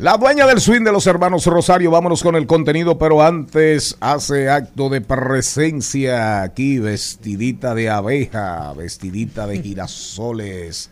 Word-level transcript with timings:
La 0.05 0.19
dueña 0.19 0.47
del 0.47 0.61
swing 0.61 0.83
de 0.83 0.93
los 0.93 1.07
hermanos 1.07 1.47
Rosario, 1.47 1.91
vámonos 1.91 2.23
con 2.23 2.37
el 2.37 2.47
contenido, 2.47 2.99
pero 2.99 3.23
antes 3.23 3.97
hace 4.01 4.51
acto 4.51 4.91
de 4.91 5.01
presencia 5.01 6.43
aquí, 6.43 6.79
vestidita 6.79 7.75
de 7.75 7.89
abeja, 7.89 8.71
vestidita 8.75 9.47
de 9.47 9.63
girasoles. 9.63 10.91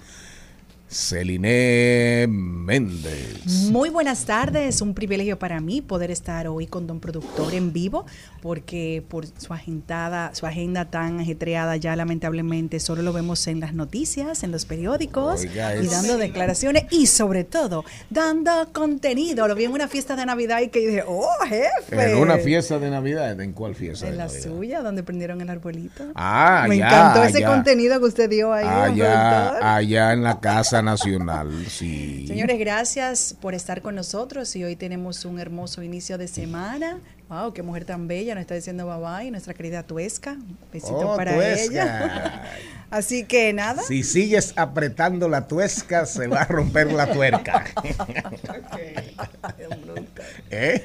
Celine 0.92 2.26
Méndez. 2.28 3.70
Muy 3.70 3.88
buenas 3.88 4.26
tardes, 4.26 4.82
un 4.82 4.92
privilegio 4.92 5.38
para 5.38 5.58
mí 5.58 5.80
poder 5.80 6.10
estar 6.10 6.46
hoy 6.48 6.66
con 6.66 6.86
Don 6.86 7.00
Productor 7.00 7.54
en 7.54 7.72
vivo, 7.72 8.04
porque 8.42 9.02
por 9.08 9.24
su 9.26 9.54
agendada, 9.54 10.34
su 10.34 10.44
agenda 10.44 10.84
tan 10.90 11.18
ajetreada 11.18 11.76
ya 11.78 11.96
lamentablemente 11.96 12.78
solo 12.78 13.00
lo 13.00 13.14
vemos 13.14 13.46
en 13.46 13.60
las 13.60 13.72
noticias, 13.72 14.42
en 14.42 14.52
los 14.52 14.66
periódicos 14.66 15.40
Oiga, 15.40 15.76
y 15.76 15.86
dando 15.86 16.18
declaraciones 16.18 16.84
y 16.90 17.06
sobre 17.06 17.44
todo 17.44 17.84
dando 18.10 18.52
contenido. 18.74 19.48
Lo 19.48 19.54
vi 19.54 19.64
en 19.64 19.72
una 19.72 19.88
fiesta 19.88 20.14
de 20.14 20.26
Navidad 20.26 20.60
y 20.60 20.68
que 20.68 20.80
dije, 20.80 21.04
oh 21.08 21.26
jefe. 21.48 22.12
En 22.12 22.18
una 22.18 22.36
fiesta 22.36 22.78
de 22.78 22.90
Navidad, 22.90 23.40
¿en 23.40 23.52
cuál 23.54 23.74
fiesta? 23.74 24.04
En 24.06 24.12
de 24.12 24.18
la 24.18 24.26
Navidad? 24.26 24.42
suya, 24.42 24.82
donde 24.82 25.02
prendieron 25.02 25.40
el 25.40 25.48
arbolito. 25.48 26.04
Ah, 26.14 26.66
Me 26.68 26.76
ya, 26.76 26.86
encantó 26.86 27.24
ese 27.24 27.40
ya. 27.40 27.48
contenido 27.48 27.98
que 27.98 28.04
usted 28.04 28.28
dio 28.28 28.52
ahí. 28.52 28.64
don 28.64 28.72
Allá, 29.00 29.76
allá 29.76 30.12
en 30.12 30.22
la 30.22 30.38
Casa 30.38 30.81
Nacional, 30.82 31.66
sí. 31.68 32.26
Señores, 32.26 32.58
gracias 32.58 33.34
por 33.40 33.54
estar 33.54 33.82
con 33.82 33.94
nosotros 33.94 34.54
y 34.56 34.64
hoy 34.64 34.76
tenemos 34.76 35.24
un 35.24 35.38
hermoso 35.40 35.82
inicio 35.82 36.18
de 36.18 36.28
semana. 36.28 36.98
Wow, 37.28 37.54
qué 37.54 37.62
mujer 37.62 37.84
tan 37.86 38.08
bella, 38.08 38.34
nos 38.34 38.42
está 38.42 38.54
diciendo 38.54 38.86
bye 38.86 38.98
bye, 39.22 39.30
nuestra 39.30 39.54
querida 39.54 39.84
Tuesca. 39.84 40.36
Besito 40.72 41.12
Oh, 41.12 41.16
para 41.16 41.34
Tuesca. 41.34 41.64
ella. 41.64 42.42
Así 42.90 43.24
que 43.24 43.52
nada. 43.54 43.82
Si 43.82 44.02
sigues 44.02 44.52
apretando 44.56 45.28
la 45.28 45.48
tuesca, 45.48 46.04
se 46.04 46.26
va 46.26 46.42
a 46.42 46.44
romper 46.44 46.92
la 46.92 47.10
tuerca. 47.10 47.64
¿Eh? 50.50 50.84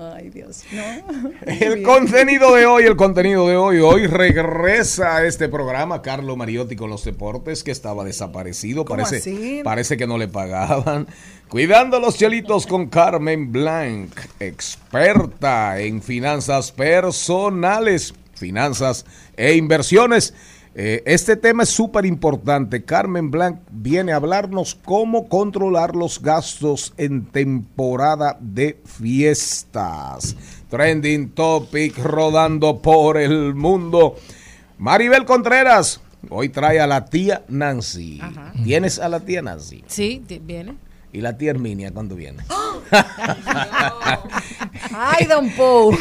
Ay, 0.00 0.30
Dios. 0.30 0.62
No. 0.70 1.30
El 1.46 1.82
contenido 1.82 2.54
de 2.54 2.66
hoy, 2.66 2.84
el 2.84 2.94
contenido 2.94 3.48
de 3.48 3.56
hoy, 3.56 3.78
hoy 3.78 4.06
regresa 4.06 5.16
a 5.16 5.26
este 5.26 5.48
programa 5.48 6.02
Carlo 6.02 6.36
Mariotti 6.36 6.76
con 6.76 6.88
los 6.88 7.04
deportes 7.04 7.64
que 7.64 7.72
estaba 7.72 8.04
desaparecido, 8.04 8.84
¿Cómo 8.84 9.02
parece, 9.02 9.16
así? 9.16 9.60
parece 9.64 9.96
que 9.96 10.06
no 10.06 10.16
le 10.16 10.28
pagaban. 10.28 11.08
Cuidando 11.48 11.98
los 11.98 12.16
chelitos 12.16 12.68
con 12.68 12.86
Carmen 12.86 13.50
Blanc, 13.50 14.12
experta 14.38 15.80
en 15.80 16.00
finanzas 16.00 16.70
personales, 16.70 18.14
finanzas 18.36 19.04
e 19.36 19.54
inversiones. 19.54 20.32
Eh, 20.80 21.02
este 21.06 21.34
tema 21.34 21.64
es 21.64 21.70
súper 21.70 22.06
importante. 22.06 22.84
Carmen 22.84 23.32
Blanc 23.32 23.58
viene 23.68 24.12
a 24.12 24.16
hablarnos 24.16 24.76
cómo 24.76 25.28
controlar 25.28 25.96
los 25.96 26.22
gastos 26.22 26.94
en 26.96 27.24
temporada 27.24 28.38
de 28.38 28.78
fiestas. 28.84 30.36
Trending 30.70 31.30
topic 31.30 31.98
rodando 31.98 32.80
por 32.80 33.16
el 33.16 33.56
mundo. 33.56 34.18
Maribel 34.78 35.24
Contreras, 35.24 36.00
hoy 36.30 36.48
trae 36.48 36.78
a 36.78 36.86
la 36.86 37.06
tía 37.06 37.42
Nancy. 37.48 38.20
Ajá. 38.22 38.52
¿Tienes 38.62 39.00
a 39.00 39.08
la 39.08 39.18
tía 39.18 39.42
Nancy? 39.42 39.82
Sí, 39.88 40.22
viene. 40.42 40.76
¿Y 41.12 41.20
la 41.20 41.38
tía 41.38 41.50
Herminia 41.50 41.92
cuándo 41.92 42.14
viene? 42.14 42.44
Ay, 44.92 45.26
don 45.26 45.50
Pou. 45.50 45.96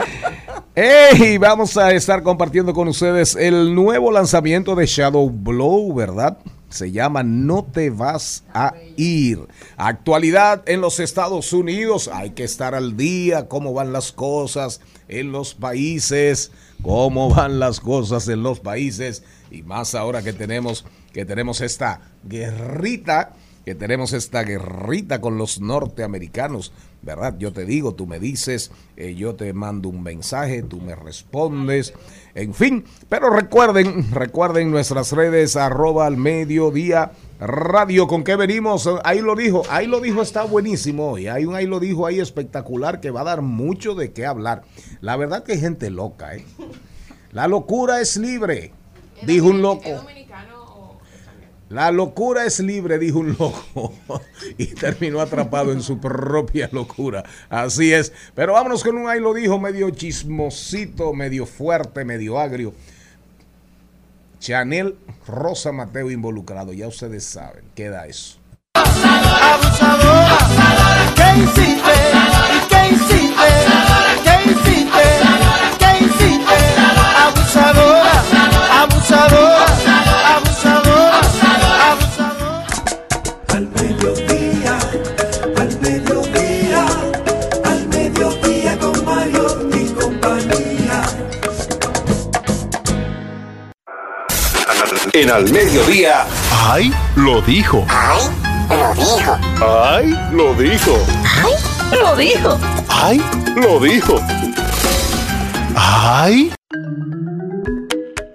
¡Hey! 0.74 1.38
Vamos 1.38 1.76
a 1.76 1.92
estar 1.92 2.22
compartiendo 2.22 2.74
con 2.74 2.88
ustedes 2.88 3.36
el 3.36 3.74
nuevo 3.74 4.10
lanzamiento 4.10 4.74
de 4.74 4.86
Shadow 4.86 5.30
Blow, 5.30 5.94
¿verdad? 5.94 6.38
Se 6.68 6.90
llama 6.90 7.22
No 7.22 7.64
te 7.64 7.90
vas 7.90 8.44
a 8.52 8.74
ir. 8.96 9.46
Actualidad 9.76 10.62
en 10.66 10.80
los 10.80 10.98
Estados 10.98 11.52
Unidos. 11.52 12.10
Hay 12.12 12.30
que 12.30 12.44
estar 12.44 12.74
al 12.74 12.96
día. 12.96 13.48
¿Cómo 13.48 13.72
van 13.72 13.92
las 13.92 14.10
cosas 14.12 14.80
en 15.08 15.30
los 15.30 15.54
países? 15.54 16.50
¿Cómo 16.82 17.30
van 17.30 17.60
las 17.60 17.80
cosas 17.80 18.26
en 18.28 18.42
los 18.42 18.58
países? 18.60 19.22
Y 19.50 19.62
más 19.62 19.94
ahora 19.94 20.22
que 20.22 20.32
tenemos, 20.32 20.84
que 21.12 21.24
tenemos 21.24 21.60
esta 21.60 22.00
guerrita 22.24 23.32
que 23.66 23.74
tenemos 23.74 24.12
esta 24.12 24.44
guerrita 24.44 25.20
con 25.20 25.38
los 25.38 25.60
norteamericanos, 25.60 26.72
¿verdad? 27.02 27.34
Yo 27.36 27.52
te 27.52 27.64
digo, 27.64 27.96
tú 27.96 28.06
me 28.06 28.20
dices, 28.20 28.70
eh, 28.96 29.16
yo 29.16 29.34
te 29.34 29.52
mando 29.52 29.88
un 29.88 30.04
mensaje, 30.04 30.62
tú 30.62 30.80
me 30.80 30.94
respondes, 30.94 31.92
en 32.36 32.54
fin, 32.54 32.84
pero 33.08 33.28
recuerden, 33.28 34.12
recuerden 34.12 34.70
nuestras 34.70 35.10
redes 35.10 35.56
arroba 35.56 36.06
al 36.06 36.16
mediodía 36.16 37.10
radio, 37.40 38.06
¿con 38.06 38.22
qué 38.22 38.36
venimos? 38.36 38.88
Ahí 39.02 39.20
lo 39.20 39.34
dijo, 39.34 39.64
ahí 39.68 39.88
lo 39.88 39.98
dijo, 39.98 40.22
está 40.22 40.44
buenísimo 40.44 41.10
hoy, 41.10 41.26
hay 41.26 41.44
un 41.44 41.56
ahí 41.56 41.66
lo 41.66 41.80
dijo 41.80 42.06
ahí 42.06 42.20
espectacular 42.20 43.00
que 43.00 43.10
va 43.10 43.22
a 43.22 43.24
dar 43.24 43.42
mucho 43.42 43.96
de 43.96 44.12
qué 44.12 44.26
hablar. 44.26 44.62
La 45.00 45.16
verdad 45.16 45.42
que 45.42 45.54
hay 45.54 45.60
gente 45.60 45.90
loca, 45.90 46.36
¿eh? 46.36 46.46
La 47.32 47.48
locura 47.48 48.00
es 48.00 48.16
libre, 48.16 48.70
dijo 49.22 49.48
un 49.48 49.60
loco. 49.60 50.06
La 51.68 51.90
locura 51.90 52.44
es 52.44 52.60
libre, 52.60 52.96
dijo 52.96 53.18
un 53.18 53.30
loco, 53.30 53.92
y 54.58 54.66
terminó 54.66 55.20
atrapado 55.20 55.72
en 55.72 55.82
su 55.82 55.98
propia 55.98 56.68
locura. 56.70 57.24
Así 57.48 57.92
es. 57.92 58.12
Pero 58.36 58.52
vámonos 58.52 58.84
con 58.84 58.96
un 58.96 59.08
ahí 59.08 59.18
lo 59.20 59.34
dijo, 59.34 59.58
medio 59.58 59.90
chismosito, 59.90 61.12
medio 61.12 61.44
fuerte, 61.44 62.04
medio 62.04 62.38
agrio. 62.38 62.72
Chanel 64.38 64.96
Rosa 65.26 65.72
Mateo 65.72 66.08
involucrado, 66.10 66.72
ya 66.72 66.86
ustedes 66.86 67.24
saben, 67.24 67.64
queda 67.74 68.06
eso. 68.06 68.38
Abusadora, 68.74 70.38
¿qué 71.16 71.42
hiciste? 71.42 71.96
¿Qué? 72.68 72.76
¿Qué 74.22 74.52
hiciste? 74.52 75.08
¿Qué 75.78 76.04
hiciste? 76.04 76.58
Abusadora, 77.24 78.20
abusadora, 78.82 78.82
abusadora, 78.82 79.85
En 95.18 95.30
al 95.30 95.50
mediodía. 95.50 96.26
¡Ay! 96.52 96.92
Lo 97.16 97.40
dijo. 97.40 97.86
¡Ay! 97.88 98.20
Lo 98.70 98.94
dijo. 98.94 99.38
¡Ay! 99.64 100.14
Lo 100.32 100.54
dijo. 100.54 100.98
Lo 102.02 102.16
dijo. 102.16 102.58
¡Ay! 102.88 103.22
Lo 103.56 103.80
dijo. 103.80 104.20
¡Ay! 105.74 106.52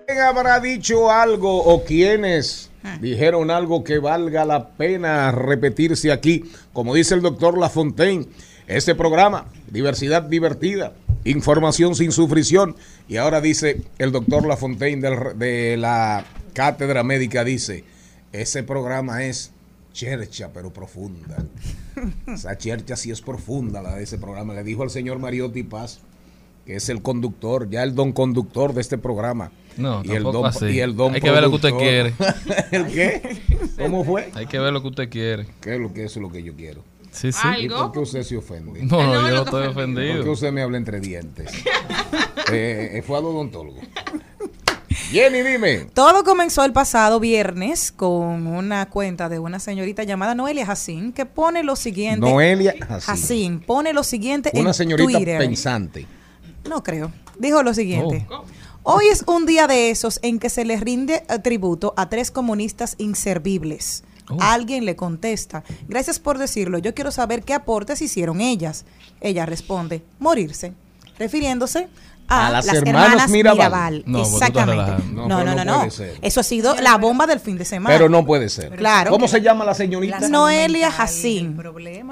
¿Quién 0.07 0.19
habrá 0.21 0.59
dicho 0.59 1.11
algo 1.11 1.63
o 1.63 1.83
quiénes 1.83 2.71
dijeron 2.99 3.51
algo 3.51 3.83
que 3.83 3.99
valga 3.99 4.43
la 4.45 4.69
pena 4.69 5.31
repetirse 5.31 6.11
aquí? 6.11 6.45
Como 6.73 6.95
dice 6.95 7.13
el 7.13 7.21
doctor 7.21 7.59
Lafontaine, 7.59 8.25
este 8.67 8.95
programa, 8.95 9.45
diversidad 9.69 10.23
divertida, 10.23 10.93
información 11.25 11.93
sin 11.93 12.11
sufrición. 12.11 12.75
Y 13.07 13.17
ahora 13.17 13.39
dice 13.39 13.81
el 13.99 14.11
doctor 14.11 14.47
Lafontaine 14.47 14.99
del- 15.01 15.37
de 15.37 15.77
la 15.77 16.25
cátedra 16.53 17.03
médica, 17.03 17.43
dice, 17.43 17.83
ese 18.31 18.63
programa 18.63 19.23
es 19.23 19.51
chercha 19.93 20.51
pero 20.53 20.71
profunda. 20.71 21.43
Esa 22.27 22.57
chercha 22.57 22.95
sí 22.95 23.11
es 23.11 23.21
profunda 23.21 23.81
la 23.81 23.95
de 23.95 24.03
ese 24.03 24.17
programa. 24.17 24.53
Le 24.53 24.63
dijo 24.63 24.83
al 24.83 24.89
señor 24.89 25.19
Mariotti 25.19 25.63
Paz 25.63 26.01
que 26.65 26.75
es 26.75 26.89
el 26.89 27.01
conductor, 27.01 27.69
ya 27.69 27.83
el 27.83 27.95
don 27.95 28.11
conductor 28.11 28.73
de 28.73 28.81
este 28.81 28.97
programa. 28.97 29.51
No, 29.77 30.03
y 30.03 30.11
el 30.11 30.23
don, 30.23 30.45
así. 30.45 30.65
y 30.65 30.79
el 30.79 30.95
don 30.95 31.13
Hay 31.13 31.21
que 31.21 31.31
ver 31.31 31.41
lo 31.41 31.49
que 31.49 31.55
usted 31.55 31.69
productor. 31.69 32.65
¿El 32.71 32.87
qué? 32.87 33.39
¿Cómo 33.79 34.03
fue? 34.03 34.29
Hay 34.35 34.45
que 34.45 34.59
ver 34.59 34.73
lo 34.73 34.81
que 34.81 34.89
usted 34.89 35.09
quiere. 35.09 35.47
¿Qué 35.61 35.75
es 35.75 35.79
lo 35.79 35.93
que 35.93 36.03
eso 36.03 36.19
es 36.19 36.23
lo 36.23 36.31
que 36.31 36.43
yo 36.43 36.53
quiero? 36.55 36.83
Sí, 37.11 37.31
sí. 37.31 37.47
¿Y 37.59 37.69
por 37.69 37.91
qué 37.91 37.99
usted 37.99 38.23
se 38.23 38.37
ofende? 38.37 38.83
No, 38.83 39.01
no, 39.03 39.29
yo 39.29 39.35
no 39.35 39.43
estoy 39.43 39.67
ofendido. 39.67 40.15
¿Por 40.15 40.23
qué 40.23 40.29
usted 40.29 40.51
me 40.51 40.61
habla 40.61 40.77
entre 40.77 40.99
dientes? 40.99 41.51
Eh, 42.53 42.97
eh, 42.97 43.01
fue 43.01 43.17
al 43.17 43.23
odontólogo. 43.23 43.79
Jenny, 45.11 45.41
dime. 45.41 45.79
Todo 45.93 46.23
comenzó 46.23 46.63
el 46.63 46.71
pasado 46.71 47.19
viernes 47.19 47.91
con 47.91 48.47
una 48.47 48.89
cuenta 48.89 49.27
de 49.27 49.39
una 49.39 49.59
señorita 49.59 50.03
llamada 50.03 50.35
Noelia 50.35 50.65
Jacín 50.65 51.11
que 51.11 51.25
pone 51.25 51.63
lo 51.63 51.75
siguiente. 51.75 52.21
Noelia 52.21 52.73
Jacín. 52.79 53.01
Jacín 53.01 53.59
pone 53.59 53.91
lo 53.91 54.03
siguiente 54.03 54.51
Una 54.53 54.69
en 54.69 54.73
señorita 54.73 55.11
Twitter. 55.11 55.37
pensante. 55.37 56.07
No 56.69 56.81
creo. 56.81 57.11
Dijo 57.37 57.61
lo 57.61 57.73
siguiente. 57.73 58.25
Hoy 58.83 59.05
es 59.11 59.23
un 59.27 59.45
día 59.45 59.67
de 59.67 59.89
esos 59.89 60.17
en 60.23 60.39
que 60.39 60.49
se 60.49 60.63
le 60.63 60.77
rinde 60.77 61.23
tributo 61.43 61.93
a 61.97 62.07
tres 62.09 62.31
comunistas 62.31 62.95
inservibles. 62.97 64.03
Oh. 64.29 64.37
Alguien 64.39 64.85
le 64.85 64.95
contesta, 64.95 65.63
gracias 65.89 66.19
por 66.19 66.37
decirlo, 66.37 66.77
yo 66.77 66.93
quiero 66.93 67.11
saber 67.11 67.43
qué 67.43 67.53
aportes 67.53 68.01
hicieron 68.01 68.39
ellas. 68.39 68.85
Ella 69.19 69.45
responde, 69.45 70.03
morirse. 70.19 70.73
refiriéndose 71.19 71.89
a, 72.27 72.47
A 72.47 72.51
las 72.51 72.65
las, 72.65 72.75
hermanas 72.75 73.09
hermanas, 73.09 73.29
Mirabal. 73.29 73.57
Mirabal. 73.57 74.03
No, 74.05 74.21
Exactamente. 74.21 75.03
No, 75.13 75.27
No, 75.27 75.43
no, 75.43 75.65
no. 75.65 75.83
Eso 76.21 76.39
ha 76.39 76.43
sido 76.43 76.75
la 76.75 76.97
bomba 76.97 77.27
del 77.27 77.39
fin 77.39 77.57
de 77.57 77.65
semana. 77.65 77.93
Pero 77.93 78.09
no 78.09 78.25
puede 78.25 78.49
ser. 78.49 78.75
Claro. 78.75 79.11
¿Cómo 79.11 79.27
se 79.27 79.41
llama 79.41 79.65
la 79.65 79.73
señorita? 79.73 80.27
Noelia 80.29 80.91
Jacín. 80.91 81.61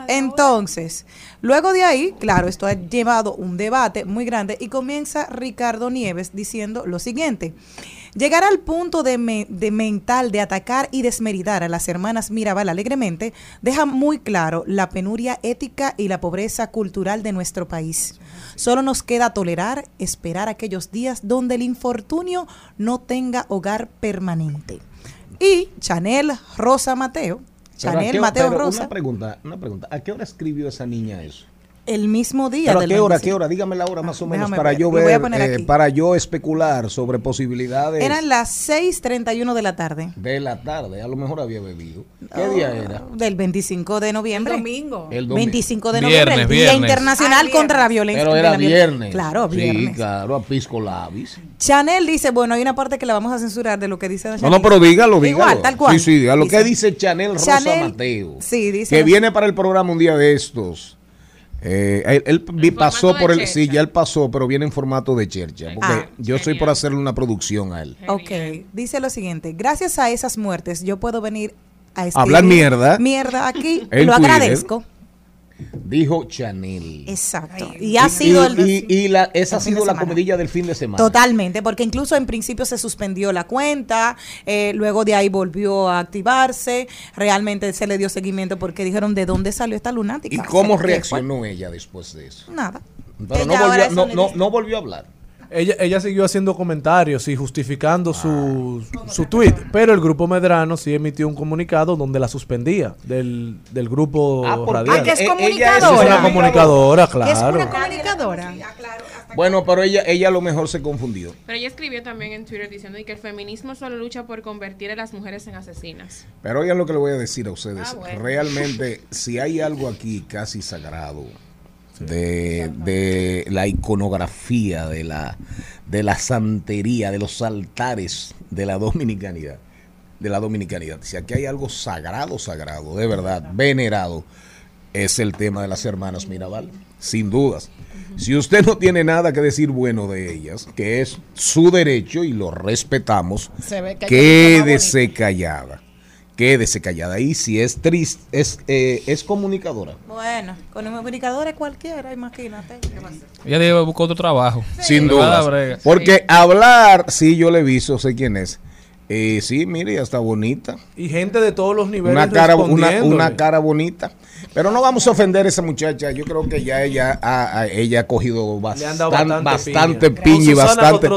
Entonces, 0.08 1.06
luego 1.42 1.74
de 1.74 1.84
ahí, 1.84 2.14
claro, 2.20 2.48
esto 2.48 2.68
ha 2.68 2.74
llevado 2.74 3.34
un 3.34 3.58
debate 3.58 4.06
muy 4.06 4.26
grande 4.26 4.58
y 4.60 4.68
comienza 4.68 5.28
Ricardo 5.28 5.90
Nieves 5.90 6.32
diciendo 6.34 6.86
lo 6.86 7.00
siguiente. 7.00 7.54
Llegar 8.16 8.44
al 8.44 8.60
punto 8.60 9.04
de, 9.04 9.18
me- 9.18 9.46
de 9.50 9.72
mental 9.72 10.32
de 10.32 10.42
atacar 10.42 10.90
y 10.92 11.04
desmeritar 11.04 11.64
a 11.64 11.70
las 11.70 11.88
hermanas 11.88 12.32
Mirabal 12.32 12.70
alegremente 12.70 13.34
deja 13.62 13.86
muy 13.86 14.20
claro 14.20 14.64
la 14.68 14.90
penuria 14.90 15.40
ética 15.44 15.94
y 15.98 16.08
la 16.08 16.20
pobreza 16.20 16.72
cultural 16.72 17.22
de 17.24 17.32
nuestro 17.34 17.68
país. 17.68 18.20
Solo 18.56 18.82
nos 18.82 19.04
queda 19.04 19.34
tolerar, 19.34 19.86
esperar 20.00 20.50
aquellos 20.50 20.92
días 20.92 21.20
donde 21.24 21.56
el 21.56 21.62
infortunio 21.62 22.48
no 22.78 23.00
tenga 23.00 23.46
hogar 23.48 23.88
permanente. 24.00 24.80
Y 25.40 25.70
Chanel 25.80 26.32
Rosa 26.58 26.96
Mateo, 26.96 27.38
Pero 27.80 27.92
¿a 27.92 27.94
Chanel 27.94 28.12
qué- 28.12 28.20
Mateo 28.20 28.48
pero 28.50 28.60
Rosa, 28.66 28.82
Una 28.82 28.90
pregunta, 28.90 29.40
una 29.44 29.58
pregunta. 29.58 29.88
¿A 29.92 30.00
qué 30.02 30.12
hora 30.12 30.24
escribió 30.24 30.68
esa 30.68 30.86
niña 30.86 31.22
eso? 31.24 31.46
El 31.94 32.08
mismo 32.08 32.50
día 32.50 32.68
¿Pero 32.74 32.80
a 32.80 32.86
qué 32.88 33.00
hora? 33.00 33.16
¿A 33.16 33.18
25. 33.18 33.22
qué 33.24 33.34
hora? 33.34 33.48
Dígame 33.48 33.76
la 33.76 33.86
hora 33.86 34.02
más 34.02 34.22
o 34.22 34.28
menos 34.28 34.50
para 34.50 34.70
ver, 34.72 34.80
yo 34.80 34.88
lo 34.88 34.92
voy 34.92 35.02
a 35.02 35.06
ver, 35.06 35.22
poner 35.22 35.42
eh, 35.42 35.54
aquí. 35.56 35.64
para 35.64 35.90
yo 35.90 36.16
especular 36.16 36.90
sobre 36.90 37.20
posibilidades 37.20 38.04
Eran 38.04 38.30
las 38.30 38.50
6:31 38.70 39.54
de 39.54 39.62
la 39.62 39.76
tarde. 39.76 40.12
de 40.16 40.40
la 40.40 40.62
tarde. 40.62 41.02
A 41.02 41.08
lo 41.08 41.16
mejor 41.16 41.40
había 41.42 41.62
bebido. 41.62 42.06
¿Qué 42.34 42.48
día 42.50 42.72
era? 42.76 43.04
Del 43.14 43.36
25 43.36 44.00
de 44.00 44.14
noviembre. 44.14 44.54
domingo. 44.54 45.08
El 45.12 45.28
domingo. 45.28 45.36
25 45.36 45.92
de 45.92 46.00
Viernes, 46.02 46.20
noviembre, 46.26 46.42
el 46.44 46.48
Día 46.50 46.58
viernes. 46.72 46.82
Internacional 46.82 47.34
Ah, 47.34 47.42
viernes. 47.44 47.56
contra 47.60 47.80
la 47.80 47.88
Violencia. 47.88 48.24
Pero 48.24 48.36
era 48.36 48.58
viernes. 48.58 49.12
Claro, 49.12 49.48
viernes. 49.50 49.88
Sí, 49.90 49.94
claro, 49.96 50.36
a 50.36 50.42
Pisco 50.44 50.80
Labis. 50.80 51.38
Chanel 51.58 52.06
dice, 52.06 52.32
bueno, 52.32 52.54
hay 52.56 52.62
una 52.62 52.76
parte 52.76 52.98
que 53.00 53.06
la 53.06 53.14
vamos 53.14 53.34
a 53.34 53.40
censurar 53.40 53.80
de 53.80 53.88
lo 53.88 53.98
que 54.00 54.08
dice 54.10 54.30
No, 54.30 54.36
Chanel. 54.36 54.52
no, 54.52 54.62
pero 54.62 54.80
dígalo, 54.80 55.20
dígalo. 55.20 55.28
Igual, 55.44 55.62
tal 55.62 55.76
cual. 55.76 55.94
Sí, 55.98 56.06
sí, 56.06 56.20
dígalo. 56.20 56.44
Dice, 56.46 56.58
¿Qué 56.58 56.64
dice 56.64 56.96
Chanel 56.98 57.34
Rosa 57.34 57.60
Chanel- 57.60 57.90
Mateo? 57.92 58.38
Sí, 58.40 58.72
dice. 58.72 58.96
Que 58.96 59.04
viene 59.04 59.32
para 59.32 59.46
el 59.48 59.54
programa 59.56 59.92
un 59.92 59.98
día 59.98 60.16
de 60.16 60.34
estos. 60.34 60.98
Eh, 61.62 62.22
él 62.26 62.44
él 62.62 62.74
pasó 62.74 63.16
por 63.18 63.32
el. 63.32 63.40
chercha. 63.40 63.54
Sí, 63.54 63.68
ya 63.68 63.82
él 63.82 63.90
pasó, 63.90 64.32
pero 64.32 64.48
viene 64.48 64.66
en 64.66 64.72
formato 64.72 65.16
de 65.16 65.28
chercha. 65.28 65.68
Porque 65.74 65.88
Ah. 65.94 66.10
yo 66.18 66.36
estoy 66.36 66.54
por 66.54 66.60
Genial. 66.62 66.72
hacerle 66.72 66.98
una 67.00 67.14
producción 67.14 67.74
a 67.74 67.82
él. 67.82 67.98
Ok, 68.08 68.32
dice 68.74 69.00
lo 69.00 69.10
siguiente, 69.10 69.54
gracias 69.58 70.00
a 70.00 70.10
esas 70.10 70.38
muertes 70.38 70.84
yo 70.84 70.98
puedo 70.98 71.20
venir 71.22 71.54
a 71.96 72.08
escribir 72.08 72.22
Hablar 72.22 72.44
mierda. 72.44 72.98
Mierda 73.00 73.48
aquí, 73.48 73.80
lo 73.84 73.88
Twitter. 73.90 74.14
agradezco. 74.14 74.84
Dijo 75.84 76.26
Chanel. 76.26 77.06
Exacto. 77.08 77.72
Y 77.80 77.98
ha 77.98 78.10
sido 78.10 78.46
el... 78.46 78.60
y, 78.60 78.86
y 78.88 79.08
la, 79.08 79.32
esa 79.34 79.58
ha 79.58 79.60
sido 79.60 79.80
la 79.80 79.94
semana. 79.94 80.00
comidilla 80.00 80.38
del 80.38 80.48
fin 80.48 80.68
de 80.68 80.76
semana. 80.76 81.04
Totalmente, 81.04 81.62
porque 81.62 81.84
incluso 81.84 82.16
en 82.16 82.26
principio 82.26 82.66
se 82.66 82.78
suspendió 82.78 83.32
la 83.32 83.46
cuenta, 83.46 84.16
eh, 84.46 84.72
luego 84.76 85.04
de 85.06 85.16
ahí 85.16 85.30
volvió 85.30 85.90
a 85.90 86.00
activarse, 86.00 86.88
realmente 87.16 87.74
se 87.74 87.88
le 87.88 87.98
dio 87.98 88.10
seguimiento 88.10 88.60
porque 88.60 88.84
dijeron 88.84 89.16
de 89.16 89.26
dónde 89.26 89.52
salió 89.52 89.76
esta 89.76 89.92
lunática. 89.92 90.36
¿Y 90.36 90.40
cómo 90.40 90.78
reaccionó 90.78 91.44
ella 91.46 91.70
después 91.70 92.14
de 92.14 92.28
eso? 92.28 92.52
Nada. 92.52 92.82
Pero 93.28 93.46
no 93.46 93.58
volvió, 93.58 94.32
no 94.36 94.52
volvió 94.52 94.78
a 94.78 94.80
hablar. 94.80 95.19
Ella, 95.52 95.76
ella 95.80 96.00
siguió 96.00 96.24
haciendo 96.26 96.56
comentarios 96.56 97.28
y 97.28 97.36
justificando 97.36 98.14
su, 98.14 98.84
su 99.08 99.26
tweet, 99.26 99.56
pero 99.72 99.94
el 99.94 100.00
grupo 100.00 100.28
Medrano 100.28 100.78
sí 100.78 100.94
emitió 100.94 101.28
un 101.28 101.34
comunicado 101.34 101.96
donde 101.96 102.20
la 102.20 102.28
suspendía 102.28 102.96
del, 103.04 103.58
del 103.72 103.90
grupo 103.90 104.44
Ah, 104.46 104.58
porque 104.58 104.74
radial. 104.74 104.98
Ah, 105.00 105.04
que 105.04 105.12
es 105.12 105.20
Eh, 105.22 105.24
ella 105.24 105.78
es 105.78 105.84
comunicadora. 105.84 106.06
una 106.18 106.22
comunicadora, 106.22 107.08
Que 107.08 107.32
es 107.32 107.40
claro. 107.40 107.56
una 107.56 107.70
comunicadora. 107.70 108.54
Bueno, 109.36 109.64
pero 109.64 109.84
ella, 109.84 110.04
ella 110.06 110.28
a 110.28 110.32
lo 110.32 110.42
mejor 110.42 110.68
se 110.68 110.82
confundió. 110.82 111.34
Pero 111.46 111.58
ella 111.58 111.68
escribió 111.68 112.02
también 112.04 112.34
en 112.34 112.46
Twitter 112.46 112.70
diciendo 112.70 112.98
que 113.06 113.12
el 113.12 113.18
feminismo 113.20 113.76
solo 113.76 113.96
lucha 113.98 114.24
por 114.28 114.42
convertir 114.42 114.92
a 114.92 114.96
las 114.96 115.14
mujeres 115.14 115.48
en 115.48 115.56
asesinas. 115.56 116.26
Pero 116.42 116.62
oigan 116.62 116.78
lo 116.78 116.86
que 116.86 116.94
le 116.94 117.00
voy 117.00 117.12
a 117.12 117.16
decir 117.16 117.48
a 117.48 117.52
ustedes. 117.52 117.90
Ah, 117.92 117.96
bueno. 117.96 118.20
Realmente, 118.22 119.02
si 119.12 119.40
hay 119.40 119.62
algo 119.62 119.88
aquí 119.88 120.22
casi 120.28 120.62
sagrado 120.62 121.26
de, 122.00 122.70
de 122.70 123.46
la 123.50 123.68
iconografía, 123.68 124.88
de 124.88 125.04
la, 125.04 125.38
de 125.88 126.04
la 126.04 126.18
santería, 126.18 127.12
de 127.12 127.20
los 127.20 127.42
altares 127.42 128.36
de 128.50 128.66
la 128.66 128.78
dominicanidad, 128.78 129.58
de 130.20 130.30
la 130.30 130.40
dominicanidad. 130.40 131.00
Si 131.02 131.18
aquí 131.18 131.36
hay 131.36 131.46
algo 131.46 131.70
sagrado, 131.70 132.40
sagrado, 132.40 132.96
de 132.96 133.08
verdad, 133.08 133.50
venerado, 133.54 134.24
es 134.94 135.20
el 135.20 135.34
tema 135.34 135.62
de 135.62 135.68
las 135.68 135.86
hermanas 135.86 136.28
Mirabal, 136.28 136.72
sin 137.00 137.30
dudas. 137.30 137.70
Si 138.18 138.36
usted 138.36 138.66
no 138.66 138.78
tiene 138.78 139.04
nada 139.04 139.32
que 139.34 139.42
decir 139.42 139.70
bueno 139.70 140.08
de 140.08 140.34
ellas, 140.34 140.68
que 140.76 141.02
es 141.02 141.20
su 141.34 141.72
derecho 141.72 142.24
y 142.24 142.34
lo 142.34 142.52
respetamos, 142.52 143.52
Se 143.62 143.82
ve 143.82 143.98
que 143.98 144.08
quédese 144.08 145.14
callada. 145.14 145.82
Quédese 146.40 146.80
callada. 146.80 147.20
Y 147.20 147.34
si 147.34 147.60
es 147.60 147.82
triste, 147.82 148.24
es, 148.32 148.62
eh, 148.70 149.04
es 149.08 149.26
comunicadora. 149.26 149.96
Bueno, 150.08 150.56
con 150.72 150.88
un 150.88 150.96
comunicador 150.96 151.54
cualquiera, 151.54 152.14
imagínate. 152.14 152.80
Ella 153.44 153.60
debe 153.60 153.82
buscar 153.82 154.06
otro 154.06 154.16
trabajo. 154.16 154.64
Sin 154.80 155.10
duda. 155.10 155.78
Porque 155.84 156.24
hablar, 156.30 157.08
sí, 157.10 157.36
yo 157.36 157.52
le 157.52 157.60
he 157.60 157.64
visto, 157.64 158.00
sé 158.00 158.16
quién 158.16 158.38
es. 158.38 158.62
Eh, 159.10 159.42
sí, 159.42 159.66
mire, 159.66 159.96
ya 159.96 160.02
está 160.02 160.20
bonita. 160.20 160.78
Y 160.96 161.10
gente 161.10 161.42
de 161.42 161.52
todos 161.52 161.76
los 161.76 161.90
niveles 161.90 162.14
Una 162.14 162.30
cara, 162.30 162.56
una 162.56 163.36
cara 163.36 163.60
bonita. 163.60 164.14
Pero 164.54 164.72
no 164.72 164.82
vamos 164.82 165.06
a 165.08 165.12
ofender 165.12 165.46
a 165.46 165.50
esa 165.50 165.62
muchacha. 165.62 166.10
Yo 166.12 166.26
creo 166.26 166.50
que 166.50 166.64
ya 166.64 166.84
ella 166.84 167.20
ha, 167.22 167.68
ella 167.68 168.00
ha 168.02 168.08
cogido 168.08 168.60
bastan- 168.60 168.98
bastante 169.12 169.44
bastante 169.44 170.12
piña. 170.24 170.52
y 170.52 170.54
bastante, 170.56 171.08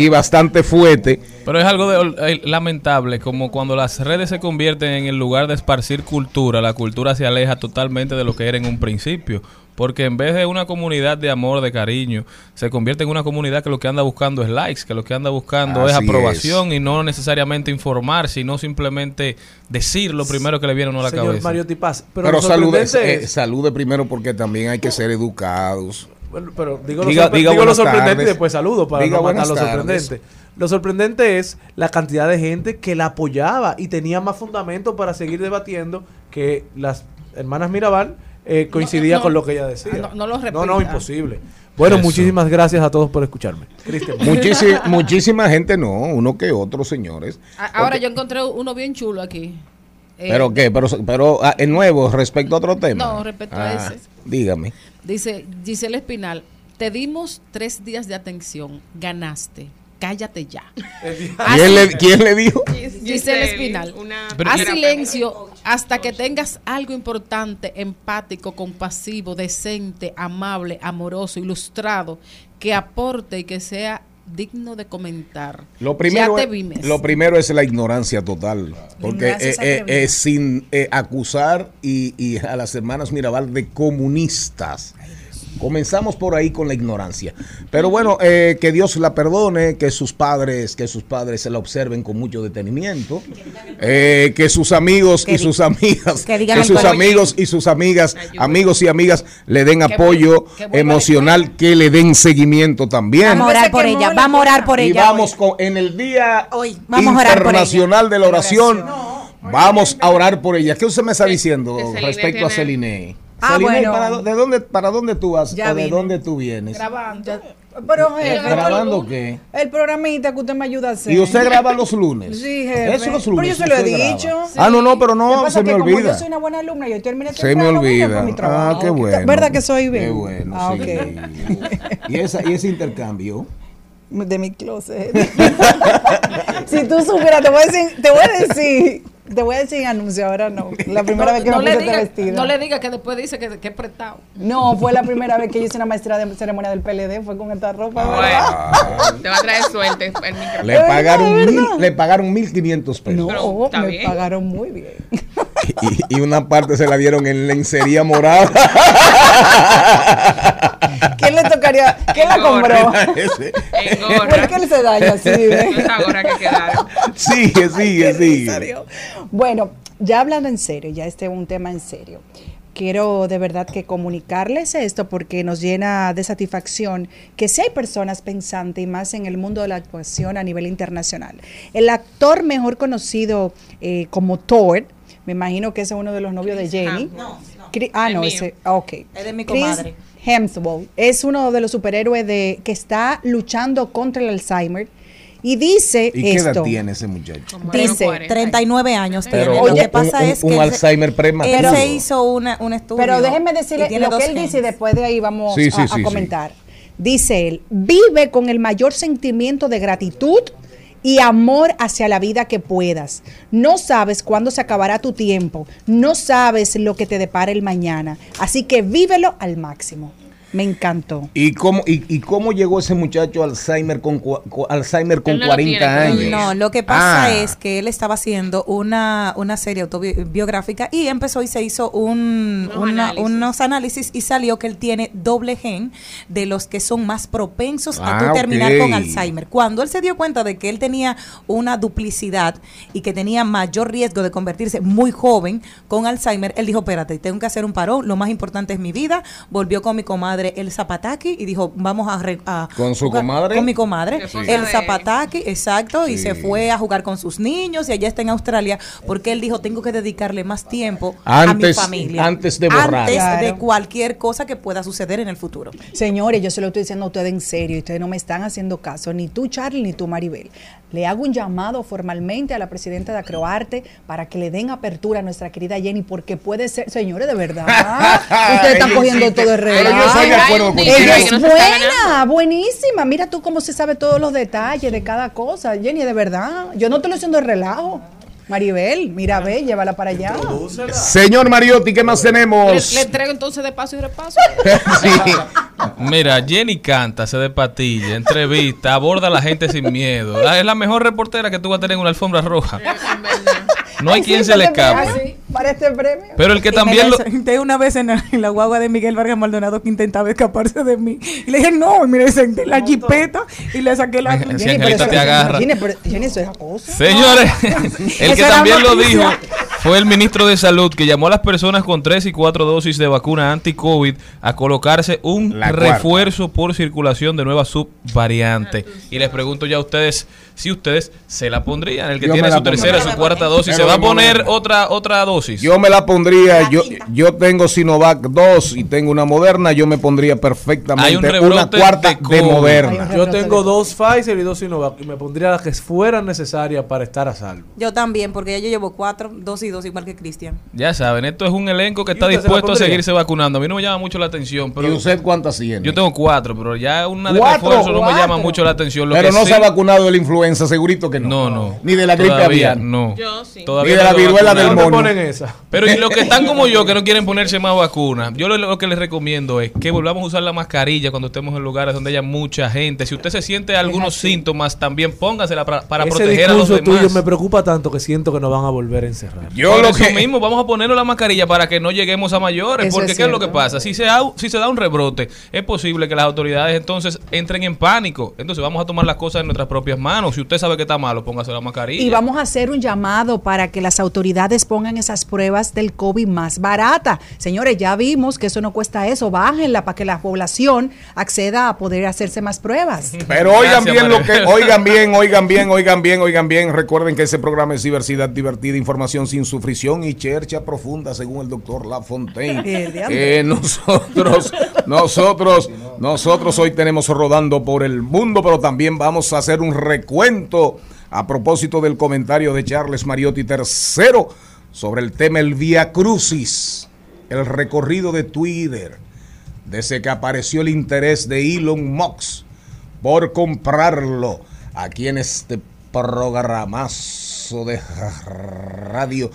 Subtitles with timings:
[0.00, 1.20] y bastante fuerte.
[1.44, 5.48] Pero es algo de- eh, lamentable, como cuando las redes se convierten en el lugar
[5.48, 9.42] de esparcir cultura, la cultura se aleja totalmente de lo que era en un principio.
[9.74, 13.64] Porque en vez de una comunidad de amor, de cariño, se convierte en una comunidad
[13.64, 16.78] que lo que anda buscando es likes, que lo que anda buscando es aprobación y
[16.80, 19.36] no necesariamente informar, sino simplemente
[19.70, 21.42] decir lo primero que le viene a la Señor cabeza.
[21.44, 22.04] Mario Tipaz.
[22.14, 26.08] Pero, Pero, salude, eh, salude primero porque también hay que ser educados.
[26.30, 28.24] Bueno, pero digo, Diga- lo, sorpre- diga digo lo sorprendente tardes.
[28.24, 29.70] y después saludo para Diga no matar lo tardes.
[30.06, 30.20] sorprendente.
[30.56, 35.14] Lo sorprendente es la cantidad de gente que la apoyaba y tenía más fundamento para
[35.14, 37.04] seguir debatiendo que las
[37.34, 39.22] hermanas Mirabal eh, coincidía no.
[39.22, 39.92] con lo que ella decía.
[39.94, 40.90] Ah, no- no lo No, no, repita.
[40.92, 41.40] imposible.
[41.76, 42.04] Bueno, Eso.
[42.04, 43.66] muchísimas gracias a todos por escucharme.
[44.20, 47.40] Muchísima, muchísima gente no, uno que otro, señores.
[47.58, 49.54] A- Ahora Porque- yo encontré uno bien chulo aquí.
[50.18, 50.70] Eh, ¿Pero qué?
[50.70, 53.04] Pero, pero ah, en nuevo, respecto a otro tema.
[53.04, 53.98] No, respecto a ese.
[54.24, 54.72] Dígame.
[55.02, 56.42] Dice Giselle Espinal,
[56.76, 59.68] te dimos tres días de atención, ganaste,
[60.02, 60.64] cállate ya.
[61.54, 62.64] ¿Quién le, quién le dijo?
[63.04, 63.94] Giselle Espinal,
[64.44, 72.18] haz silencio hasta que tengas algo importante, empático, compasivo, decente, amable, amoroso, ilustrado,
[72.58, 74.02] que aporte y que sea
[74.34, 75.62] digno de comentar.
[75.78, 76.84] Lo primero, ya te es, vimes.
[76.84, 78.74] lo primero es la ignorancia total.
[79.00, 83.68] Porque eh, es eh, eh, sin eh, acusar y, y a las hermanas Mirabal de
[83.68, 84.96] comunistas.
[85.58, 87.34] Comenzamos por ahí con la ignorancia.
[87.70, 91.58] Pero bueno, eh, que Dios la perdone, que sus padres, que sus padres se la
[91.58, 93.22] observen con mucho detenimiento,
[93.80, 97.46] eh, que sus amigos Que y sus amigas, que digan que el sus amigos y
[97.46, 101.90] sus amigas, amigos y amigas le den Que apoyo vuelva- que vuelva emocional, que le
[101.90, 103.38] den seguimiento también.
[103.38, 105.02] Vamos a orar por ella, vamos a orar por Y ella.
[105.04, 108.36] vamos con, en el día Hoy, vamos a orar por internacional de la ella.
[108.36, 108.84] oración.
[109.42, 110.76] Vamos a orar por ella.
[110.76, 113.16] ¿Qué usted me está diciendo respecto a tiene- Celine?
[113.44, 113.92] Ah, Celine, bueno.
[113.92, 115.96] ¿para, de dónde, ¿para dónde tú vas Ya o de vine.
[115.96, 116.78] dónde tú vienes?
[116.78, 117.40] Grabando.
[117.88, 119.40] Pero, Eh, jefe, ¿Grabando qué?
[119.52, 121.12] el programita que usted me ayuda a hacer.
[121.12, 122.38] ¿Y usted graba los lunes?
[122.40, 122.94] Sí, jefe.
[122.94, 123.58] Eso los Pero lunes.
[123.58, 124.28] yo se lo he dicho.
[124.56, 126.12] Ah, no, no, pero Lo que no, pasa se es me que como olvida.
[126.12, 128.08] yo soy una buena alumna, yo terminé Se me olvida.
[128.08, 128.76] para mi trabajo.
[128.76, 129.26] Ah, qué bueno.
[129.26, 130.04] ¿Verdad que soy bien?
[130.04, 131.16] Qué bueno, Ah, sí.
[132.08, 133.46] Y, esa, y ese intercambio.
[134.10, 135.10] De mi closet.
[136.66, 139.86] si tú supieras, te voy a decir, te voy a decir, te voy a decir
[139.86, 140.70] anuncio, ahora no.
[140.86, 142.36] La primera vez que no, me le puse este vestido.
[142.36, 144.18] no le diga que después dice que, que es prestado.
[144.34, 147.36] No, fue la primera vez que yo hice una maestría de ceremonia del PLD, fue
[147.38, 148.04] con esta ropa.
[148.04, 150.64] Bueno, te va a traer suerte el micrófono.
[150.64, 153.14] Le pagaron, mil, le pagaron 1.500 pesos.
[153.14, 154.04] No, Pero está me bien.
[154.04, 154.94] pagaron muy bien.
[156.08, 158.50] Y, y una parte se la dieron en lencería morada.
[161.18, 161.96] ¿Quién le tocaría?
[162.14, 162.92] ¿Quién la compró?
[163.16, 163.52] Ese.
[163.52, 165.30] ¿Por qué él se daña así?
[166.38, 166.86] quedaron.
[167.14, 168.76] Sigue, sigue, sigue.
[169.30, 172.20] Bueno, ya hablando en serio, ya este es un tema en serio.
[172.74, 178.22] Quiero de verdad que comunicarles esto porque nos llena de satisfacción que si hay personas
[178.22, 181.36] pensantes y más en el mundo de la actuación a nivel internacional.
[181.74, 184.86] El actor mejor conocido eh, como Thor,
[185.26, 187.10] me imagino que ese es uno de los novios de Jenny.
[187.14, 187.38] No,
[187.70, 188.28] Cri- Ah, Es no, mío.
[188.30, 188.92] ese, ah, ok.
[189.14, 189.94] Es de mi Chris comadre.
[190.24, 194.88] Hemsworth es uno de los superhéroes de, que está luchando contra el Alzheimer
[195.44, 196.62] y dice ¿Y qué edad esto.
[196.62, 197.58] tiene ese muchacho?
[197.72, 199.40] Dice, 39 años tiene.
[199.46, 201.58] Pero Lo un- que pasa un- es un que él se- Alzheimer prematuro.
[201.70, 202.98] Él se hizo una, un estudio.
[203.02, 205.80] Pero déjenme decirle tiene lo que él dice y después de ahí vamos Sí, sí,
[205.80, 206.02] a, a sí, sí.
[206.02, 206.52] comentar.
[206.98, 210.38] Dice él, vive con el mayor sentimiento de gratitud
[211.02, 213.22] y amor hacia la vida que puedas.
[213.50, 218.18] No sabes cuándo se acabará tu tiempo, no sabes lo que te depara el mañana,
[218.38, 220.12] así que vívelo al máximo.
[220.52, 221.30] Me encantó.
[221.34, 224.22] ¿Y cómo, y, y cómo llegó ese muchacho Alzheimer con,
[224.68, 226.30] Alzheimer con no lo 40 tiene años?
[226.30, 227.30] No, lo que pasa Ah.
[227.32, 232.68] es que él estaba haciendo una, una serie autobiográfica y empezó y se hizo un,
[232.70, 233.24] Unos una- análisis.
[233.24, 235.92] unos análisis y salió que él tiene doble gen
[236.28, 239.46] de los que son más propensos a tú Ah, terminar con Alzheimer.
[239.46, 242.56] Cuando él se dio cuenta de que él tenía una duplicidad
[242.92, 247.38] y que tenía mayor riesgo de convertirse muy joven con Alzheimer, él dijo, espérate, tengo
[247.38, 249.22] que hacer un parón, lo más importante es mi vida.
[249.50, 252.18] Volvió con mi comadre El Zapataki y dijo, vamos a...
[252.18, 253.56] re- a ¿Con su jugar- comadre?
[253.56, 254.22] Con mi comadre.
[254.46, 258.30] El Zapataki, exacto, y se fue a jugar con sus niños y allá está en
[258.30, 262.24] Australia porque él dijo, tengo que dedicarle más tiempo Antes- a mi familia.
[262.26, 263.08] antes de borrar.
[263.08, 265.70] Antes de cualquier cosa que pueda suceder en el futuro.
[265.92, 268.42] Señores, yo se lo estoy diciendo a ustedes en serio y ustedes no me están
[268.42, 270.50] haciendo caso, ni tú Charlie ni tú Maribel.
[270.92, 275.20] Le hago un llamado formalmente a la presidenta de Acroarte para que le den apertura
[275.20, 277.66] a nuestra querida Jenny porque puede ser, señores, de verdad.
[278.56, 280.18] ustedes están cogiendo todo el pero yo relajo.
[280.18, 283.04] soy de acuerdo que no buena, buenísima.
[283.04, 285.74] Mira tú cómo se sabe todos los detalles de cada cosa.
[285.76, 286.66] Jenny, de verdad.
[286.74, 288.00] Yo no te lo haciendo de relajo.
[288.48, 290.34] Maribel, mira, ve, llévala para allá.
[290.92, 292.92] Señor Mariotti, ¿qué más tenemos?
[292.92, 294.38] le entrego entonces de paso y repaso.
[295.00, 295.32] Sí.
[295.98, 300.40] Mira, Jenny canta, se de patilla, entrevista, aborda a la gente sin miedo.
[300.52, 302.80] Es la mejor reportera que tú vas a tener en una alfombra roja.
[304.02, 305.08] No hay Ay, quien sí, se le escape.
[305.20, 306.26] ay, Para este premio.
[306.36, 307.16] Pero el que Y también lo...
[307.16, 310.84] senté una vez en la, en la guagua de Miguel Vargas Maldonado que intentaba escaparse
[310.84, 311.18] de mí.
[311.46, 314.38] Y le dije, no, me senté en la jipeta y le saqué la...
[314.38, 315.58] Pero Angelita te agarra.
[316.78, 317.50] Señores,
[318.20, 319.22] el que también lo dijo
[319.82, 322.98] fue el ministro de Salud que llamó a las personas con tres y cuatro dosis
[322.98, 328.84] de vacuna anti-COVID a colocarse un refuerzo por circulación de nueva subvariante.
[329.10, 332.10] Y les pregunto ya a ustedes si ustedes se la pondrían.
[332.10, 334.88] El que Yo tiene su tercera, su cuarta dosis, Pero ¿se va a poner otra
[334.90, 335.60] otra dosis?
[335.60, 339.98] Yo me la pondría, yo, yo tengo Sinovac 2 y tengo una moderna, yo me
[339.98, 343.14] pondría perfectamente Hay un una cuarta de moderna.
[343.14, 347.04] Yo tengo dos Pfizer y dos Sinovac y me pondría las que fueran necesarias para
[347.04, 347.66] estar a salvo.
[347.76, 350.58] Yo también, porque ya yo llevo cuatro, dos y dos, igual que Cristian.
[350.72, 353.58] Ya saben, esto es un elenco que está se dispuesto a seguirse vacunando.
[353.58, 355.84] A mí no me llama mucho la atención, ¿Y pero usted cuántas tiene?
[355.84, 357.68] yo tengo cuatro, pero ya una de ¿Cuatro?
[357.70, 359.08] refuerzo no me llama mucho la atención.
[359.08, 361.28] Lo Pero que no sí- se ha vacunado de la influenza, segurito que no.
[361.28, 361.76] No, no.
[361.82, 362.78] Ni de la gripe Todavía aviar.
[362.78, 363.14] No.
[363.16, 363.64] Yo sí.
[363.64, 364.74] Todavía Ni de la viruela del vacunado.
[364.74, 364.96] ¿Dónde mono.
[364.96, 365.54] ponen esa?
[365.70, 368.58] Pero y los que están como yo, que no quieren ponerse más vacunas, yo lo,
[368.58, 371.94] lo que les recomiendo es que volvamos a usar la mascarilla cuando estemos en lugares
[371.94, 373.06] donde haya mucha gente.
[373.06, 376.84] Si usted se siente algunos síntomas, también póngasela para, para Ese proteger a los demás.
[376.84, 379.48] tuyo me preocupa tanto que siento que nos van a volver a encerrar.
[379.54, 382.32] Yo Por lo eso que mismo, vamos a ponernos la mascarilla para que no lleguemos
[382.32, 382.86] a mayores.
[382.88, 383.80] Eso porque es ¿qué es lo que pasa?
[383.80, 387.62] Si se, da, si se da un rebrote, es posible que las autoridades entonces entren
[387.62, 388.34] en pánico.
[388.38, 390.31] Entonces vamos a tomar las cosas en nuestras propias manos.
[390.32, 392.02] Si usted sabe que está malo, póngase la mascarilla.
[392.02, 396.26] Y vamos a hacer un llamado para que las autoridades pongan esas pruebas del COVID
[396.26, 397.20] más barata.
[397.38, 399.30] Señores, ya vimos que eso no cuesta eso.
[399.30, 403.12] Bájenla para que la población acceda a poder hacerse más pruebas.
[403.28, 406.72] Pero oigan Gracias, bien lo que, oigan bien, oigan bien, oigan bien, oigan bien.
[406.72, 411.48] Recuerden que ese programa es diversidad divertida, información sin sufrición y chercha profunda, según el
[411.48, 412.62] doctor Lafontaine.
[413.12, 414.52] Que nosotros,
[414.86, 419.74] nosotros, nosotros hoy tenemos rodando por el mundo, pero también vamos a hacer un
[420.22, 420.78] recuento
[421.10, 424.24] a propósito del comentario de Charles Mariotti III
[424.70, 426.88] sobre el tema el Via Crucis,
[427.28, 428.98] el recorrido de Twitter,
[429.64, 432.44] desde que apareció el interés de Elon Musk
[433.02, 434.42] por comprarlo
[434.74, 437.80] aquí en este programazo de
[438.24, 439.28] radio.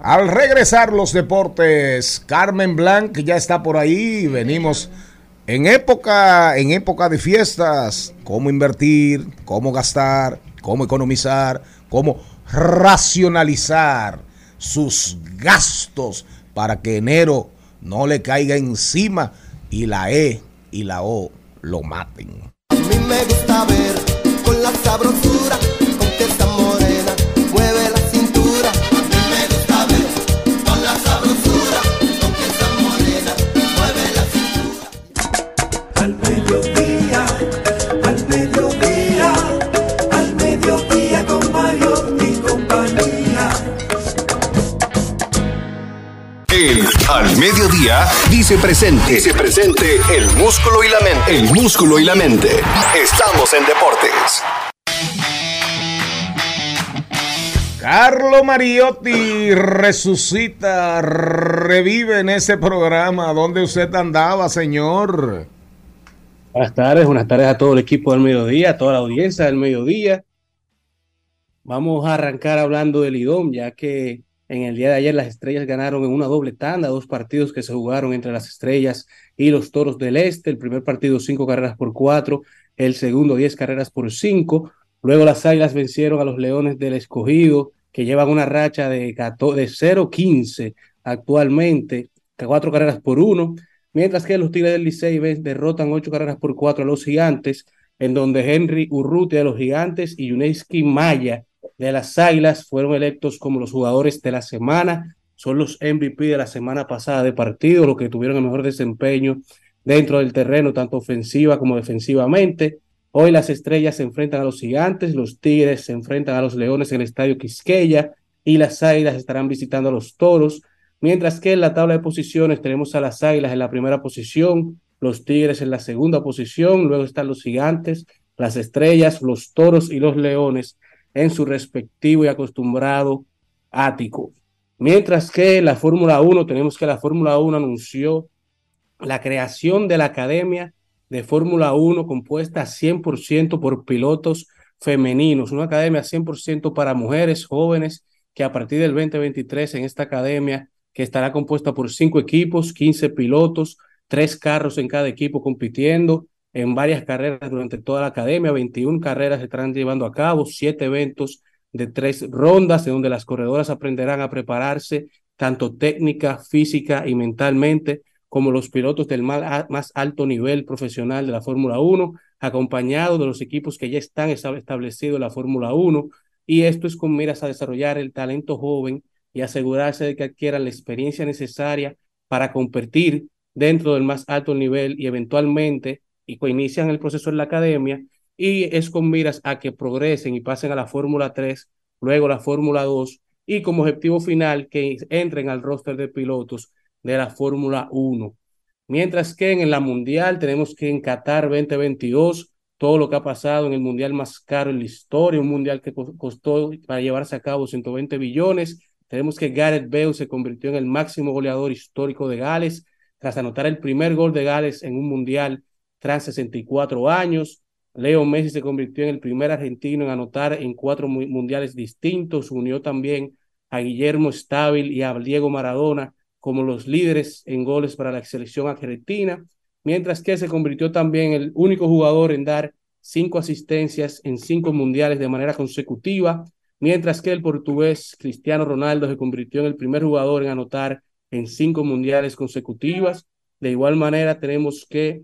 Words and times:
Al 0.00 0.28
regresar 0.28 0.92
los 0.92 1.12
deportes, 1.12 2.22
Carmen 2.24 2.76
Blanc 2.76 3.18
ya 3.18 3.34
está 3.34 3.64
por 3.64 3.76
ahí. 3.76 4.28
Venimos 4.28 4.88
en 5.48 5.66
época, 5.66 6.58
en 6.58 6.72
época 6.72 7.08
de 7.08 7.18
fiestas, 7.18 8.12
cómo 8.22 8.50
invertir, 8.50 9.26
cómo 9.46 9.72
gastar, 9.72 10.38
cómo 10.60 10.84
economizar, 10.84 11.62
cómo 11.88 12.22
racionalizar 12.52 14.20
sus 14.58 15.16
gastos 15.36 16.26
para 16.52 16.82
que 16.82 16.98
enero 16.98 17.48
no 17.80 18.06
le 18.06 18.20
caiga 18.20 18.56
encima 18.56 19.32
y 19.70 19.86
la 19.86 20.12
E 20.12 20.42
y 20.70 20.84
la 20.84 21.02
O 21.02 21.32
lo 21.62 21.82
maten. 21.82 22.52
A 22.68 22.74
mí 22.74 22.98
me 23.08 23.24
gusta 23.24 23.64
ver 23.64 23.94
con 24.44 24.62
la 24.62 24.70
Al 47.08 47.24
Mediodía 47.38 48.04
dice 48.30 48.58
presente. 48.58 49.14
Dice 49.14 49.32
presente 49.32 49.96
el 50.14 50.26
músculo 50.36 50.84
y 50.84 50.90
la 50.90 51.00
mente. 51.00 51.38
El 51.38 51.44
músculo 51.54 51.98
y 51.98 52.04
la 52.04 52.14
mente. 52.14 52.48
Estamos 53.02 53.54
en 53.54 53.64
deportes. 53.64 54.42
Carlo 57.80 58.44
Mariotti 58.44 59.54
resucita, 59.54 61.00
revive 61.00 62.20
en 62.20 62.28
ese 62.28 62.58
programa 62.58 63.32
donde 63.32 63.62
usted 63.62 63.94
andaba, 63.94 64.50
señor. 64.50 65.46
Buenas 66.52 66.74
tardes, 66.74 67.06
buenas 67.06 67.26
tardes 67.26 67.46
a 67.46 67.56
todo 67.56 67.72
el 67.72 67.78
equipo 67.78 68.12
del 68.12 68.20
mediodía, 68.20 68.72
a 68.72 68.76
toda 68.76 68.92
la 68.92 68.98
audiencia 68.98 69.46
del 69.46 69.56
mediodía. 69.56 70.24
Vamos 71.64 72.06
a 72.06 72.14
arrancar 72.14 72.58
hablando 72.58 73.00
del 73.00 73.16
IDOM, 73.16 73.50
ya 73.54 73.70
que 73.70 74.27
en 74.48 74.62
el 74.62 74.76
día 74.76 74.88
de 74.88 74.94
ayer 74.94 75.14
las 75.14 75.26
estrellas 75.26 75.66
ganaron 75.66 76.04
en 76.04 76.10
una 76.10 76.26
doble 76.26 76.52
tanda, 76.52 76.88
dos 76.88 77.06
partidos 77.06 77.52
que 77.52 77.62
se 77.62 77.74
jugaron 77.74 78.14
entre 78.14 78.32
las 78.32 78.48
estrellas 78.48 79.06
y 79.36 79.50
los 79.50 79.70
toros 79.70 79.98
del 79.98 80.16
este. 80.16 80.50
El 80.50 80.58
primer 80.58 80.82
partido, 80.82 81.20
cinco 81.20 81.46
carreras 81.46 81.76
por 81.76 81.92
cuatro, 81.92 82.42
el 82.76 82.94
segundo, 82.94 83.36
diez 83.36 83.56
carreras 83.56 83.90
por 83.90 84.10
cinco. 84.10 84.72
Luego 85.02 85.24
las 85.24 85.44
águilas 85.46 85.74
vencieron 85.74 86.20
a 86.20 86.24
los 86.24 86.38
leones 86.38 86.78
del 86.78 86.94
escogido, 86.94 87.72
que 87.92 88.04
llevan 88.04 88.28
una 88.30 88.46
racha 88.46 88.88
de, 88.88 89.14
14 89.14 89.60
de 89.60 89.68
0-15 89.68 90.74
actualmente, 91.04 92.10
cuatro 92.36 92.72
carreras 92.72 93.00
por 93.00 93.18
uno. 93.18 93.54
Mientras 93.92 94.24
que 94.24 94.38
los 94.38 94.50
Tigres 94.50 94.72
del 94.72 94.84
Licey 94.84 95.18
derrotan 95.18 95.92
ocho 95.92 96.10
carreras 96.10 96.36
por 96.36 96.54
cuatro 96.54 96.84
a 96.84 96.86
los 96.86 97.04
Gigantes, 97.04 97.66
en 97.98 98.14
donde 98.14 98.54
Henry 98.54 98.88
Urrutia 98.90 99.40
de 99.40 99.44
los 99.44 99.58
Gigantes 99.58 100.14
y 100.18 100.28
Yuneski 100.28 100.84
Maya 100.84 101.44
de 101.76 101.92
las 101.92 102.18
Águilas 102.18 102.66
fueron 102.66 102.94
electos 102.94 103.38
como 103.38 103.60
los 103.60 103.72
jugadores 103.72 104.22
de 104.22 104.30
la 104.30 104.42
semana. 104.42 105.16
Son 105.34 105.58
los 105.58 105.78
MVP 105.80 106.26
de 106.26 106.38
la 106.38 106.46
semana 106.46 106.86
pasada 106.86 107.22
de 107.22 107.32
partido, 107.32 107.86
los 107.86 107.96
que 107.96 108.08
tuvieron 108.08 108.38
el 108.38 108.44
mejor 108.44 108.62
desempeño 108.62 109.40
dentro 109.84 110.18
del 110.18 110.32
terreno, 110.32 110.72
tanto 110.72 110.96
ofensiva 110.96 111.58
como 111.58 111.76
defensivamente. 111.76 112.78
Hoy 113.10 113.30
las 113.30 113.50
estrellas 113.50 113.96
se 113.96 114.02
enfrentan 114.02 114.40
a 114.40 114.44
los 114.44 114.60
gigantes, 114.60 115.14
los 115.14 115.40
tigres 115.40 115.84
se 115.84 115.92
enfrentan 115.92 116.36
a 116.36 116.42
los 116.42 116.54
leones 116.54 116.92
en 116.92 117.00
el 117.00 117.06
estadio 117.06 117.38
Quisqueya 117.38 118.12
y 118.44 118.58
las 118.58 118.82
águilas 118.82 119.16
estarán 119.16 119.48
visitando 119.48 119.88
a 119.88 119.92
los 119.92 120.16
toros. 120.16 120.62
Mientras 121.00 121.40
que 121.40 121.52
en 121.52 121.60
la 121.60 121.74
tabla 121.74 121.94
de 121.94 122.00
posiciones 122.00 122.60
tenemos 122.60 122.94
a 122.94 123.00
las 123.00 123.22
águilas 123.22 123.52
en 123.52 123.60
la 123.60 123.70
primera 123.70 124.02
posición, 124.02 124.80
los 125.00 125.24
tigres 125.24 125.62
en 125.62 125.70
la 125.70 125.78
segunda 125.78 126.22
posición, 126.22 126.84
luego 126.84 127.04
están 127.04 127.28
los 127.28 127.42
gigantes, 127.42 128.06
las 128.36 128.56
estrellas, 128.56 129.22
los 129.22 129.52
toros 129.52 129.90
y 129.90 130.00
los 130.00 130.16
leones 130.16 130.78
en 131.22 131.30
su 131.30 131.44
respectivo 131.44 132.24
y 132.24 132.28
acostumbrado 132.28 133.24
ático. 133.70 134.32
Mientras 134.78 135.30
que 135.30 135.60
la 135.60 135.74
Fórmula 135.74 136.20
1 136.20 136.46
tenemos 136.46 136.78
que 136.78 136.86
la 136.86 136.98
Fórmula 136.98 137.38
1 137.38 137.56
anunció 137.56 138.28
la 139.00 139.20
creación 139.20 139.88
de 139.88 139.98
la 139.98 140.06
Academia 140.06 140.74
de 141.08 141.24
Fórmula 141.24 141.72
1 141.72 142.06
compuesta 142.06 142.66
100% 142.66 143.60
por 143.60 143.84
pilotos 143.84 144.46
femeninos, 144.80 145.50
una 145.50 145.64
academia 145.64 146.02
100% 146.02 146.72
para 146.74 146.94
mujeres 146.94 147.46
jóvenes 147.46 148.04
que 148.34 148.44
a 148.44 148.52
partir 148.52 148.78
del 148.78 148.94
2023 148.94 149.74
en 149.74 149.84
esta 149.84 150.04
academia 150.04 150.68
que 150.92 151.02
estará 151.02 151.32
compuesta 151.32 151.74
por 151.74 151.90
cinco 151.90 152.20
equipos, 152.20 152.72
15 152.72 153.10
pilotos, 153.10 153.78
tres 154.06 154.36
carros 154.36 154.78
en 154.78 154.86
cada 154.86 155.08
equipo 155.08 155.42
compitiendo 155.42 156.26
en 156.52 156.74
varias 156.74 157.04
carreras 157.04 157.50
durante 157.50 157.78
toda 157.78 158.00
la 158.00 158.06
academia, 158.08 158.52
21 158.52 159.00
carreras 159.00 159.38
se 159.38 159.44
estarán 159.44 159.74
llevando 159.74 160.06
a 160.06 160.12
cabo, 160.12 160.46
siete 160.46 160.86
eventos 160.86 161.42
de 161.72 161.86
tres 161.86 162.26
rondas 162.30 162.86
en 162.86 162.94
donde 162.94 163.10
las 163.10 163.24
corredoras 163.24 163.70
aprenderán 163.70 164.20
a 164.20 164.30
prepararse 164.30 165.06
tanto 165.36 165.74
técnica, 165.76 166.38
física 166.38 167.06
y 167.06 167.14
mentalmente 167.14 168.02
como 168.28 168.50
los 168.50 168.68
pilotos 168.70 169.06
del 169.06 169.22
más 169.22 169.92
alto 169.94 170.26
nivel 170.26 170.64
profesional 170.64 171.26
de 171.26 171.32
la 171.32 171.40
Fórmula 171.40 171.80
1, 171.80 172.12
acompañados 172.40 173.18
de 173.18 173.26
los 173.26 173.40
equipos 173.40 173.78
que 173.78 173.90
ya 173.90 173.98
están 173.98 174.30
esta- 174.30 174.56
establecidos 174.56 175.16
en 175.16 175.22
la 175.22 175.30
Fórmula 175.30 175.72
1. 175.72 176.08
Y 176.46 176.62
esto 176.62 176.86
es 176.86 176.96
con 176.96 177.14
miras 177.14 177.42
a 177.42 177.46
desarrollar 177.46 177.98
el 177.98 178.12
talento 178.12 178.58
joven 178.58 179.02
y 179.32 179.42
asegurarse 179.42 180.04
de 180.04 180.16
que 180.16 180.24
adquieran 180.24 180.64
la 180.64 180.70
experiencia 180.70 181.24
necesaria 181.24 181.96
para 182.28 182.52
competir 182.52 183.28
dentro 183.54 183.94
del 183.94 184.02
más 184.02 184.24
alto 184.28 184.54
nivel 184.54 184.98
y 185.00 185.06
eventualmente 185.06 186.02
y 186.28 186.38
inician 186.48 186.90
el 186.90 186.98
proceso 187.00 187.30
en 187.30 187.38
la 187.38 187.44
academia 187.44 188.04
y 188.36 188.64
es 188.76 188.90
con 188.90 189.10
miras 189.10 189.40
a 189.44 189.58
que 189.58 189.72
progresen 189.72 190.34
y 190.34 190.40
pasen 190.40 190.72
a 190.72 190.76
la 190.76 190.86
Fórmula 190.86 191.32
3, 191.34 191.68
luego 192.00 192.28
la 192.28 192.38
Fórmula 192.38 192.84
2 192.84 193.20
y 193.46 193.62
como 193.62 193.82
objetivo 193.82 194.20
final 194.20 194.68
que 194.68 194.96
entren 195.10 195.48
al 195.48 195.62
roster 195.62 195.96
de 195.96 196.08
pilotos 196.08 196.72
de 197.02 197.16
la 197.16 197.30
Fórmula 197.30 197.88
1. 197.90 198.36
Mientras 198.86 199.34
que 199.34 199.52
en 199.52 199.70
la 199.70 199.80
Mundial 199.80 200.38
tenemos 200.38 200.74
que 200.74 200.88
en 200.88 201.00
Qatar 201.00 201.48
2022 201.48 202.52
todo 202.78 202.96
lo 202.98 203.10
que 203.10 203.16
ha 203.16 203.22
pasado 203.22 203.66
en 203.66 203.72
el 203.72 203.80
Mundial 203.80 204.12
más 204.14 204.38
caro 204.40 204.70
en 204.70 204.78
la 204.78 204.84
historia, 204.84 205.40
un 205.40 205.48
Mundial 205.48 205.80
que 205.82 205.92
co- 205.92 206.16
costó 206.16 206.70
para 206.86 207.00
llevarse 207.00 207.34
a 207.36 207.40
cabo 207.40 207.66
120 207.66 208.18
billones. 208.18 208.80
Tenemos 209.08 209.36
que 209.36 209.48
Gareth 209.50 209.90
Bale 209.90 210.14
se 210.14 210.28
convirtió 210.28 210.70
en 210.70 210.76
el 210.76 210.86
máximo 210.86 211.32
goleador 211.32 211.72
histórico 211.72 212.28
de 212.28 212.36
Gales 212.36 212.84
tras 213.18 213.36
anotar 213.36 213.66
el 213.66 213.78
primer 213.78 214.14
gol 214.14 214.32
de 214.32 214.44
Gales 214.44 214.82
en 214.82 214.96
un 214.96 215.08
Mundial 215.08 215.64
tras 215.98 216.24
64 216.24 217.08
años. 217.08 217.62
Leo 217.94 218.24
Messi 218.24 218.50
se 218.50 218.60
convirtió 218.60 219.04
en 219.04 219.10
el 219.10 219.20
primer 219.20 219.50
argentino 219.50 220.04
en 220.04 220.10
anotar 220.10 220.52
en 220.52 220.74
cuatro 220.74 221.08
mu- 221.08 221.26
mundiales 221.26 221.74
distintos. 221.74 222.50
Unió 222.50 222.80
también 222.82 223.36
a 223.70 223.80
Guillermo 223.80 224.32
Stabil 224.32 224.92
y 224.92 225.02
a 225.02 225.14
Diego 225.18 225.50
Maradona 225.50 226.14
como 226.40 226.62
los 226.62 226.86
líderes 226.86 227.42
en 227.46 227.64
goles 227.64 227.96
para 227.96 228.12
la 228.12 228.24
selección 228.24 228.68
argentina, 228.68 229.44
mientras 229.84 230.22
que 230.22 230.36
se 230.36 230.48
convirtió 230.48 230.92
también 230.92 231.32
en 231.32 231.42
el 231.42 231.52
único 231.54 231.88
jugador 231.88 232.32
en 232.32 232.44
dar 232.44 232.74
cinco 233.00 233.38
asistencias 233.38 234.20
en 234.24 234.38
cinco 234.38 234.72
mundiales 234.72 235.18
de 235.18 235.28
manera 235.28 235.54
consecutiva, 235.54 236.44
mientras 236.80 237.22
que 237.22 237.32
el 237.32 237.42
portugués 237.42 238.16
Cristiano 238.18 238.64
Ronaldo 238.64 239.08
se 239.08 239.16
convirtió 239.16 239.60
en 239.60 239.66
el 239.66 239.76
primer 239.76 240.02
jugador 240.04 240.44
en 240.44 240.50
anotar 240.50 241.02
en 241.30 241.46
cinco 241.46 241.84
mundiales 241.84 242.36
consecutivas. 242.36 243.26
De 243.60 243.70
igual 243.70 243.96
manera, 243.96 244.38
tenemos 244.40 244.86
que 244.88 245.22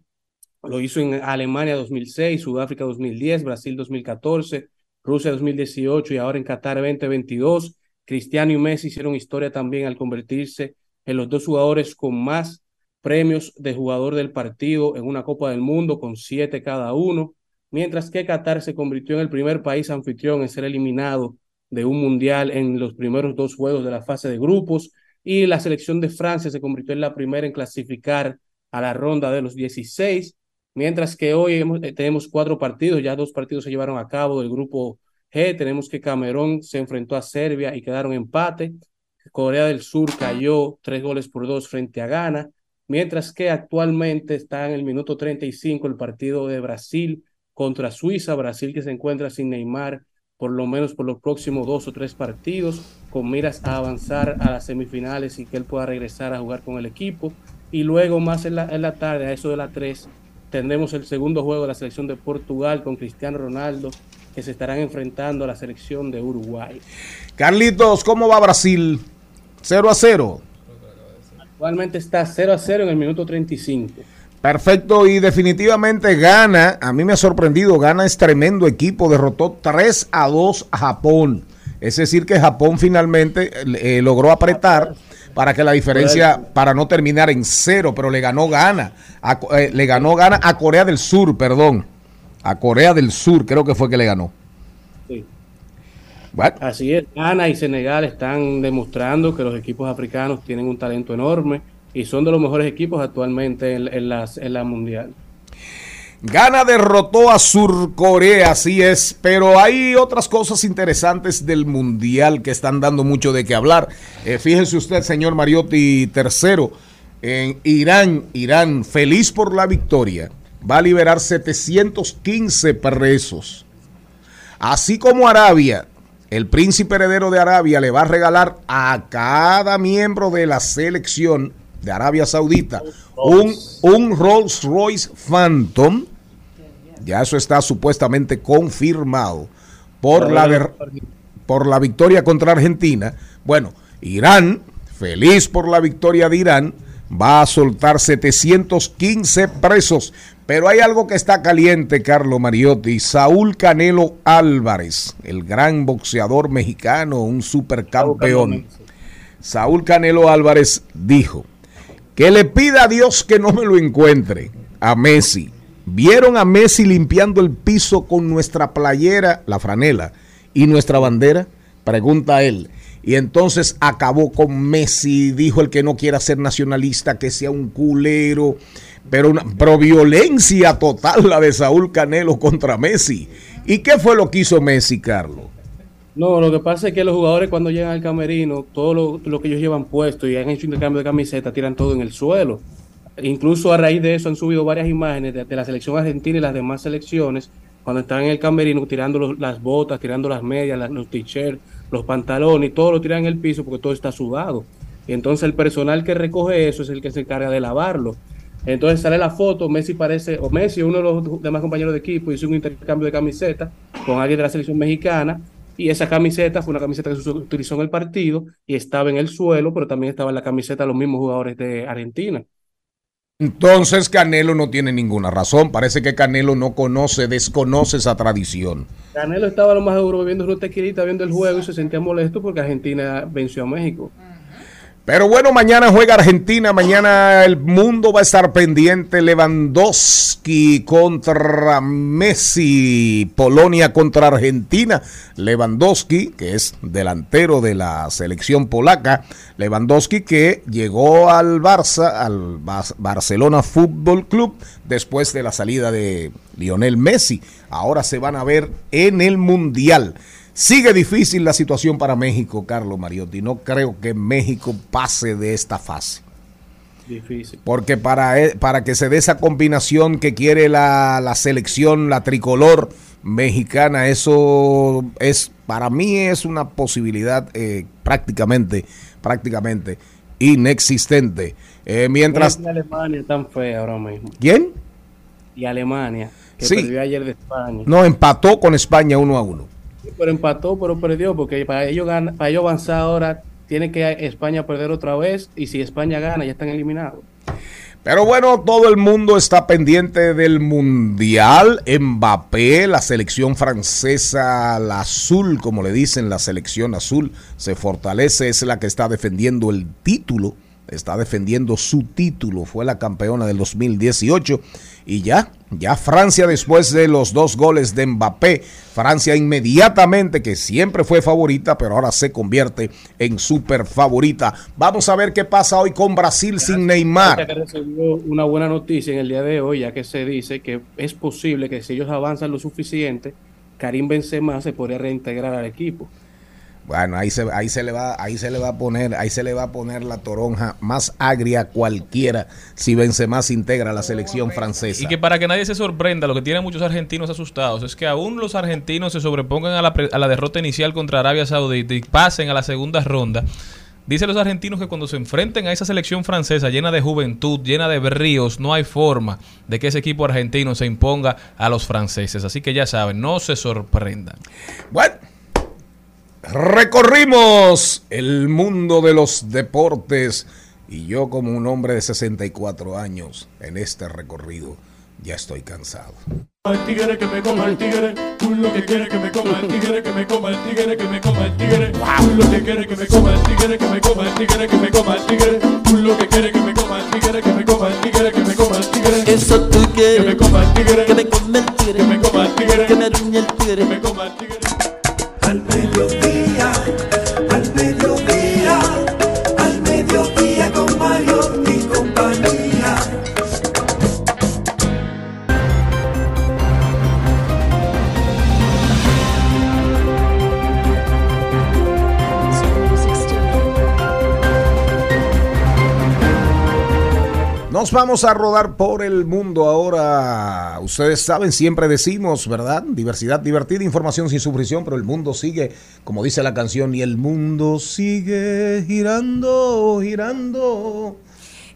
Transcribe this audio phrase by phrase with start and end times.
[0.68, 4.68] lo hizo en Alemania 2006, Sudáfrica 2010, Brasil 2014,
[5.02, 7.76] Rusia 2018 y ahora en Qatar 2022.
[8.04, 12.64] Cristiano y Messi hicieron historia también al convertirse en los dos jugadores con más
[13.00, 17.34] premios de jugador del partido en una Copa del Mundo, con siete cada uno,
[17.70, 21.36] mientras que Qatar se convirtió en el primer país anfitrión en ser eliminado
[21.70, 24.90] de un mundial en los primeros dos juegos de la fase de grupos
[25.22, 28.38] y la selección de Francia se convirtió en la primera en clasificar
[28.70, 30.36] a la ronda de los 16,
[30.74, 34.50] mientras que hoy eh, tenemos cuatro partidos, ya dos partidos se llevaron a cabo del
[34.50, 34.98] grupo
[35.32, 38.74] G, tenemos que Camerún se enfrentó a Serbia y quedaron empate,
[39.32, 42.50] Corea del Sur cayó tres goles por dos frente a Ghana,
[42.88, 48.74] mientras que actualmente está en el minuto 35 el partido de Brasil contra Suiza, Brasil
[48.74, 50.02] que se encuentra sin Neymar
[50.36, 54.50] por lo menos por los próximos dos o tres partidos, con miras a avanzar a
[54.50, 57.32] las semifinales y que él pueda regresar a jugar con el equipo.
[57.70, 60.08] Y luego más en la, en la tarde, a eso de las 3,
[60.54, 63.90] tendremos el segundo juego de la selección de Portugal con Cristiano Ronaldo,
[64.36, 66.80] que se estarán enfrentando a la selección de Uruguay.
[67.34, 69.00] Carlitos, ¿cómo va Brasil?
[69.62, 70.40] 0 a 0.
[71.40, 73.94] Actualmente está 0 a 0 en el minuto 35.
[74.40, 76.78] Perfecto, y definitivamente gana.
[76.80, 77.76] A mí me ha sorprendido.
[77.80, 79.10] Gana es tremendo equipo.
[79.10, 81.42] Derrotó 3 a 2 a Japón.
[81.80, 84.94] Es decir, que Japón finalmente eh, logró apretar
[85.34, 88.92] para que la diferencia, para no terminar en cero, pero le ganó gana.
[89.20, 91.84] A eh, le ganó gana a Corea del Sur, perdón.
[92.42, 94.30] A Corea del Sur, creo que fue que le ganó.
[95.08, 95.24] Sí.
[96.32, 101.12] Bueno, Así es, Ghana y Senegal están demostrando que los equipos africanos tienen un talento
[101.14, 105.12] enorme y son de los mejores equipos actualmente en, en las, en la mundial.
[106.26, 112.80] Ghana derrotó a Surcorea, así es, pero hay otras cosas interesantes del Mundial que están
[112.80, 113.88] dando mucho de qué hablar.
[114.24, 116.72] Eh, fíjese usted, señor Mariotti, tercero,
[117.20, 120.30] en Irán, Irán, feliz por la victoria,
[120.68, 123.66] va a liberar 715 presos.
[124.58, 125.88] Así como Arabia,
[126.30, 131.52] el príncipe heredero de Arabia le va a regalar a cada miembro de la selección
[131.82, 132.82] de Arabia Saudita
[133.16, 136.06] un, un Rolls Royce Phantom.
[137.04, 139.48] Ya eso está supuestamente confirmado
[140.00, 140.70] por la,
[141.46, 143.14] por la victoria contra Argentina.
[143.44, 144.62] Bueno, Irán,
[144.98, 146.74] feliz por la victoria de Irán,
[147.10, 150.12] va a soltar 715 presos.
[150.46, 153.00] Pero hay algo que está caliente, Carlo Mariotti.
[153.00, 158.66] Saúl Canelo Álvarez, el gran boxeador mexicano, un supercampeón.
[159.40, 161.46] Saúl Canelo Álvarez dijo
[162.14, 165.53] que le pida a Dios que no me lo encuentre a Messi.
[165.86, 170.12] ¿Vieron a Messi limpiando el piso con nuestra playera, la franela,
[170.54, 171.46] y nuestra bandera?
[171.84, 172.70] Pregunta él.
[173.02, 177.68] Y entonces acabó con Messi, dijo el que no quiera ser nacionalista, que sea un
[177.68, 178.56] culero,
[179.10, 183.28] pero, una, pero violencia total la de Saúl Canelo contra Messi.
[183.66, 185.46] ¿Y qué fue lo que hizo Messi, Carlos?
[186.14, 189.40] No, lo que pasa es que los jugadores cuando llegan al camerino, todo lo, lo
[189.40, 192.60] que ellos llevan puesto y han hecho intercambio de camiseta, tiran todo en el suelo.
[193.22, 196.54] Incluso a raíz de eso han subido varias imágenes de, la selección argentina y las
[196.54, 197.50] demás selecciones
[197.84, 202.70] cuando están en el camerino tirando las botas, tirando las medias, los t-shirts, los pantalones,
[202.70, 204.64] y todo lo tiran en el piso porque todo está sudado.
[205.06, 208.16] Y entonces el personal que recoge eso es el que se encarga de lavarlo.
[208.66, 212.32] Entonces sale la foto, Messi parece, o Messi, uno de los demás compañeros de equipo,
[212.32, 213.70] hizo un intercambio de camiseta
[214.06, 215.40] con alguien de la selección mexicana
[215.76, 219.18] y esa camiseta fue una camiseta que se utilizó en el partido y estaba en
[219.18, 222.42] el suelo, pero también estaba en la camiseta de los mismos jugadores de Argentina.
[223.40, 225.72] Entonces Canelo no tiene ninguna razón.
[225.72, 228.86] Parece que Canelo no conoce, desconoce esa tradición.
[229.12, 232.40] Canelo estaba lo más seguro bebiendo una tequilita, viendo el juego y se sentía molesto
[232.40, 234.12] porque Argentina venció a México.
[235.04, 239.20] Pero bueno, mañana juega Argentina, mañana el mundo va a estar pendiente.
[239.20, 245.02] Lewandowski contra Messi, Polonia contra Argentina.
[245.36, 249.24] Lewandowski, que es delantero de la selección polaca,
[249.58, 252.60] Lewandowski que llegó al Barça, al
[252.96, 254.54] Barcelona Fútbol Club,
[254.88, 257.42] después de la salida de Lionel Messi.
[257.68, 260.14] Ahora se van a ver en el Mundial.
[260.54, 263.42] Sigue difícil la situación para México, Carlos Mariotti.
[263.42, 266.22] No creo que México pase de esta fase.
[267.08, 267.58] Difícil.
[267.64, 272.22] Porque para, e- para que se dé esa combinación que quiere la, la selección, la
[272.22, 272.88] tricolor
[273.24, 278.84] mexicana, eso es, para mí es una posibilidad eh, prácticamente,
[279.20, 279.98] prácticamente
[280.38, 281.54] inexistente.
[281.84, 284.30] Eh, mientras, Y Alemania tan fea ahora mismo.
[284.40, 284.68] ¿quién?
[285.56, 286.76] Y Alemania, que Sí.
[286.76, 287.82] perdió ayer de España.
[287.86, 289.68] No, empató con España uno a uno.
[290.16, 294.90] Pero empató, pero perdió, porque para ellos, para ellos avanzar ahora tiene que España perder
[294.90, 297.20] otra vez y si España gana ya están eliminados.
[298.04, 301.80] Pero bueno, todo el mundo está pendiente del Mundial.
[301.86, 308.60] Mbappé, la selección francesa, la azul, como le dicen, la selección azul, se fortalece, es
[308.60, 310.54] la que está defendiendo el título
[310.88, 314.60] está defendiendo su título, fue la campeona del 2018
[315.06, 318.62] y ya, ya Francia después de los dos goles de Mbappé,
[318.94, 324.54] Francia inmediatamente que siempre fue favorita, pero ahora se convierte en super favorita.
[324.76, 327.46] Vamos a ver qué pasa hoy con Brasil sin Neymar.
[328.26, 331.68] Una buena noticia en el día de hoy, ya que se dice que es posible
[331.68, 333.34] que si ellos avanzan lo suficiente,
[333.78, 336.08] Karim Benzema se podría reintegrar al equipo.
[336.86, 339.42] Bueno, ahí se, ahí se le va, ahí se le va a poner, ahí se
[339.42, 344.02] le va a poner la toronja más agria cualquiera si Benzema se integra a la
[344.02, 345.02] selección francesa.
[345.02, 348.06] Y que para que nadie se sorprenda, lo que tienen muchos argentinos asustados es que
[348.06, 352.00] aún los argentinos se sobrepongan a la, a la derrota inicial contra Arabia Saudita y
[352.00, 353.44] pasen a la segunda ronda.
[354.06, 357.88] Dicen los argentinos que cuando se enfrenten a esa selección francesa llena de juventud, llena
[357.88, 362.44] de bríos, no hay forma de que ese equipo argentino se imponga a los franceses.
[362.44, 364.36] Así que ya saben, no se sorprendan.
[364.90, 365.14] Bueno,
[366.52, 370.46] recorrimos el mundo de los deportes
[370.88, 374.76] y yo como un hombre de 64 años en este recorrido
[375.22, 376.12] ya estoy cansado.
[376.64, 379.68] El tigre que me coma el tigre, tú lo que quiere que me coma el
[379.68, 382.86] tigre, que me coma el tigre, que me coma el tigre, tú lo que quiere
[382.86, 385.60] que me coma el tigre, que me coma el tigre, que me coma el tigre,
[385.84, 388.40] tú lo que quiere que me coma el tigre, que me coma el tigre, que
[388.40, 389.34] me coma el tigre.
[389.34, 390.20] Eso tú quieres.
[390.20, 392.86] Que me coma el tigre, que me coma el tigre, que me coma el tigre,
[392.86, 394.58] que me ruñe el tigre, que me coma el tigre.
[395.42, 396.33] Al mediodía,
[417.84, 420.80] Nos vamos a rodar por el mundo ahora.
[420.80, 422.82] Ustedes saben, siempre decimos, ¿verdad?
[422.82, 425.70] Diversidad divertida, información sin sufrición, pero el mundo sigue,
[426.02, 431.18] como dice la canción, y el mundo sigue girando, girando.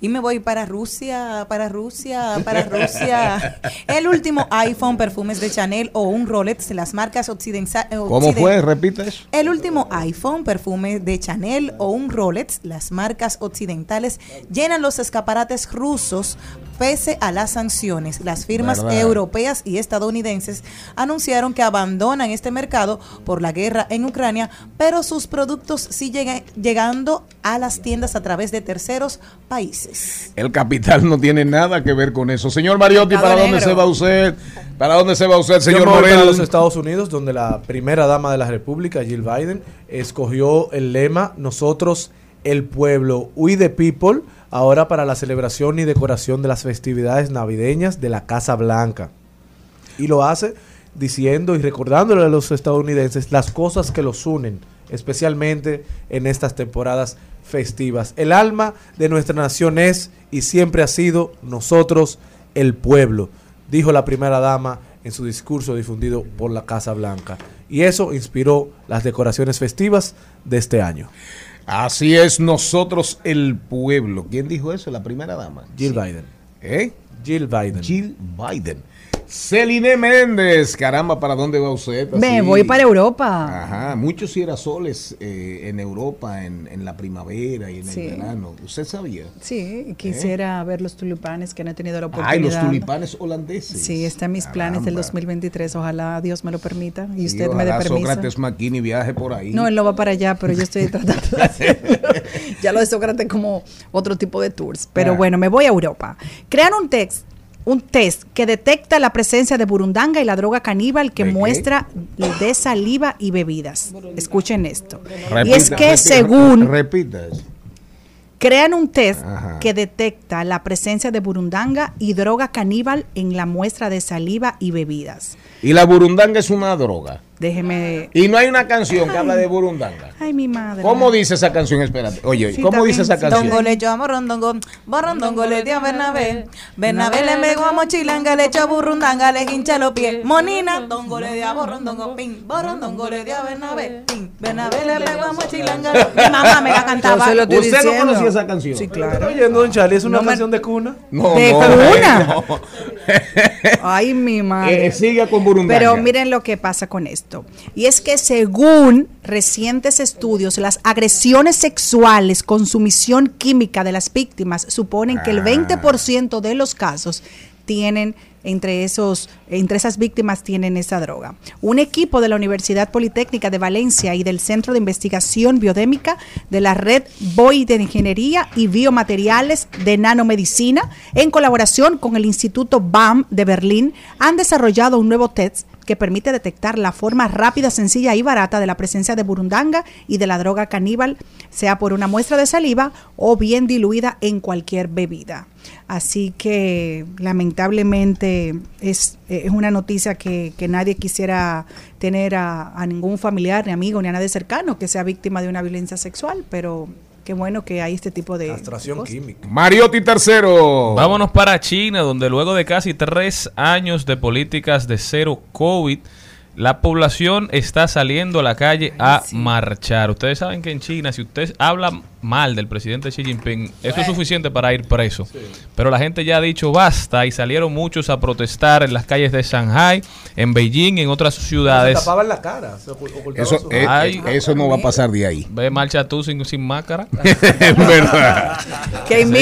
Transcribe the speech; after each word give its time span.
Y 0.01 0.09
me 0.09 0.21
voy 0.21 0.39
para 0.39 0.65
Rusia, 0.67 1.47
para 1.49 1.69
Rusia, 1.69 2.41
para 2.45 2.65
Rusia. 2.65 3.61
El 3.87 4.07
último 4.07 4.47
iPhone, 4.51 4.97
perfumes 4.97 5.41
de 5.41 5.51
Chanel 5.51 5.91
o 5.93 6.03
un 6.03 6.27
Rolex, 6.27 6.71
las 6.71 6.95
marcas 6.95 7.29
occidentales. 7.29 7.99
¿Cómo 7.99 8.33
fue? 8.33 8.61
Repite 8.63 9.09
eso. 9.09 9.25
El 9.33 9.49
último 9.49 9.89
iPhone, 9.91 10.45
perfume 10.45 11.01
de 11.01 11.19
Chanel 11.19 11.75
o 11.79 11.91
un 11.91 12.11
Rolex, 12.11 12.61
las 12.63 12.93
marcas 12.93 13.39
occidentales 13.41 14.21
llenan 14.51 14.83
los 14.83 14.99
escaparates 14.99 15.71
rusos 15.73 16.39
pese 16.79 17.19
a 17.21 17.33
las 17.33 17.51
sanciones. 17.51 18.21
Las 18.21 18.47
firmas 18.47 18.83
¿Verdad? 18.83 19.01
europeas 19.01 19.63
y 19.65 19.79
estadounidenses 19.79 20.63
anunciaron 20.97 21.53
que 21.53 21.63
abandonan 21.63 22.31
este 22.31 22.51
mercado 22.51 23.01
por 23.25 23.43
la 23.43 23.53
guerra 23.53 23.87
en 23.91 24.05
Ucrania, 24.05 24.49
pero 24.77 25.03
sus 25.03 25.27
productos 25.27 25.83
siguen 25.83 26.45
llegando 26.61 27.27
a 27.43 27.59
las 27.59 27.81
tiendas 27.81 28.15
a 28.15 28.23
través 28.23 28.53
de 28.53 28.61
terceros 28.61 29.21
países. 29.49 29.88
El 30.37 30.53
capital 30.53 31.09
no 31.09 31.19
tiene 31.19 31.45
nada 31.45 31.83
que 31.83 31.93
ver 31.93 32.13
con 32.13 32.31
eso. 32.31 32.51
Señor 32.51 32.79
Mariotti, 32.79 33.17
¿para 33.17 33.41
dónde 33.41 33.61
se 33.61 33.75
va 33.75 33.85
usted? 33.85 34.35
¿Para 34.79 34.95
dónde 34.95 35.17
se 35.17 35.27
va 35.27 35.37
usted, 35.39 35.61
señor 35.61 35.85
para 35.85 35.97
Morel? 35.97 36.27
los 36.27 36.39
Estados 36.39 36.77
Unidos, 36.77 37.11
donde 37.11 37.33
la 37.33 37.63
primera 37.63 38.07
dama 38.07 38.31
de 38.31 38.39
la 38.39 38.47
República, 38.47 39.03
Jill 39.05 39.23
Biden, 39.23 39.63
escogió 39.89 40.71
el 40.73 40.93
lema 40.93 41.33
Nosotros, 41.37 42.13
el 42.45 42.65
pueblo, 42.65 43.31
We 43.35 43.57
the 43.57 43.71
People, 43.71 44.23
ahora 44.51 44.87
para 44.89 45.05
la 45.05 45.17
celebración 45.17 45.79
y 45.79 45.85
decoración 45.85 46.43
de 46.43 46.49
las 46.49 46.63
festividades 46.63 47.31
navideñas 47.31 48.01
de 48.01 48.09
la 48.09 48.27
Casa 48.27 48.55
Blanca. 48.55 49.11
Y 49.99 50.07
lo 50.07 50.23
hace 50.23 50.55
diciendo 50.95 51.55
y 51.55 51.59
recordándole 51.59 52.25
a 52.25 52.29
los 52.29 52.51
estadounidenses 52.51 53.33
las 53.33 53.51
cosas 53.51 53.91
que 53.91 54.03
los 54.03 54.27
unen, 54.27 54.61
especialmente 54.91 55.85
en 56.11 56.27
estas 56.27 56.55
temporadas 56.55 57.17
festivas. 57.49 58.15
El 58.17 58.33
alma 58.33 58.75
de 58.97 59.09
nuestra 59.09 59.35
nación 59.35 59.79
es 59.79 60.11
y 60.31 60.43
siempre 60.43 60.83
ha 60.83 60.87
sido 60.87 61.33
nosotros, 61.43 62.19
el 62.55 62.75
pueblo, 62.75 63.31
dijo 63.71 63.93
la 63.93 64.05
primera 64.05 64.41
dama 64.41 64.81
en 65.05 65.13
su 65.13 65.25
discurso 65.25 65.75
difundido 65.75 66.25
por 66.25 66.51
la 66.51 66.67
Casa 66.67 66.93
Blanca. 66.93 67.39
Y 67.69 67.83
eso 67.83 68.13
inspiró 68.13 68.71
las 68.89 69.05
decoraciones 69.05 69.59
festivas 69.59 70.15
de 70.45 70.59
este 70.59 70.83
año. 70.83 71.09
Así 71.67 72.17
es, 72.17 72.41
nosotros 72.41 73.21
el 73.25 73.57
pueblo. 73.57 74.27
¿Quién 74.31 74.49
dijo 74.49 74.73
eso? 74.73 74.91
La 74.91 75.03
primera 75.03 75.35
dama. 75.37 75.65
Jill 75.77 75.93
Sí. 75.93 76.01
Biden. 76.01 76.25
¿Eh? 76.63 76.93
Jill 77.25 77.47
Biden. 77.47 77.83
Jill 77.83 78.17
Biden. 78.19 78.83
Celine 79.29 79.99
Méndez, 79.99 80.75
caramba, 80.75 81.21
¿para 81.21 81.35
dónde 81.35 81.59
va 81.59 81.71
usted? 81.71 82.11
Me 82.13 82.41
voy 82.41 82.65
para 82.65 82.83
Europa. 82.83 83.65
Ajá, 83.65 83.95
muchos 83.95 84.33
girasoles 84.33 85.17
eh, 85.21 85.65
en 85.65 85.81
Europa 85.81 86.47
en, 86.47 86.67
en 86.73 86.87
la 86.87 86.97
primavera 86.97 87.71
y 87.71 87.81
en 87.81 87.85
Sí. 87.85 88.01
el 88.07 88.11
verano. 88.17 88.55
¿Usted 88.65 88.85
sabía? 88.87 89.25
Sí, 89.43 89.95
quisiera 89.99 90.65
ver 90.65 90.81
los 90.81 90.97
tulipanes 90.97 91.53
que 91.53 91.63
no 91.63 91.73
he 91.73 91.75
tenido 91.75 92.01
la 92.01 92.07
¿Eh? 92.07 92.11
Ay, 92.15 92.21
oportunidad. 92.39 92.61
los 92.63 92.67
tulipanes 92.71 93.17
holandeses. 93.21 93.83
Sí, 93.83 94.07
está 94.07 94.25
en 94.25 94.33
mis 94.33 94.47
planes 94.47 94.83
del 94.87 94.95
Caramba. 94.95 95.03
2023. 95.09 95.77
Ojalá 95.77 96.21
Dios 96.23 96.43
me 96.43 96.51
lo 96.51 96.59
permita 96.59 97.07
y 97.15 97.27
usted 97.27 97.51
me 97.53 97.67
dé 97.67 97.73
permiso. 97.75 97.99
Sócrates 98.07 98.39
McKinney 98.39 98.81
viaje 98.81 99.13
por 99.13 99.35
ahí. 99.35 99.53
No, 99.53 99.69
él 99.69 99.75
no 99.75 99.85
va 99.85 99.95
para 99.95 100.13
allá, 100.13 100.37
pero 100.37 100.55
yo 100.55 100.63
estoy 100.63 100.87
tratando 100.91 101.37
de 101.37 101.43
hacerlo. 101.43 101.99
ya 102.63 102.73
lo 102.73 102.81
de 102.81 102.87
Sócrates 102.87 103.29
como 103.29 103.63
otro 103.93 104.17
tipo 104.17 104.41
de 104.41 104.49
tours. 104.49 104.89
Pero 104.91 105.13
Ah. 105.13 105.17
bueno, 105.17 105.37
me 105.37 105.49
voy 105.49 105.67
a 105.67 105.69
Europa. 105.69 106.17
Crean 106.49 106.73
un 106.81 106.89
test, 106.89 107.27
un 107.69 107.83
test 107.83 108.23
que 108.33 108.47
detecta 108.47 108.99
la 108.99 109.11
presencia 109.11 109.59
de 109.59 109.67
burundanga 109.67 110.23
y 110.23 110.25
la 110.25 110.37
droga 110.37 110.61
caníbal 110.61 111.13
que 111.13 111.27
muestra 111.27 111.87
de 112.41 112.55
saliva 112.55 113.15
y 113.19 113.31
bebidas. 113.31 113.93
Escuchen 114.17 114.65
esto. 114.65 115.03
y 115.45 115.53
es 115.53 115.69
que 115.69 115.77
repita, 115.77 115.97
según 115.99 116.67
Repita 116.67 117.27
eso. 117.27 117.43
crean 118.39 118.73
un 118.73 118.89
test 118.89 119.23
Ajá. 119.23 119.59
que 119.61 119.75
detecta 119.75 120.45
la 120.45 120.63
presencia 120.65 121.11
de 121.11 121.21
burundanga 121.21 121.93
y 121.99 122.15
droga 122.15 122.49
caníbal 122.49 123.05
en 123.15 123.37
la 123.37 123.45
muestra 123.45 123.91
de 123.91 124.01
saliva 124.01 124.57
y 124.61 124.71
bebidas. 124.71 125.37
Y 125.61 125.75
la 125.75 125.85
burundanga 125.85 126.41
es 126.41 126.49
una 126.49 126.75
droga. 126.75 127.21
Déjeme. 127.39 128.11
Y 128.15 128.27
no 128.29 128.37
hay 128.37 128.49
una 128.49 128.67
canción 128.67 129.09
que 129.09 129.17
habla 129.17 129.37
de 129.37 129.47
burundanga. 129.47 130.11
Ay, 130.19 130.33
mi 130.33 130.49
madre. 130.49 130.83
¿Cómo 130.83 131.11
dice 131.13 131.35
esa 131.35 131.53
canción? 131.53 131.81
Espérate. 131.83 132.21
Oye, 132.25 132.53
Sí, 132.53 132.61
¿cómo 132.63 132.85
dice 132.85 133.03
esa 133.03 133.19
canción? 133.19 133.49
Dongo 133.49 133.63
le 133.63 133.73
echó 133.73 133.91
a 133.91 133.97
morondongo, 133.97 134.55
morondongo 134.87 135.47
le 135.47 135.63
dio 135.63 135.77
a 135.77 135.81
Bernabé, 135.81 136.47
Bernabé 136.77 137.25
le 137.25 137.37
pegó 137.37 137.65
a 137.65 137.73
mochilanga, 137.73 138.35
le 138.35 138.47
echó 138.47 138.63
a 138.63 138.67
burrundanga, 138.67 139.31
le 139.33 139.43
hincha 139.45 139.79
los 139.79 139.93
pies, 139.93 140.25
Monina, 140.25 140.81
dongo 140.81 141.21
le 141.21 141.35
dio 141.35 141.47
a 141.47 141.53
borondongo, 141.53 142.17
pin, 142.17 142.45
borondongo 142.47 143.09
le 143.09 143.25
dio 143.25 143.37
a 143.37 143.43
Bernabé, 143.43 144.03
pin, 144.07 144.33
Bernabé 144.41 144.85
le 144.85 145.01
pegó 145.05 145.25
a 145.25 145.33
mochilanga, 145.33 145.93
mi 145.93 146.23
mamá 146.33 146.61
me 146.61 146.71
la 146.71 146.85
cantaba. 146.85 147.33
Yo 147.35 147.61
¿Usted 147.61 147.85
no 147.85 147.97
conocía 147.99 148.29
esa 148.29 148.47
canción? 148.47 148.77
Sí, 148.77 148.89
claro. 148.89 149.29
Oyendo, 149.29 149.61
don 149.61 149.71
Charlie, 149.71 149.97
¿es 149.97 150.05
una 150.05 150.19
No 150.19 150.23
me- 150.23 150.29
canción 150.31 150.51
de 150.51 150.61
cuna? 150.61 150.97
No, 151.11 151.35
¿De 151.35 151.53
no, 151.53 151.59
cuna? 151.61 152.25
no. 152.49 152.61
Ay, 153.83 154.15
mi 154.15 154.43
madre. 154.43 154.87
Eh, 154.87 154.93
siga 154.93 155.27
con 155.27 155.45
burundanga. 155.45 155.79
Pero 155.79 155.97
miren 155.97 156.31
lo 156.31 156.43
que 156.43 156.57
pasa 156.57 156.87
con 156.87 157.07
esto. 157.07 157.28
Y 157.75 157.87
es 157.87 158.01
que 158.01 158.19
según 158.19 159.09
recientes 159.23 160.01
estudios, 160.01 160.59
las 160.59 160.81
agresiones 160.83 161.57
sexuales 161.57 162.43
con 162.43 162.67
sumisión 162.67 163.35
química 163.39 163.85
de 163.85 163.93
las 163.93 164.13
víctimas 164.13 164.67
suponen 164.69 165.21
que 165.25 165.31
el 165.31 165.41
Ah. 165.41 165.45
20% 165.45 166.41
de 166.41 166.55
los 166.55 166.75
casos 166.75 167.23
tienen 167.65 168.15
entre 168.45 168.85
esos 168.85 169.29
entre 169.51 169.77
esas 169.77 169.99
víctimas 169.99 170.43
tienen 170.43 170.77
esa 170.77 171.01
droga. 171.01 171.35
Un 171.61 171.79
equipo 171.79 172.21
de 172.21 172.29
la 172.29 172.37
Universidad 172.37 172.91
Politécnica 172.91 173.51
de 173.51 173.59
Valencia 173.59 174.15
y 174.15 174.23
del 174.23 174.41
Centro 174.41 174.73
de 174.73 174.79
Investigación 174.79 175.59
Biodémica 175.59 176.19
de 176.51 176.61
la 176.61 176.75
Red 176.75 177.05
BOI 177.35 177.65
de 177.65 177.77
Ingeniería 177.77 178.49
y 178.57 178.69
Biomateriales 178.69 179.69
de 179.85 179.99
Nanomedicina, 179.99 180.91
en 181.15 181.31
colaboración 181.31 181.99
con 181.99 182.17
el 182.17 182.25
Instituto 182.25 182.81
BAM 182.81 183.27
de 183.31 183.45
Berlín, 183.45 183.95
han 184.19 184.37
desarrollado 184.37 184.99
un 184.99 185.09
nuevo 185.09 185.31
test 185.31 185.67
que 185.89 185.97
permite 185.97 186.33
detectar 186.33 186.77
la 186.77 186.93
forma 186.93 187.29
rápida, 187.29 187.71
sencilla 187.71 188.15
y 188.15 188.21
barata 188.21 188.61
de 188.61 188.67
la 188.67 188.77
presencia 188.77 189.17
de 189.17 189.23
burundanga 189.23 189.87
y 190.07 190.19
de 190.19 190.27
la 190.27 190.37
droga 190.37 190.67
caníbal, 190.67 191.17
sea 191.49 191.79
por 191.79 191.95
una 191.95 192.07
muestra 192.07 192.37
de 192.37 192.45
saliva 192.45 192.93
o 193.17 193.39
bien 193.39 193.67
diluida 193.67 194.19
en 194.21 194.41
cualquier 194.41 194.89
bebida. 194.89 195.47
Así 195.87 196.35
que 196.37 197.07
lamentablemente 197.17 198.55
es, 198.83 199.17
es 199.31 199.51
una 199.51 199.71
noticia 199.71 200.17
que, 200.17 200.53
que 200.59 200.69
nadie 200.69 200.95
quisiera 200.95 201.65
tener 201.99 202.35
a, 202.35 202.75
a 202.75 202.87
ningún 202.87 203.17
familiar, 203.17 203.65
ni 203.67 203.73
amigo, 203.73 204.03
ni 204.03 204.09
a 204.09 204.13
nadie 204.13 204.29
cercano 204.29 204.79
que 204.79 204.89
sea 204.89 205.05
víctima 205.05 205.41
de 205.41 205.49
una 205.49 205.63
violencia 205.63 205.97
sexual, 205.97 206.45
pero 206.51 206.91
qué 207.29 207.35
bueno 207.35 207.63
que 207.63 207.83
hay 207.83 207.93
este 207.93 208.11
tipo 208.11 208.39
de... 208.39 208.49
Castración 208.49 209.05
química. 209.05 209.47
Mariotti 209.47 210.01
tercero. 210.01 210.95
Vámonos 210.95 211.31
para 211.31 211.61
China, 211.61 212.01
donde 212.01 212.31
luego 212.31 212.55
de 212.55 212.65
casi 212.65 212.95
tres 212.95 213.51
años 213.55 214.07
de 214.07 214.17
políticas 214.17 214.89
de 214.89 214.97
cero 214.97 215.43
COVID, 215.53 215.99
la 216.59 216.81
población 216.81 217.49
está 217.53 217.87
saliendo 217.87 218.41
a 218.41 218.43
la 218.43 218.57
calle 218.57 218.93
a 218.99 219.23
marchar. 219.33 220.11
Ustedes 220.11 220.39
saben 220.41 220.61
que 220.61 220.73
en 220.73 220.81
China, 220.81 221.13
si 221.13 221.23
usted 221.23 221.55
habla 221.59 222.01
mal 222.21 222.57
del 222.57 222.67
presidente 222.67 223.11
Xi 223.11 223.25
Jinping, 223.25 223.71
eso 223.85 224.01
es 224.01 224.07
suficiente 224.07 224.51
para 224.51 224.75
ir 224.75 224.83
preso. 224.89 225.25
Pero 225.77 225.89
la 225.89 225.99
gente 226.01 226.25
ya 226.25 226.39
ha 226.39 226.41
dicho 226.41 226.73
basta 226.73 227.25
y 227.27 227.31
salieron 227.31 227.73
muchos 227.73 228.11
a 228.11 228.19
protestar 228.19 228.83
en 228.83 228.93
las 228.93 229.05
calles 229.07 229.31
de 229.31 229.41
Shanghai, 229.43 230.03
en 230.35 230.53
Beijing, 230.53 230.99
en 230.99 231.09
otras 231.11 231.35
Se 231.35 231.43
ciudades. 231.43 231.97
tapaban 232.01 232.27
la 232.29 232.41
cara. 232.41 232.77
se 232.79 232.91
Eso, 233.41 233.59
su- 233.61 233.69
eh, 233.71 233.87
Ay. 233.89 234.21
eh, 234.27 234.37
eso 234.37 234.53
no 234.57 234.69
va 234.69 234.77
a 234.77 234.81
pasar 234.83 235.11
de 235.13 235.27
ahí. 235.29 235.47
Ve, 235.51 235.71
marcha 235.71 236.09
tú 236.09 236.25
sin, 236.25 236.45
sin 236.45 236.67
máscara. 236.67 237.07
es 237.23 237.77
verdad. 237.77 238.59
Que 239.07 239.15
ahí 239.15 239.25
mismo 239.25 239.39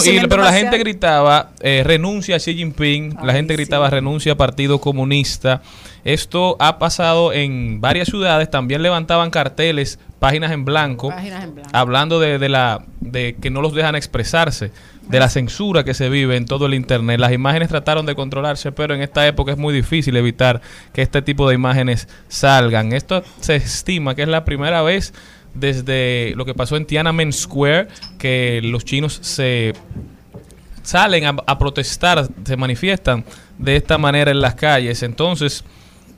Señores, 0.00 0.06
y- 0.06 0.28
pero 0.28 0.44
la 0.44 0.52
gente 0.52 0.78
gritaba 0.78 1.50
eh, 1.60 1.82
renuncia 1.84 2.36
a 2.36 2.38
Xi 2.38 2.54
Jinping, 2.54 3.16
la 3.24 3.32
gente 3.32 3.54
gritaba 3.54 3.90
renuncia 3.90 4.34
a 4.34 4.36
Partido 4.36 4.80
Comunista. 4.80 5.62
Esto 6.04 6.56
ha 6.60 6.78
pasado 6.78 7.32
en 7.32 7.80
varias 7.80 8.08
ciudades, 8.08 8.50
también 8.50 8.82
levantaban 8.82 9.30
carteles, 9.30 9.98
páginas 10.18 10.52
en 10.52 10.64
blanco, 10.64 11.08
Páginas 11.08 11.44
en 11.44 11.54
blanco. 11.54 11.70
hablando 11.72 12.20
de, 12.20 12.38
de 12.38 12.48
la 12.48 12.84
de 13.00 13.36
que 13.40 13.50
no 13.50 13.60
los 13.62 13.74
dejan 13.74 13.96
expresarse, 13.96 14.70
de 15.08 15.18
la 15.18 15.28
censura 15.28 15.82
que 15.84 15.92
se 15.94 16.08
vive 16.08 16.36
en 16.36 16.46
todo 16.46 16.66
el 16.66 16.74
internet. 16.74 17.18
Las 17.18 17.32
imágenes 17.32 17.68
trataron 17.68 18.06
de 18.06 18.14
controlarse, 18.14 18.70
pero 18.70 18.94
en 18.94 19.02
esta 19.02 19.26
época 19.26 19.52
es 19.52 19.58
muy 19.58 19.74
difícil 19.74 20.16
evitar 20.16 20.60
que 20.92 21.02
este 21.02 21.20
tipo 21.20 21.48
de 21.48 21.54
imágenes 21.54 22.08
salgan. 22.28 22.92
Esto 22.92 23.24
se 23.40 23.56
estima 23.56 24.14
que 24.14 24.22
es 24.22 24.28
la 24.28 24.44
primera 24.44 24.82
vez 24.82 25.12
desde 25.54 26.32
lo 26.36 26.44
que 26.44 26.54
pasó 26.54 26.76
en 26.76 26.86
Tiananmen 26.86 27.32
Square 27.32 27.88
que 28.18 28.60
los 28.62 28.84
chinos 28.84 29.18
se 29.20 29.72
salen 30.82 31.24
a, 31.26 31.36
a 31.46 31.58
protestar, 31.58 32.28
se 32.44 32.56
manifiestan 32.56 33.24
de 33.58 33.76
esta 33.76 33.98
manera 33.98 34.30
en 34.30 34.40
las 34.40 34.54
calles. 34.54 35.02
Entonces, 35.02 35.64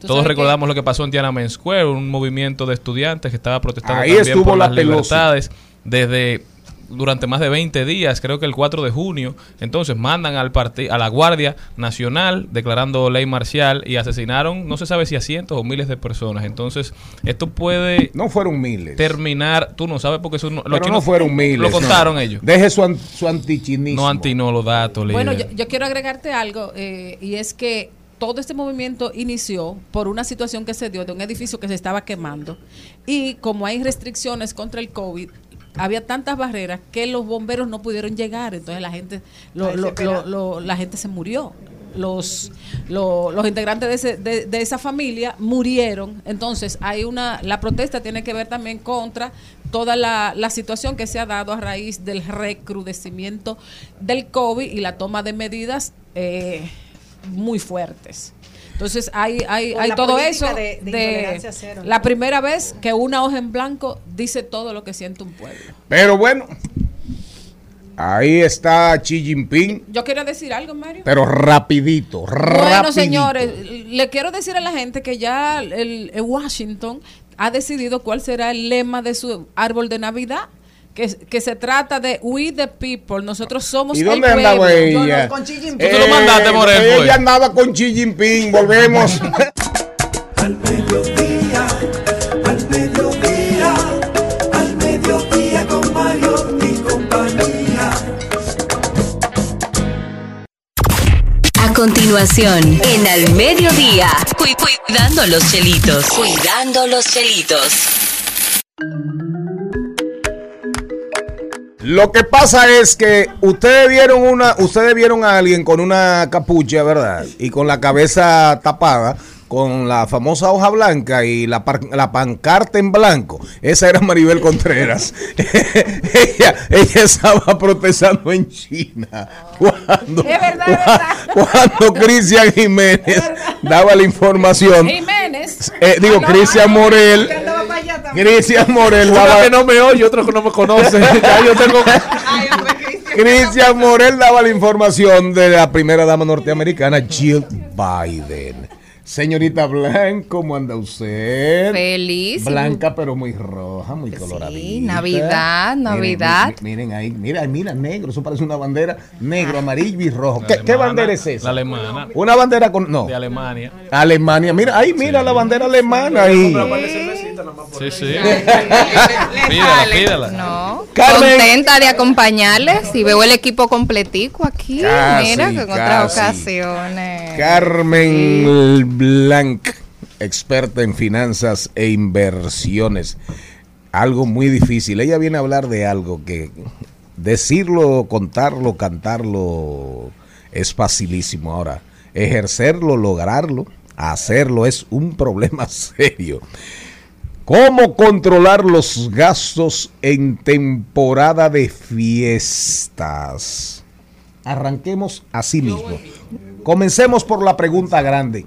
todos 0.06 0.26
recordamos 0.26 0.68
lo 0.68 0.74
que 0.74 0.82
pasó 0.82 1.04
en 1.04 1.10
Tiananmen 1.10 1.48
Square, 1.50 1.86
un 1.86 2.08
movimiento 2.10 2.66
de 2.66 2.74
estudiantes 2.74 3.30
que 3.30 3.36
estaba 3.36 3.60
protestando 3.60 4.02
Ahí 4.02 4.08
también 4.10 4.26
estuvo 4.28 4.44
por 4.44 4.58
la 4.58 4.66
las 4.68 4.76
Pelosi. 4.76 4.90
libertades 4.90 5.50
desde 5.84 6.44
durante 6.88 7.26
más 7.26 7.40
de 7.40 7.48
20 7.48 7.86
días, 7.86 8.20
creo 8.20 8.38
que 8.38 8.44
el 8.44 8.52
4 8.54 8.82
de 8.82 8.90
junio. 8.90 9.34
Entonces 9.60 9.96
mandan 9.96 10.34
al 10.36 10.52
parti- 10.52 10.88
a 10.90 10.98
la 10.98 11.08
Guardia 11.08 11.56
Nacional 11.78 12.48
declarando 12.50 13.08
ley 13.08 13.24
marcial 13.24 13.82
y 13.86 13.96
asesinaron, 13.96 14.68
no 14.68 14.76
se 14.76 14.84
sabe 14.84 15.06
si 15.06 15.16
a 15.16 15.22
cientos 15.22 15.56
o 15.58 15.64
miles 15.64 15.88
de 15.88 15.96
personas. 15.96 16.44
Entonces, 16.44 16.92
esto 17.24 17.46
puede 17.46 18.10
No 18.12 18.28
fueron 18.28 18.60
miles. 18.60 18.96
terminar, 18.98 19.72
tú 19.74 19.88
no 19.88 19.98
sabes 19.98 20.20
porque 20.22 20.36
eso 20.36 20.50
no, 20.50 20.56
los 20.56 20.64
Pero 20.64 20.76
no 20.80 20.84
chinos 20.84 21.04
fueron 21.04 21.34
miles. 21.34 21.60
Lo 21.60 21.70
no. 21.70 21.78
contaron 21.78 22.18
ellos. 22.18 22.42
Deje 22.44 22.68
su, 22.68 22.84
an- 22.84 22.98
su 22.98 23.26
antichinismo. 23.26 24.02
No 24.02 24.06
antinó 24.08 24.52
los 24.52 24.62
datos, 24.64 25.10
Bueno, 25.10 25.32
yo, 25.32 25.46
yo 25.54 25.66
quiero 25.68 25.86
agregarte 25.86 26.30
algo, 26.34 26.72
eh, 26.76 27.16
y 27.22 27.36
es 27.36 27.54
que 27.54 27.88
todo 28.22 28.40
este 28.40 28.54
movimiento 28.54 29.10
inició 29.12 29.76
por 29.90 30.06
una 30.06 30.22
situación 30.22 30.64
que 30.64 30.74
se 30.74 30.90
dio 30.90 31.04
de 31.04 31.10
un 31.10 31.20
edificio 31.22 31.58
que 31.58 31.66
se 31.66 31.74
estaba 31.74 32.04
quemando. 32.04 32.56
Y 33.04 33.34
como 33.34 33.66
hay 33.66 33.82
restricciones 33.82 34.54
contra 34.54 34.80
el 34.80 34.90
COVID, 34.90 35.28
había 35.76 36.06
tantas 36.06 36.36
barreras 36.38 36.78
que 36.92 37.08
los 37.08 37.26
bomberos 37.26 37.66
no 37.66 37.82
pudieron 37.82 38.16
llegar. 38.16 38.54
Entonces 38.54 38.80
la 38.80 38.92
gente, 38.92 39.22
lo- 40.24 40.60
la 40.60 40.76
gente 40.76 40.96
se 40.96 41.08
murió. 41.08 41.52
Los, 41.96 42.52
lo- 42.88 43.32
los 43.32 43.44
integrantes 43.46 43.88
de, 43.88 43.94
ese- 43.96 44.16
de- 44.22 44.46
de 44.46 44.60
esa 44.62 44.78
familia 44.78 45.34
murieron. 45.40 46.22
Entonces, 46.24 46.78
hay 46.80 47.02
una, 47.02 47.40
la 47.42 47.58
protesta 47.58 48.02
tiene 48.02 48.22
que 48.22 48.32
ver 48.32 48.46
también 48.46 48.78
contra 48.78 49.32
toda 49.72 49.96
la, 49.96 50.32
la 50.36 50.48
situación 50.48 50.94
que 50.94 51.08
se 51.08 51.18
ha 51.18 51.26
dado 51.26 51.52
a 51.52 51.60
raíz 51.60 52.04
del 52.04 52.22
recrudecimiento 52.24 53.58
del 54.00 54.26
COVID 54.26 54.70
y 54.70 54.80
la 54.80 54.96
toma 54.96 55.22
de 55.24 55.32
medidas 55.32 55.92
eh, 56.14 56.70
muy 57.28 57.58
fuertes. 57.58 58.32
Entonces 58.72 59.10
hay, 59.14 59.38
hay, 59.48 59.74
hay 59.74 59.90
todo 59.92 60.18
eso 60.18 60.46
de- 60.54 60.80
de 60.82 60.90
de, 60.90 61.02
intolerancia 61.08 61.52
cero, 61.52 61.82
¿no? 61.84 61.88
la 61.88 62.02
primera 62.02 62.40
vez 62.40 62.74
que 62.80 62.92
una 62.92 63.22
hoja 63.22 63.38
en 63.38 63.52
blanco 63.52 64.00
dice 64.16 64.42
todo 64.42 64.72
lo 64.72 64.82
que 64.82 64.92
siente 64.92 65.22
un 65.22 65.32
pueblo. 65.32 65.60
Pero 65.88 66.16
bueno, 66.18 66.46
ahí 67.96 68.40
está 68.40 68.98
Xi 69.00 69.22
Jinping, 69.22 69.84
Yo 69.88 70.02
quería 70.04 70.24
decir 70.24 70.52
algo, 70.52 70.74
Mario. 70.74 71.02
pero 71.04 71.24
rapidito, 71.24 72.26
rapidito. 72.26 72.64
Bueno, 72.64 72.92
señores, 72.92 73.50
le 73.86 74.08
quiero 74.10 74.30
decir 74.30 74.56
a 74.56 74.60
la 74.60 74.72
gente 74.72 75.02
que 75.02 75.18
ya 75.18 75.60
el, 75.60 76.10
el 76.12 76.22
Washington 76.22 77.00
ha 77.36 77.50
decidido 77.50 78.02
cuál 78.02 78.20
será 78.20 78.50
el 78.50 78.68
lema 78.68 79.02
de 79.02 79.14
su 79.14 79.46
árbol 79.54 79.88
de 79.88 79.98
Navidad. 79.98 80.48
Que, 80.94 81.08
que 81.08 81.40
se 81.40 81.56
trata 81.56 82.00
de 82.00 82.18
We 82.22 82.52
the 82.52 82.68
People. 82.68 83.22
Nosotros 83.24 83.64
somos 83.64 83.96
¿Y 83.96 84.00
el 84.00 84.06
dónde 84.06 84.28
pueblo. 84.28 84.48
andaba 84.48 84.70
Yo 84.72 84.76
ella? 85.04 85.22
no, 85.24 85.28
con 85.30 85.42
Xi 85.44 85.54
Jinping. 85.54 85.78
Tú 85.78 85.96
te 85.96 85.98
lo 85.98 86.08
mandaste, 86.08 86.52
Morel, 86.52 86.82
Ella 86.82 86.96
pues. 86.98 87.10
andaba 87.10 87.52
con 87.54 87.72
Xi 87.72 87.94
Jinping, 87.94 88.52
volvemos. 88.52 89.20
Al 90.36 90.56
mediodía, 90.58 91.66
al 92.44 92.68
mediodía, 92.68 93.74
al 94.52 94.76
mediodía 94.76 95.66
con 95.68 95.94
Mario 95.94 96.58
y 96.60 96.74
compañía. 96.82 97.90
A 101.62 101.72
continuación, 101.72 102.80
en 102.82 103.06
Al 103.06 103.30
Mediodía, 103.34 104.08
cu- 104.36 104.44
cuidando 104.86 105.24
los 105.26 105.48
chelitos. 105.50 106.06
Cuidando 106.08 106.86
los 106.88 107.04
chelitos. 107.04 107.72
Lo 111.82 112.12
que 112.12 112.24
pasa 112.24 112.68
es 112.68 112.96
que 112.96 113.28
ustedes 113.40 113.88
vieron 113.88 114.22
una, 114.22 114.54
ustedes 114.58 114.94
vieron 114.94 115.24
a 115.24 115.38
alguien 115.38 115.64
con 115.64 115.80
una 115.80 116.28
capucha, 116.30 116.82
¿verdad? 116.82 117.24
Y 117.38 117.50
con 117.50 117.66
la 117.66 117.80
cabeza 117.80 118.60
tapada, 118.62 119.16
con 119.48 119.88
la 119.88 120.06
famosa 120.06 120.50
hoja 120.50 120.68
blanca 120.70 121.24
y 121.24 121.46
la, 121.46 121.64
par- 121.64 121.84
la 121.90 122.10
pancarta 122.12 122.78
en 122.78 122.90
blanco. 122.92 123.38
Esa 123.60 123.88
era 123.88 124.00
Maribel 124.00 124.40
Contreras. 124.40 125.12
ella, 125.36 126.54
ella 126.70 127.02
estaba 127.02 127.58
protestando 127.58 128.32
en 128.32 128.48
China. 128.48 129.28
Cuando, 129.58 130.22
Es 130.22 130.40
verdad, 130.40 130.66
verdad. 130.66 131.00
cuando 131.34 131.94
Cristian 132.00 132.52
Jiménez 132.52 133.22
daba 133.62 133.94
la 133.94 134.02
información. 134.04 134.88
Jiménez. 134.88 135.70
Eh, 135.80 135.96
digo, 136.00 136.20
Cristian 136.22 136.70
Morel. 136.70 137.28
Cristian 138.14 138.66
Morel 138.72 139.12
que 139.42 139.50
no 139.50 139.64
me 139.64 139.80
oye, 139.80 140.04
otro 140.04 140.24
que 140.24 140.32
no 140.32 140.42
me 140.42 140.50
conoce. 140.50 141.00
ya 141.22 141.44
yo 141.44 141.54
tengo. 141.54 141.80
Cristian 143.14 143.78
Morel 143.78 144.18
daba 144.18 144.42
la 144.42 144.48
información 144.48 145.34
de 145.34 145.50
la 145.50 145.70
primera 145.70 146.04
dama 146.04 146.24
norteamericana, 146.24 147.00
Jill 147.08 147.44
Biden. 147.74 148.68
Señorita 149.04 149.66
Blanc, 149.66 150.28
¿cómo 150.28 150.54
anda 150.54 150.76
usted? 150.76 151.72
Feliz. 151.72 152.44
Blanca, 152.44 152.94
pero 152.94 153.16
muy 153.16 153.32
roja, 153.32 153.96
muy 153.96 154.12
coloradita. 154.12 154.94
Navidad, 154.94 155.70
Miren, 155.76 155.82
Navidad. 155.82 156.54
mi- 156.62 156.70
Miren, 156.70 156.92
ahí, 156.92 157.10
mira, 157.10 157.42
mira, 157.48 157.74
negro, 157.74 158.12
eso 158.12 158.22
parece 158.22 158.44
una 158.44 158.56
bandera 158.56 158.96
negro, 159.20 159.58
amarillo 159.58 160.00
y 160.00 160.08
rojo. 160.08 160.44
¿Qué, 160.46 160.60
qué 160.64 160.76
bandera 160.76 161.12
es 161.12 161.26
esa? 161.26 161.46
La 161.46 161.50
alemana. 161.50 162.08
Una 162.14 162.36
bandera 162.36 162.70
con. 162.70 162.90
No. 162.90 163.06
De 163.06 163.14
Alemania. 163.14 163.72
Alemania. 163.90 164.52
Mira, 164.54 164.78
ahí, 164.78 164.94
mira 164.94 165.20
la 165.22 165.32
bandera 165.32 165.66
alemana 165.66 166.22
ahí. 166.22 166.54
Sí, 166.54 167.21
sí. 167.90 168.14
Pídala, 169.48 169.86
pídala. 169.92 170.30
No. 170.30 170.84
Carmen. 170.92 171.38
Contenta 171.38 171.80
de 171.80 171.88
acompañarles 171.88 172.94
y 172.94 173.02
veo 173.02 173.22
el 173.22 173.32
equipo 173.32 173.68
completico 173.68 174.46
aquí. 174.46 174.82
Casi, 174.82 175.30
Mira, 175.30 175.50
que 175.50 175.60
en 175.62 175.70
otras 175.70 176.14
casi. 176.14 176.60
ocasiones. 176.60 177.38
Carmen 177.38 178.98
Blanc, 178.98 179.68
experta 180.20 180.82
en 180.82 180.94
finanzas 180.94 181.70
e 181.74 181.88
inversiones. 181.88 183.18
Algo 183.92 184.26
muy 184.26 184.48
difícil. 184.48 185.00
Ella 185.00 185.18
viene 185.18 185.36
a 185.36 185.40
hablar 185.40 185.68
de 185.68 185.86
algo 185.86 186.24
que 186.24 186.50
decirlo, 187.16 188.06
contarlo, 188.08 188.76
cantarlo 188.76 190.10
es 190.50 190.74
facilísimo. 190.74 191.52
Ahora, 191.52 191.82
ejercerlo, 192.14 192.96
lograrlo, 192.96 193.66
hacerlo 193.96 194.66
es 194.66 194.86
un 194.90 195.16
problema 195.16 195.68
serio. 195.68 196.40
¿Cómo 197.44 197.96
controlar 197.96 198.64
los 198.64 199.10
gastos 199.10 199.90
en 200.00 200.36
temporada 200.36 201.50
de 201.50 201.68
fiestas? 201.68 203.02
Arranquemos 204.44 205.24
así 205.32 205.60
mismo. 205.60 205.98
Comencemos 206.62 207.24
por 207.24 207.42
la 207.42 207.56
pregunta 207.56 208.00
grande. 208.00 208.46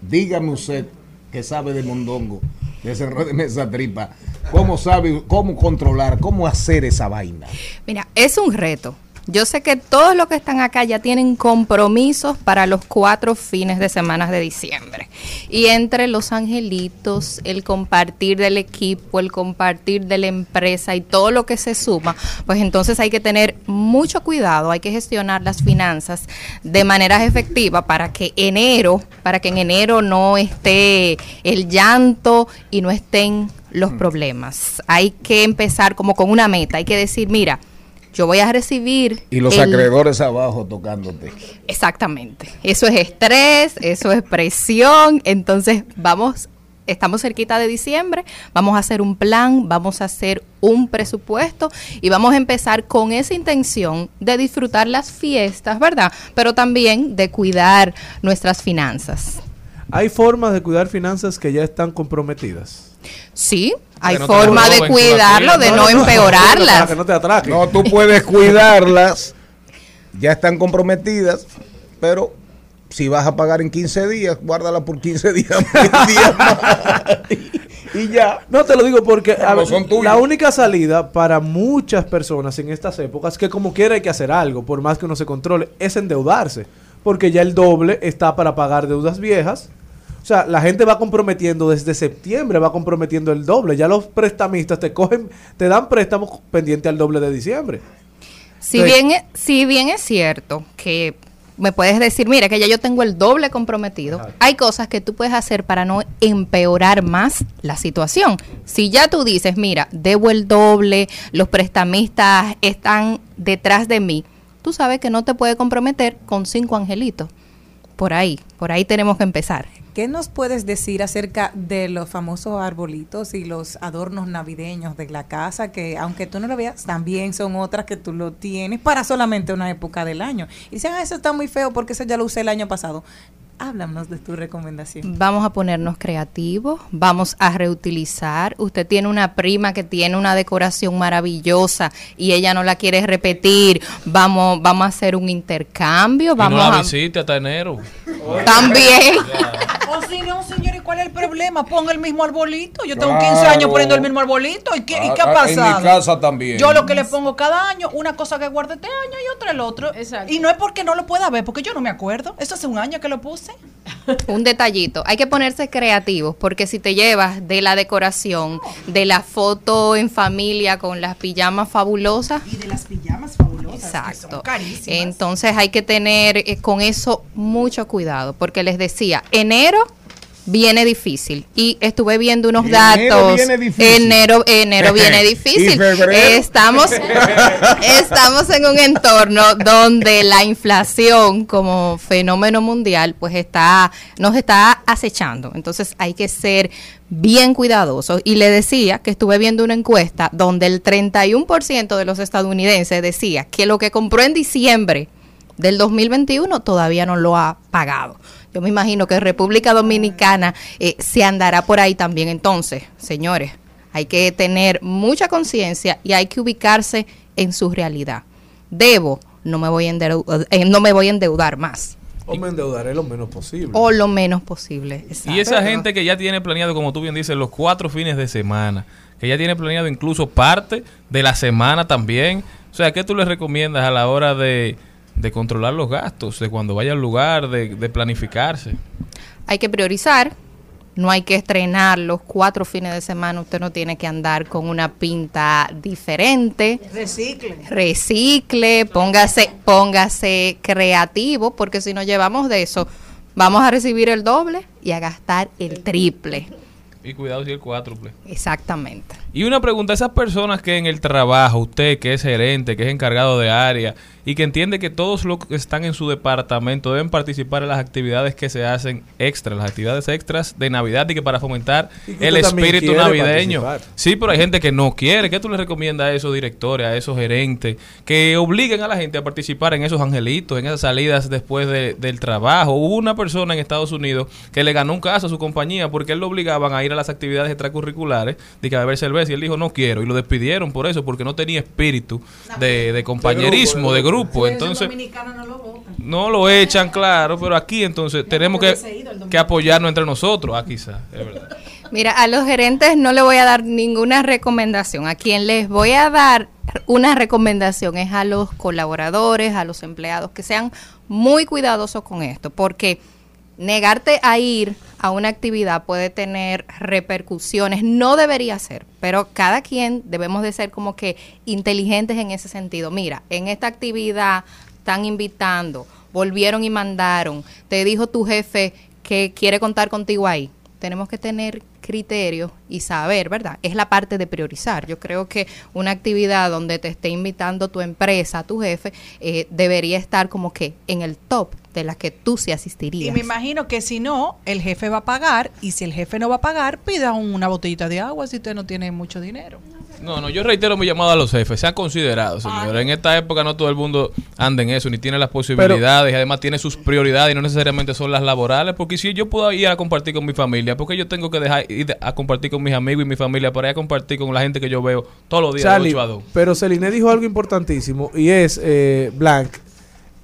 Dígame 0.00 0.52
usted 0.52 0.86
que 1.30 1.42
sabe 1.42 1.74
de 1.74 1.82
mondongo, 1.82 2.40
de 2.82 2.94
cerro 2.94 3.26
de 3.26 3.34
mesa 3.34 3.70
tripa, 3.70 4.08
¿cómo 4.50 4.78
sabe, 4.78 5.22
cómo 5.28 5.54
controlar, 5.54 6.18
cómo 6.18 6.46
hacer 6.46 6.86
esa 6.86 7.08
vaina? 7.08 7.46
Mira, 7.86 8.08
es 8.14 8.38
un 8.38 8.54
reto. 8.54 8.94
Yo 9.30 9.44
sé 9.44 9.60
que 9.60 9.76
todos 9.76 10.16
los 10.16 10.26
que 10.26 10.36
están 10.36 10.60
acá 10.60 10.84
ya 10.84 11.00
tienen 11.00 11.36
compromisos 11.36 12.38
para 12.38 12.66
los 12.66 12.82
cuatro 12.86 13.34
fines 13.34 13.78
de 13.78 13.90
semana 13.90 14.30
de 14.30 14.40
diciembre. 14.40 15.10
Y 15.50 15.66
entre 15.66 16.08
los 16.08 16.32
angelitos, 16.32 17.42
el 17.44 17.62
compartir 17.62 18.38
del 18.38 18.56
equipo, 18.56 19.20
el 19.20 19.30
compartir 19.30 20.06
de 20.06 20.16
la 20.16 20.28
empresa 20.28 20.96
y 20.96 21.02
todo 21.02 21.30
lo 21.30 21.44
que 21.44 21.58
se 21.58 21.74
suma, 21.74 22.16
pues 22.46 22.58
entonces 22.62 22.98
hay 23.00 23.10
que 23.10 23.20
tener 23.20 23.54
mucho 23.66 24.22
cuidado, 24.22 24.70
hay 24.70 24.80
que 24.80 24.92
gestionar 24.92 25.42
las 25.42 25.62
finanzas 25.62 26.22
de 26.62 26.84
manera 26.84 27.22
efectiva 27.22 27.86
para 27.86 28.14
que 28.14 28.32
enero, 28.34 29.02
para 29.22 29.40
que 29.40 29.48
en 29.48 29.58
enero 29.58 30.00
no 30.00 30.38
esté 30.38 31.18
el 31.44 31.68
llanto 31.68 32.48
y 32.70 32.80
no 32.80 32.90
estén 32.90 33.50
los 33.70 33.92
problemas. 33.92 34.82
Hay 34.86 35.10
que 35.10 35.44
empezar 35.44 35.94
como 35.94 36.14
con 36.14 36.30
una 36.30 36.48
meta, 36.48 36.78
hay 36.78 36.86
que 36.86 36.96
decir, 36.96 37.28
mira, 37.28 37.60
yo 38.18 38.26
voy 38.26 38.40
a 38.40 38.52
recibir... 38.52 39.22
Y 39.30 39.38
los 39.38 39.54
el- 39.54 39.60
acreedores 39.60 40.20
abajo 40.20 40.66
tocándote. 40.66 41.32
Exactamente. 41.68 42.50
Eso 42.64 42.86
es 42.88 42.96
estrés, 42.96 43.74
eso 43.80 44.10
es 44.10 44.24
presión. 44.24 45.22
Entonces, 45.24 45.84
vamos, 45.94 46.48
estamos 46.88 47.22
cerquita 47.22 47.60
de 47.60 47.68
diciembre, 47.68 48.24
vamos 48.52 48.74
a 48.74 48.80
hacer 48.80 49.00
un 49.00 49.14
plan, 49.14 49.68
vamos 49.68 50.00
a 50.00 50.06
hacer 50.06 50.42
un 50.60 50.88
presupuesto 50.88 51.70
y 52.00 52.08
vamos 52.08 52.34
a 52.34 52.36
empezar 52.36 52.88
con 52.88 53.12
esa 53.12 53.34
intención 53.34 54.10
de 54.18 54.36
disfrutar 54.36 54.88
las 54.88 55.12
fiestas, 55.12 55.78
¿verdad? 55.78 56.12
Pero 56.34 56.54
también 56.54 57.14
de 57.14 57.30
cuidar 57.30 57.94
nuestras 58.20 58.62
finanzas. 58.62 59.38
Hay 59.92 60.08
formas 60.08 60.52
de 60.52 60.60
cuidar 60.60 60.88
finanzas 60.88 61.38
que 61.38 61.52
ya 61.52 61.62
están 61.62 61.92
comprometidas. 61.92 62.87
Sí, 63.32 63.74
hay 64.00 64.18
no 64.18 64.26
forma 64.26 64.68
de 64.68 64.88
cuidarlo, 64.88 65.58
de 65.58 65.70
no 65.70 65.88
empeorarlas. 65.88 66.96
no 66.96 67.04
te 67.04 67.12
atraques. 67.12 67.50
No, 67.50 67.68
tú 67.68 67.84
puedes 67.84 68.22
cuidarlas, 68.22 69.34
ya 70.18 70.32
están 70.32 70.58
comprometidas, 70.58 71.46
pero 72.00 72.34
si 72.90 73.08
vas 73.08 73.26
a 73.26 73.36
pagar 73.36 73.60
en 73.60 73.70
15 73.70 74.08
días, 74.08 74.38
guárdala 74.40 74.84
por 74.84 75.00
15 75.00 75.32
días, 75.32 75.48
10 75.72 76.06
días 76.06 76.38
más. 76.38 76.58
y 77.94 78.08
ya. 78.08 78.40
No 78.48 78.64
te 78.64 78.76
lo 78.76 78.84
digo 78.84 79.02
porque 79.02 79.32
a 79.32 79.54
ver, 79.54 79.66
la 80.02 80.16
única 80.16 80.50
salida 80.52 81.12
para 81.12 81.40
muchas 81.40 82.04
personas 82.06 82.58
en 82.58 82.70
estas 82.70 82.98
épocas, 82.98 83.36
que 83.36 83.48
como 83.48 83.72
quiera 83.74 83.94
hay 83.94 84.00
que 84.00 84.10
hacer 84.10 84.32
algo, 84.32 84.64
por 84.64 84.80
más 84.80 84.98
que 84.98 85.04
uno 85.04 85.16
se 85.16 85.26
controle, 85.26 85.68
es 85.78 85.96
endeudarse. 85.96 86.66
Porque 87.04 87.30
ya 87.30 87.42
el 87.42 87.54
doble 87.54 87.98
está 88.02 88.34
para 88.34 88.54
pagar 88.54 88.88
deudas 88.88 89.20
viejas. 89.20 89.70
O 90.28 90.34
sea, 90.34 90.44
la 90.44 90.60
gente 90.60 90.84
va 90.84 90.98
comprometiendo 90.98 91.70
desde 91.70 91.94
septiembre, 91.94 92.58
va 92.58 92.70
comprometiendo 92.70 93.32
el 93.32 93.46
doble. 93.46 93.78
Ya 93.78 93.88
los 93.88 94.04
prestamistas 94.04 94.78
te 94.78 94.92
cogen, 94.92 95.30
te 95.56 95.68
dan 95.68 95.88
préstamos 95.88 96.40
pendiente 96.50 96.90
al 96.90 96.98
doble 96.98 97.18
de 97.18 97.32
diciembre. 97.32 97.80
Si 98.60 98.82
bien, 98.82 99.10
e- 99.10 99.24
si 99.32 99.64
bien 99.64 99.88
es 99.88 100.02
cierto 100.02 100.66
que 100.76 101.14
me 101.56 101.72
puedes 101.72 101.98
decir, 101.98 102.28
mira, 102.28 102.50
que 102.50 102.58
ya 102.58 102.66
yo 102.66 102.76
tengo 102.76 103.02
el 103.02 103.16
doble 103.16 103.48
comprometido, 103.48 104.20
hay 104.38 104.54
cosas 104.54 104.88
que 104.88 105.00
tú 105.00 105.14
puedes 105.14 105.32
hacer 105.32 105.64
para 105.64 105.86
no 105.86 106.02
empeorar 106.20 107.02
más 107.02 107.46
la 107.62 107.78
situación. 107.78 108.36
Si 108.66 108.90
ya 108.90 109.08
tú 109.08 109.24
dices, 109.24 109.56
mira, 109.56 109.88
debo 109.92 110.28
el 110.28 110.46
doble, 110.46 111.08
los 111.32 111.48
prestamistas 111.48 112.54
están 112.60 113.20
detrás 113.38 113.88
de 113.88 114.00
mí, 114.00 114.26
tú 114.60 114.74
sabes 114.74 115.00
que 115.00 115.08
no 115.08 115.24
te 115.24 115.32
puedes 115.32 115.56
comprometer 115.56 116.18
con 116.26 116.44
cinco 116.44 116.76
angelitos. 116.76 117.30
Por 117.96 118.12
ahí, 118.12 118.38
por 118.58 118.72
ahí 118.72 118.84
tenemos 118.84 119.16
que 119.16 119.22
empezar. 119.22 119.66
¿Qué 119.98 120.06
nos 120.06 120.28
puedes 120.28 120.64
decir 120.64 121.02
acerca 121.02 121.50
de 121.56 121.88
los 121.88 122.08
famosos 122.08 122.62
arbolitos 122.62 123.34
y 123.34 123.44
los 123.44 123.78
adornos 123.80 124.28
navideños 124.28 124.96
de 124.96 125.10
la 125.10 125.26
casa? 125.26 125.72
Que 125.72 125.98
aunque 125.98 126.28
tú 126.28 126.38
no 126.38 126.46
lo 126.46 126.54
veas, 126.56 126.84
también 126.84 127.34
son 127.34 127.56
otras 127.56 127.84
que 127.84 127.96
tú 127.96 128.12
lo 128.12 128.32
tienes 128.32 128.78
para 128.78 129.02
solamente 129.02 129.52
una 129.52 129.68
época 129.68 130.04
del 130.04 130.22
año. 130.22 130.46
Y 130.70 130.76
dicen, 130.76 130.92
ah, 130.94 131.02
eso 131.02 131.16
está 131.16 131.32
muy 131.32 131.48
feo 131.48 131.72
porque 131.72 131.94
eso 131.94 132.04
ya 132.04 132.16
lo 132.16 132.26
usé 132.26 132.42
el 132.42 132.48
año 132.48 132.68
pasado. 132.68 133.02
Háblanos 133.60 134.08
de 134.08 134.18
tu 134.18 134.36
recomendación. 134.36 135.18
Vamos 135.18 135.44
a 135.44 135.50
ponernos 135.52 135.96
creativos, 135.98 136.80
vamos 136.92 137.34
a 137.40 137.50
reutilizar. 137.58 138.54
Usted 138.58 138.86
tiene 138.86 139.08
una 139.08 139.34
prima 139.34 139.72
que 139.72 139.82
tiene 139.82 140.16
una 140.16 140.36
decoración 140.36 140.96
maravillosa 140.96 141.90
y 142.16 142.32
ella 142.32 142.54
no 142.54 142.62
la 142.62 142.76
quiere 142.76 143.04
repetir. 143.04 143.82
Vamos, 144.04 144.62
vamos 144.62 144.84
a 144.84 144.88
hacer 144.88 145.16
un 145.16 145.28
intercambio, 145.28 146.34
Y 146.34 146.36
vamos 146.36 146.62
no 146.62 146.70
la 146.70 146.78
a 146.78 146.82
visite 146.82 147.18
hasta 147.18 147.36
enero. 147.36 147.78
también. 148.44 149.16
O 149.90 150.02
si 150.08 150.20
no, 150.22 150.42
señor, 150.42 150.76
¿y 150.76 150.80
cuál 150.80 151.00
es 151.00 151.06
el 151.06 151.12
problema? 151.12 151.64
Ponga 151.64 151.92
el 151.92 151.98
mismo 151.98 152.22
arbolito. 152.22 152.84
Yo 152.84 152.94
tengo 152.96 153.18
Claro. 153.18 153.34
15 153.34 153.46
años 153.48 153.70
poniendo 153.70 153.94
el 153.94 154.02
mismo 154.02 154.20
arbolito. 154.20 154.76
¿Y 154.76 154.82
qué, 154.82 154.94
y 155.04 155.14
qué 155.14 155.22
ha 155.22 155.24
Ah, 155.30 155.34
ah, 155.38 155.44
en 155.48 155.50
mi 155.50 155.56
pasado? 155.56 155.82
casa 155.82 156.20
también. 156.20 156.58
Yo 156.58 156.72
lo 156.72 156.86
que 156.86 156.94
le 156.94 157.04
pongo 157.04 157.34
cada 157.36 157.68
año, 157.70 157.88
una 157.92 158.14
cosa 158.14 158.38
que 158.38 158.46
guardo 158.48 158.74
este 158.74 158.86
año 158.86 159.16
y 159.24 159.34
otra 159.34 159.50
el 159.50 159.60
otro. 159.60 159.90
Y 160.28 160.38
no 160.40 160.48
es 160.50 160.56
porque 160.56 160.84
no 160.84 160.94
lo 160.94 161.06
pueda 161.06 161.28
ver, 161.30 161.42
porque 161.44 161.62
yo 161.62 161.72
no 161.74 161.80
me 161.80 161.88
acuerdo. 161.90 162.34
Eso 162.38 162.54
hace 162.54 162.66
un 162.66 162.78
año 162.78 163.00
que 163.00 163.08
lo 163.08 163.20
puse. 163.20 163.47
Un 164.28 164.44
detallito, 164.44 165.02
hay 165.06 165.16
que 165.16 165.26
ponerse 165.26 165.68
creativos 165.68 166.34
porque 166.36 166.66
si 166.66 166.78
te 166.78 166.94
llevas 166.94 167.46
de 167.46 167.62
la 167.62 167.76
decoración, 167.76 168.60
de 168.86 169.06
la 169.06 169.22
foto 169.22 169.96
en 169.96 170.10
familia 170.10 170.78
con 170.78 171.00
las 171.00 171.16
pijamas 171.16 171.68
fabulosas, 171.68 172.42
Y 172.50 172.56
de 172.56 172.66
las 172.66 172.84
pijamas 172.86 173.36
fabulosas. 173.36 173.84
Exacto. 173.84 174.42
carísimas. 174.42 174.88
Entonces 174.88 175.56
hay 175.56 175.68
que 175.68 175.82
tener 175.82 176.38
eh, 176.38 176.58
con 176.60 176.80
eso 176.80 177.24
mucho 177.34 177.86
cuidado, 177.86 178.32
porque 178.32 178.62
les 178.62 178.78
decía, 178.78 179.22
enero 179.30 179.86
viene 180.48 180.84
difícil 180.84 181.44
y 181.54 181.76
estuve 181.80 182.16
viendo 182.16 182.48
unos 182.48 182.66
Enero 182.66 183.10
datos. 183.10 183.36
viene 183.36 183.58
difícil. 183.58 184.02
Enero, 184.02 184.44
enero 184.46 184.92
viene 184.92 185.24
¿Y 185.24 185.28
difícil. 185.28 185.80
Estamos, 186.10 186.90
estamos 188.00 188.50
en 188.50 188.64
un 188.64 188.78
entorno 188.78 189.54
donde 189.56 190.24
la 190.24 190.44
inflación 190.44 191.44
como 191.44 191.98
fenómeno 191.98 192.62
mundial 192.62 193.14
pues 193.18 193.34
está, 193.34 193.92
nos 194.18 194.34
está 194.34 194.82
acechando. 194.86 195.52
Entonces 195.54 195.94
hay 195.98 196.14
que 196.14 196.28
ser 196.28 196.70
bien 197.10 197.52
cuidadosos. 197.54 198.20
Y 198.24 198.36
le 198.36 198.50
decía 198.50 199.00
que 199.00 199.10
estuve 199.10 199.38
viendo 199.38 199.64
una 199.64 199.74
encuesta 199.74 200.30
donde 200.32 200.66
el 200.66 200.82
31% 200.82 201.96
de 201.96 202.04
los 202.04 202.18
estadounidenses 202.18 203.02
decía 203.02 203.44
que 203.44 203.66
lo 203.66 203.78
que 203.78 203.90
compró 203.90 204.22
en 204.22 204.34
diciembre 204.34 205.08
del 205.58 205.76
2021 205.78 206.60
todavía 206.60 207.04
no 207.06 207.16
lo 207.16 207.36
ha 207.36 207.58
pagado. 207.70 208.16
Yo 208.54 208.60
me 208.62 208.68
imagino 208.70 209.06
que 209.06 209.20
República 209.20 209.74
Dominicana 209.74 210.54
eh, 210.78 210.96
se 210.98 211.22
andará 211.22 211.62
por 211.62 211.80
ahí 211.80 211.94
también. 211.94 212.28
Entonces, 212.28 212.84
señores, 212.96 213.52
hay 213.92 214.06
que 214.06 214.32
tener 214.32 214.80
mucha 214.82 215.28
conciencia 215.28 215.98
y 216.02 216.12
hay 216.14 216.26
que 216.26 216.40
ubicarse 216.40 217.06
en 217.36 217.52
su 217.52 217.70
realidad. 217.70 218.22
Debo, 218.70 219.20
no 219.44 219.58
me 219.58 219.68
voy 219.68 219.86
a 219.86 219.92
endeu- 219.92 220.46
eh, 220.50 220.64
no 220.64 220.80
me 220.80 220.92
voy 220.92 221.06
a 221.08 221.10
endeudar 221.10 221.56
más 221.56 221.96
O 222.26 222.36
me 222.36 222.48
endeudaré 222.48 222.94
lo 222.94 223.02
menos 223.02 223.28
posible. 223.28 223.70
o 223.72 223.90
lo 223.90 224.08
menos 224.08 224.42
posible. 224.42 225.06
Y 225.26 225.40
esa 225.40 225.62
gente 225.62 225.94
que 225.94 226.04
ya 226.04 226.16
tiene 226.16 226.40
planeado, 226.40 226.74
como 226.74 226.92
tú 226.92 227.00
bien 227.00 227.14
dices, 227.14 227.36
los 227.36 227.50
cuatro 227.50 227.88
fines 227.88 228.16
de 228.16 228.28
semana, 228.28 228.84
que 229.20 229.28
ya 229.28 229.36
tiene 229.38 229.56
planeado 229.56 229.88
incluso 229.88 230.28
parte 230.28 230.84
de 231.10 231.22
la 231.22 231.34
semana 231.34 231.86
también. 231.86 232.44
O 232.70 232.74
sea, 232.74 232.92
¿qué 232.92 233.02
tú 233.04 233.14
les 233.14 233.26
recomiendas 233.26 233.84
a 233.84 233.90
la 233.90 234.08
hora 234.08 234.34
de, 234.34 234.76
de 235.20 235.32
controlar 235.32 235.74
los 235.74 235.88
gastos, 235.88 236.38
de 236.38 236.48
cuando 236.48 236.74
vaya 236.74 236.92
al 236.92 237.00
lugar, 237.00 237.48
de, 237.48 237.74
de 237.74 237.88
planificarse? 237.88 238.76
Hay 239.46 239.58
que 239.58 239.68
priorizar. 239.68 240.32
No 240.94 241.12
hay 241.12 241.22
que 241.22 241.36
estrenar 241.36 241.96
los 241.96 242.20
cuatro 242.22 242.64
fines 242.64 242.92
de 242.92 243.00
semana. 243.00 243.40
Usted 243.40 243.60
no 243.60 243.70
tiene 243.70 243.96
que 243.96 244.08
andar 244.08 244.48
con 244.48 244.68
una 244.68 244.94
pinta 244.94 245.70
diferente. 245.80 246.80
Recicle. 246.92 247.56
Recicle, 247.70 248.84
póngase, 248.84 249.48
póngase 249.64 250.58
creativo, 250.60 251.54
porque 251.54 251.80
si 251.80 251.94
nos 251.94 252.04
llevamos 252.04 252.48
de 252.48 252.62
eso, 252.62 252.88
vamos 253.36 253.62
a 253.62 253.70
recibir 253.70 254.08
el 254.08 254.24
doble 254.24 254.66
y 254.82 254.90
a 254.90 254.98
gastar 254.98 255.50
el 255.60 255.84
triple. 255.84 256.48
Y 257.04 257.14
cuidado 257.14 257.44
si 257.44 257.52
el 257.52 257.60
cuádruple. 257.60 258.10
Exactamente. 258.26 259.14
Y 259.32 259.44
una 259.44 259.60
pregunta, 259.60 259.92
esas 259.92 260.10
personas 260.10 260.62
que 260.62 260.78
en 260.78 260.86
el 260.86 261.00
trabajo, 261.00 261.58
usted 261.58 262.00
que 262.00 262.12
es 262.12 262.22
gerente, 262.22 262.76
que 262.76 262.82
es 262.82 262.88
encargado 262.88 263.38
de 263.38 263.50
área, 263.50 263.94
y 264.30 264.34
que 264.34 264.42
entiende 264.42 264.78
que 264.78 264.90
todos 264.90 265.24
los 265.24 265.38
que 265.38 265.54
están 265.54 265.86
en 265.86 265.94
su 265.94 266.06
departamento 266.06 266.92
deben 266.92 267.08
participar 267.08 267.62
en 267.62 267.70
las 267.70 267.78
actividades 267.78 268.34
que 268.34 268.50
se 268.50 268.66
hacen 268.66 269.02
extras, 269.18 269.56
las 269.56 269.70
actividades 269.70 270.06
extras 270.08 270.54
de 270.58 270.68
Navidad 270.68 271.08
y 271.08 271.14
que 271.14 271.22
para 271.22 271.40
fomentar 271.40 271.88
Y 272.06 272.22
el 272.22 272.36
espíritu 272.36 272.92
navideño. 272.92 273.62
participar. 273.62 273.94
Sí, 273.94 274.16
pero 274.16 274.32
hay 274.32 274.36
gente 274.38 274.60
que 274.60 274.70
no 274.70 274.94
quiere. 274.94 275.30
¿Qué 275.30 275.40
tú 275.40 275.48
le 275.48 275.56
recomiendas 275.56 276.08
a 276.08 276.12
esos 276.12 276.34
directores, 276.34 276.86
a 276.86 276.94
esos 276.94 277.16
gerentes, 277.16 277.78
que 278.04 278.36
obliguen 278.36 278.82
a 278.82 278.88
la 278.88 278.98
gente 278.98 279.16
a 279.16 279.24
participar 279.24 279.72
en 279.72 279.82
esos 279.82 279.98
angelitos, 279.98 280.58
en 280.58 280.66
esas 280.66 280.82
salidas 280.82 281.30
después 281.30 281.66
de- 281.66 281.94
del 281.94 282.20
trabajo? 282.20 282.72
Hubo 282.72 282.96
una 282.96 283.16
persona 283.16 283.54
en 283.54 283.60
Estados 283.60 283.92
Unidos 283.92 284.28
que 284.52 284.62
le 284.62 284.74
ganó 284.74 284.92
un 284.92 285.00
caso 285.00 285.28
a 285.28 285.30
su 285.30 285.38
compañía 285.38 285.90
porque 285.90 286.12
él 286.12 286.18
lo 286.18 286.26
obligaban 286.26 286.74
a 286.74 286.84
ir 286.84 286.92
a 286.92 286.96
las 286.96 287.08
actividades 287.08 287.50
extracurriculares 287.50 288.36
de 288.60 288.68
que 288.68 288.76
a 288.76 288.80
beber 288.80 288.98
cerveza 288.98 289.32
y 289.32 289.36
él 289.36 289.40
dijo 289.40 289.56
no 289.56 289.70
quiero 289.72 290.02
y 290.02 290.06
lo 290.06 290.12
despidieron 290.14 290.70
por 290.72 290.86
eso 290.86 291.02
porque 291.02 291.24
no 291.24 291.34
tenía 291.34 291.60
espíritu 291.60 292.20
de, 292.60 292.92
de 292.92 293.04
compañerismo, 293.04 293.90
de 293.94 294.02
grupo. 294.02 294.17
Entonces 294.46 294.88
no 295.98 296.30
lo 296.30 296.48
echan, 296.48 296.90
claro, 296.90 297.38
pero 297.38 297.56
aquí 297.56 297.84
entonces 297.84 298.26
tenemos 298.28 298.60
que, 298.60 299.04
que 299.30 299.38
apoyarnos 299.38 299.88
entre 299.88 300.06
nosotros, 300.06 300.56
ah, 300.56 300.64
quizás, 300.64 300.96
es 301.12 301.18
verdad. 301.18 301.48
Mira, 301.90 302.12
a 302.12 302.26
los 302.26 302.44
gerentes 302.44 302.96
no 302.96 303.12
le 303.12 303.22
voy 303.22 303.36
a 303.36 303.44
dar 303.44 303.64
ninguna 303.64 304.22
recomendación. 304.22 305.06
A 305.06 305.14
quien 305.14 305.46
les 305.46 305.68
voy 305.68 305.92
a 305.92 306.10
dar 306.10 306.48
una 306.86 307.14
recomendación 307.14 307.96
es 307.96 308.12
a 308.12 308.24
los 308.24 308.52
colaboradores, 308.52 309.54
a 309.54 309.64
los 309.64 309.82
empleados, 309.82 310.30
que 310.32 310.42
sean 310.42 310.70
muy 311.08 311.46
cuidadosos 311.46 312.02
con 312.02 312.22
esto, 312.22 312.50
porque 312.50 313.00
negarte 313.56 314.20
a 314.22 314.38
ir 314.38 314.76
a 314.98 315.10
una 315.10 315.28
actividad 315.28 315.84
puede 315.84 316.10
tener 316.10 316.64
repercusiones, 316.78 317.82
no 317.82 318.16
debería 318.16 318.58
ser, 318.58 318.84
pero 319.00 319.28
cada 319.32 319.62
quien 319.62 320.02
debemos 320.06 320.42
de 320.42 320.52
ser 320.52 320.70
como 320.70 320.96
que 320.96 321.16
inteligentes 321.44 322.16
en 322.18 322.30
ese 322.30 322.48
sentido. 322.48 322.90
Mira, 322.90 323.22
en 323.30 323.48
esta 323.48 323.66
actividad 323.66 324.44
están 324.78 325.04
invitando, 325.04 325.86
volvieron 326.12 326.64
y 326.64 326.70
mandaron, 326.70 327.44
te 327.68 327.84
dijo 327.84 328.08
tu 328.08 328.24
jefe 328.24 328.72
que 329.02 329.32
quiere 329.34 329.60
contar 329.60 329.88
contigo 329.88 330.26
ahí. 330.26 330.50
Tenemos 330.78 331.08
que 331.08 331.18
tener 331.18 331.62
criterios 331.88 332.50
y 332.68 332.80
saber, 332.80 333.30
¿verdad? 333.30 333.58
Es 333.62 333.74
la 333.74 333.88
parte 333.88 334.18
de 334.18 334.26
priorizar. 334.26 334.86
Yo 334.86 334.98
creo 334.98 335.26
que 335.26 335.46
una 335.72 335.90
actividad 335.90 336.50
donde 336.50 336.78
te 336.78 336.88
esté 336.88 337.08
invitando 337.08 337.68
tu 337.68 337.80
empresa, 337.80 338.42
tu 338.42 338.60
jefe, 338.60 338.92
eh, 339.20 339.46
debería 339.48 339.96
estar 339.96 340.28
como 340.28 340.52
que 340.52 340.74
en 340.86 341.00
el 341.00 341.16
top 341.16 341.54
de 341.72 341.84
las 341.84 341.96
que 341.96 342.10
tú 342.10 342.36
sí 342.36 342.50
Y 342.50 342.52
asistirías. 342.52 343.14
me 343.14 343.20
imagino 343.20 343.68
que 343.68 343.80
si 343.80 344.00
no, 344.00 344.36
el 344.44 344.60
jefe 344.60 344.90
va 344.90 344.98
a 344.98 345.04
pagar 345.04 345.50
y 345.62 345.70
si 345.70 345.84
el 345.84 345.94
jefe 345.94 346.18
no 346.18 346.28
va 346.28 346.36
a 346.36 346.40
pagar, 346.42 346.78
pida 346.78 347.12
una 347.12 347.48
botellita 347.48 347.88
de 347.88 348.00
agua 348.00 348.26
si 348.26 348.36
usted 348.36 348.54
no 348.54 348.66
tiene 348.66 348.90
mucho 348.90 349.18
dinero. 349.20 349.60
No, 350.02 350.20
no, 350.20 350.28
yo 350.28 350.42
reitero 350.44 350.76
mi 350.76 350.86
llamado 350.86 351.10
a 351.10 351.16
los 351.16 351.30
jefes. 351.32 351.58
Sean 351.58 351.74
considerados, 351.74 352.44
señores. 352.44 352.82
En 352.82 352.88
esta 352.90 353.16
época 353.18 353.42
no 353.42 353.56
todo 353.56 353.68
el 353.68 353.74
mundo 353.74 354.12
anda 354.36 354.62
en 354.62 354.70
eso, 354.70 354.88
ni 354.90 354.98
tiene 354.98 355.18
las 355.18 355.28
posibilidades, 355.30 356.12
y 356.12 356.14
además 356.14 356.38
tiene 356.38 356.58
sus 356.58 356.76
prioridades 356.76 357.32
y 357.32 357.34
no 357.34 357.42
necesariamente 357.42 357.94
son 357.94 358.12
las 358.12 358.22
laborales. 358.22 358.74
Porque 358.76 358.96
si 358.96 359.12
yo 359.12 359.28
puedo 359.28 359.50
ir 359.50 359.66
a 359.66 359.76
compartir 359.76 360.14
con 360.14 360.24
mi 360.24 360.34
familia, 360.34 360.76
porque 360.76 360.96
yo 360.96 361.08
tengo 361.08 361.30
que 361.30 361.40
dejar 361.40 361.66
ir 361.80 361.96
a 362.00 362.14
compartir 362.14 362.50
con 362.50 362.62
mis 362.62 362.74
amigos 362.74 363.04
y 363.04 363.08
mi 363.08 363.16
familia 363.16 363.52
para 363.52 363.68
ir 363.68 363.72
a 363.72 363.74
compartir 363.74 364.18
con 364.18 364.32
la 364.34 364.40
gente 364.40 364.60
que 364.60 364.68
yo 364.68 364.82
veo 364.82 365.06
todos 365.28 365.42
los 365.42 365.54
días 365.54 365.64
de 365.64 365.70
Charlie, 365.70 365.90
8 365.94 366.00
a 366.00 366.06
2? 366.06 366.22
pero 366.32 366.54
Celine 366.54 366.90
dijo 366.90 367.10
algo 367.10 367.24
importantísimo 367.24 368.10
y 368.14 368.28
es, 368.30 368.60
eh, 368.62 369.10
Blanc, 369.14 369.48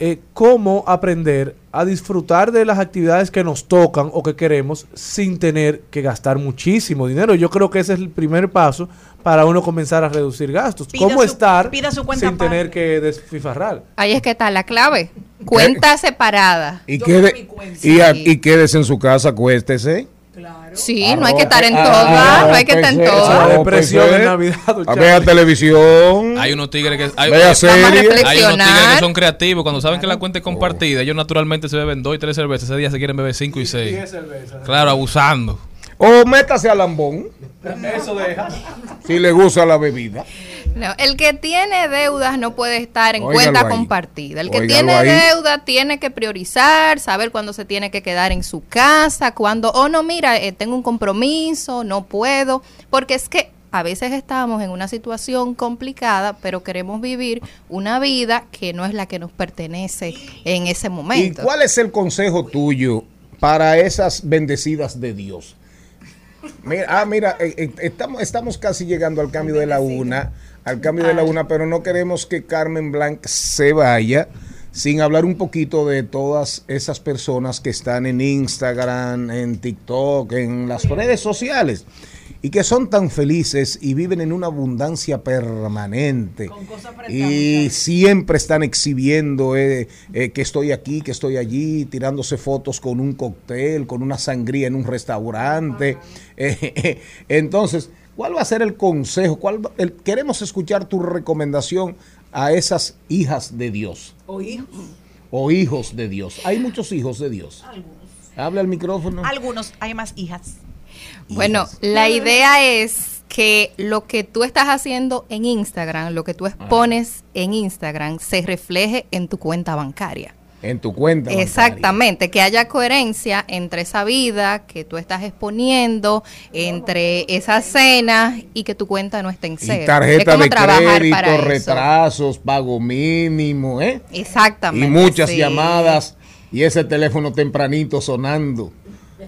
eh, 0.01 0.19
cómo 0.33 0.85
aprender 0.89 1.55
a 1.71 1.85
disfrutar 1.85 2.51
de 2.53 2.65
las 2.65 2.79
actividades 2.81 3.31
que 3.31 3.45
nos 3.45 3.69
tocan 3.69 4.11
o 4.13 4.23
que 4.23 4.35
queremos 4.35 4.87
sin 4.95 5.39
tener 5.39 5.83
que 5.91 6.03
gastar 6.03 6.37
muchísimo 6.39 7.07
dinero. 7.07 7.35
Yo 7.37 7.49
creo 7.49 7.71
que 7.71 7.79
ese 7.79 7.95
es 7.95 8.01
el 8.01 8.11
primer 8.11 8.51
paso 8.51 8.89
para 9.23 9.47
uno 9.47 9.63
comenzar 9.63 10.03
a 10.05 10.09
reducir 10.09 10.51
gastos. 10.53 10.89
Pida 10.89 11.05
¿Cómo 11.05 11.19
su- 11.21 11.25
estar 11.27 11.71
pida 11.71 11.91
su 11.93 12.05
cuenta 12.05 12.29
sin 12.29 12.37
tener 12.37 12.71
que 12.71 13.01
desfifarrar? 13.01 13.85
Ahí 13.97 14.13
es 14.13 14.21
que 14.21 14.31
está 14.33 14.51
la 14.51 14.65
clave. 14.65 15.11
Cuenta 15.45 15.97
separada. 15.97 16.83
Y, 16.87 16.99
quede, 16.99 17.49
y, 17.83 18.01
a- 18.01 18.15
y 18.15 18.39
quédese 18.39 18.79
en 18.79 18.85
su 18.85 18.99
casa, 18.99 19.31
acuéstese. 19.31 20.09
Sí, 20.75 21.15
no 21.17 21.27
hay 21.27 21.35
que 21.37 21.43
estar 21.43 21.63
en 21.65 21.75
todas, 21.75 22.07
ah, 22.09 22.47
no 22.49 22.55
hay 22.55 22.65
que 22.65 22.73
estar 22.73 22.93
en 22.93 23.05
todas. 23.05 23.49
depresión 23.59 24.09
eh. 24.15 24.25
Navidad, 24.25 24.57
don 24.67 24.89
A 24.89 24.95
ver 24.95 25.11
Charlie. 25.13 25.27
televisión. 25.27 26.39
Hay 26.39 26.53
unos 26.53 26.71
tigres 26.71 26.99
que 26.99 27.11
hay, 27.17 27.31
Vea 27.31 27.49
hay- 27.51 27.55
serie. 27.55 27.85
hay 27.85 28.43
unos 28.45 28.57
tigres 28.67 28.95
que 28.95 28.99
son 29.01 29.13
creativos. 29.13 29.63
Cuando 29.63 29.81
saben 29.81 30.01
que 30.01 30.07
la 30.07 30.17
cuenta 30.17 30.39
es 30.39 30.45
compartida, 30.45 31.03
ellos 31.03 31.15
naturalmente 31.17 31.69
se 31.69 31.77
beben 31.77 32.03
dos 32.03 32.15
y 32.15 32.19
tres 32.19 32.35
cervezas. 32.37 32.69
Ese 32.69 32.79
día 32.79 32.91
se 32.91 32.99
quieren 32.99 33.17
beber 33.17 33.35
cinco 33.35 33.61
y 33.61 33.67
seis. 33.67 33.97
Claro, 34.65 34.91
abusando. 34.91 35.59
O 35.97 36.25
métase 36.27 36.69
al 36.69 36.79
lambón, 36.79 37.29
Eso 37.97 38.17
deja. 38.17 38.49
si 39.07 39.19
le 39.21 39.31
gusta 39.31 39.65
la 39.65 39.77
bebida. 39.79 40.25
No, 40.75 40.89
el 40.99 41.17
que 41.17 41.33
tiene 41.35 41.89
deudas 41.89 42.39
no 42.39 42.57
puede 42.57 42.79
estar 42.79 43.15
en 43.15 43.23
cuenta 43.23 43.61
ahí. 43.61 43.69
compartida. 43.69 44.41
El 44.41 44.51
que 44.51 44.63
tiene 44.63 44.93
ahí. 44.93 45.09
deuda 45.09 45.65
tiene 45.65 46.01
que 46.01 46.11
priorizar, 46.11 46.99
saber 46.99 47.31
cuándo 47.31 47.53
se 47.53 47.65
tiene 47.65 47.91
que 47.91 48.03
quedar 48.03 48.33
en 48.33 48.43
su 48.43 48.65
casa, 48.67 49.35
cuándo, 49.35 49.71
oh 49.73 49.89
no, 49.89 50.03
mira, 50.03 50.37
eh, 50.37 50.53
tengo 50.53 50.75
un 50.75 50.83
compromiso, 50.83 51.85
no 51.85 52.05
puedo, 52.05 52.63
porque 52.91 53.15
es 53.15 53.29
que 53.29 53.51
a 53.71 53.83
veces 53.83 54.13
estamos 54.13 54.63
en 54.63 54.71
una 54.71 54.87
situación 54.87 55.55
complicada, 55.55 56.37
pero 56.41 56.63
queremos 56.63 57.01
vivir 57.01 57.43
una 57.69 57.99
vida 57.99 58.45
que 58.53 58.73
no 58.73 58.85
es 58.85 58.95
la 58.95 59.07
que 59.07 59.19
nos 59.19 59.33
pertenece 59.33 60.15
en 60.45 60.69
ese 60.69 60.87
¿Y 60.87 60.91
momento. 60.91 61.43
cuál 61.43 61.63
es 61.63 61.77
el 61.79 61.91
consejo 61.91 62.47
tuyo 62.47 63.03
para 63.41 63.77
esas 63.79 64.29
bendecidas 64.29 65.01
de 65.01 65.13
Dios? 65.13 65.57
Mira, 66.63 66.87
ah, 66.89 67.05
mira, 67.05 67.37
eh, 67.41 67.55
eh, 67.57 67.71
estamos, 67.83 68.23
estamos 68.23 68.59
casi 68.59 68.87
llegando 68.87 69.21
al 69.21 69.31
cambio 69.31 69.57
de 69.57 69.67
la 69.67 69.81
una, 69.81 70.33
al 70.65 70.81
cambio 70.81 71.07
de 71.07 71.15
la 71.15 71.25
una, 71.25 71.47
pero 71.47 71.67
no 71.67 71.83
queremos 71.83 72.27
que 72.27 72.45
Carmen 72.45 72.93
Blanc 72.93 73.25
se 73.27 73.73
vaya 73.73 74.29
sin 74.73 75.01
hablar 75.01 75.25
un 75.25 75.37
poquito 75.37 75.87
de 75.87 76.03
todas 76.03 76.65
esas 76.67 76.99
personas 76.99 77.61
que 77.61 77.71
están 77.71 78.07
en 78.07 78.21
Instagram, 78.21 79.31
en 79.31 79.59
TikTok, 79.59 80.33
en 80.33 80.69
las 80.69 80.89
redes 80.89 81.21
sociales 81.21 81.87
y 82.45 82.51
que 82.51 82.63
son 82.63 82.91
tan 82.91 83.09
felices 83.09 83.79
y 83.81 83.95
viven 83.95 84.21
en 84.21 84.31
una 84.31 84.49
abundancia 84.49 85.25
permanente. 85.25 86.51
Y 87.09 87.71
siempre 87.71 88.37
están 88.37 88.63
exhibiendo 88.63 89.57
eh, 89.57 89.89
eh, 90.13 90.29
que 90.29 90.43
estoy 90.43 90.71
aquí, 90.71 91.01
que 91.01 91.13
estoy 91.13 91.39
allí, 91.39 91.87
tirándose 91.87 92.37
fotos 92.37 92.83
con 92.83 93.01
un 93.01 93.15
cóctel, 93.15 93.87
con 93.87 94.03
una 94.03 94.19
sangría 94.19 94.67
en 94.67 94.75
un 94.75 94.85
restaurante. 94.85 95.97
Eh, 96.37 97.01
entonces, 97.31 97.89
¿cuál 98.17 98.37
va 98.37 98.41
a 98.41 98.45
ser 98.45 98.63
el 98.63 98.77
consejo? 98.77 99.37
¿Cuál 99.37 99.65
va- 99.65 99.73
el- 99.79 99.93
queremos 99.93 100.43
escuchar 100.43 100.87
tu 100.87 101.01
recomendación 101.01 101.97
a 102.33 102.53
esas 102.53 102.97
hijas 103.09 103.57
de 103.59 103.71
Dios 103.71 104.15
O 104.27 104.41
hijos. 104.41 104.67
o 105.31 105.51
hijos 105.51 105.97
de 105.97 106.09
Dios. 106.09 106.41
Hay 106.45 106.59
muchos 106.59 106.91
hijos 106.93 107.19
de 107.19 107.31
Dios. 107.31 107.65
Habla 108.37 108.61
al 108.61 108.69
micrófono. 108.69 109.25
Algunos, 109.25 109.73
hay 109.81 109.95
más 109.95 110.13
hijas. 110.17 110.57
Bueno, 111.29 111.67
la 111.81 112.09
idea 112.09 112.63
es 112.65 113.23
que 113.29 113.73
lo 113.77 114.07
que 114.07 114.23
tú 114.25 114.45
estás 114.45 114.69
haciendo 114.69 115.27
en 115.29 115.45
Instagram, 115.45 116.13
lo 116.13 116.23
que 116.25 116.35
tú 116.35 116.47
expones 116.47 117.25
en 117.35 117.55
Instagram, 117.55 118.19
se 118.21 118.43
refleje 118.43 119.07
en 119.11 119.29
tu 119.29 119.39
cuenta 119.39 119.75
bancaria. 119.75 120.35
En 120.71 120.79
tu 120.79 120.95
cuenta. 120.95 121.31
bancaria. 121.31 121.45
Exactamente, 121.45 122.31
que 122.31 122.41
haya 122.41 122.69
coherencia 122.69 123.45
entre 123.49 123.83
esa 123.83 124.05
vida 124.05 124.67
que 124.67 124.85
tú 124.85 124.97
estás 124.97 125.23
exponiendo, 125.23 126.25
entre 126.53 127.27
esa 127.29 127.61
cena 127.63 128.41
y 128.55 128.65
que 128.65 128.75
tu 128.75 128.87
cuenta 128.87 129.23
no 129.23 129.31
esté 129.31 129.49
en 129.49 129.59
cero. 129.59 129.83
Y 129.83 129.87
tarjeta 129.87 130.37
de 130.37 130.51
crédito, 130.51 131.37
retrasos, 131.43 132.39
pago 132.39 132.81
mínimo, 132.81 133.81
¿eh? 133.81 134.01
Exactamente. 134.13 134.87
Y 134.87 134.91
muchas 134.91 135.31
sí. 135.31 135.37
llamadas 135.37 136.17
y 136.55 136.63
ese 136.63 136.85
teléfono 136.85 137.33
tempranito 137.33 138.01
sonando, 138.01 138.73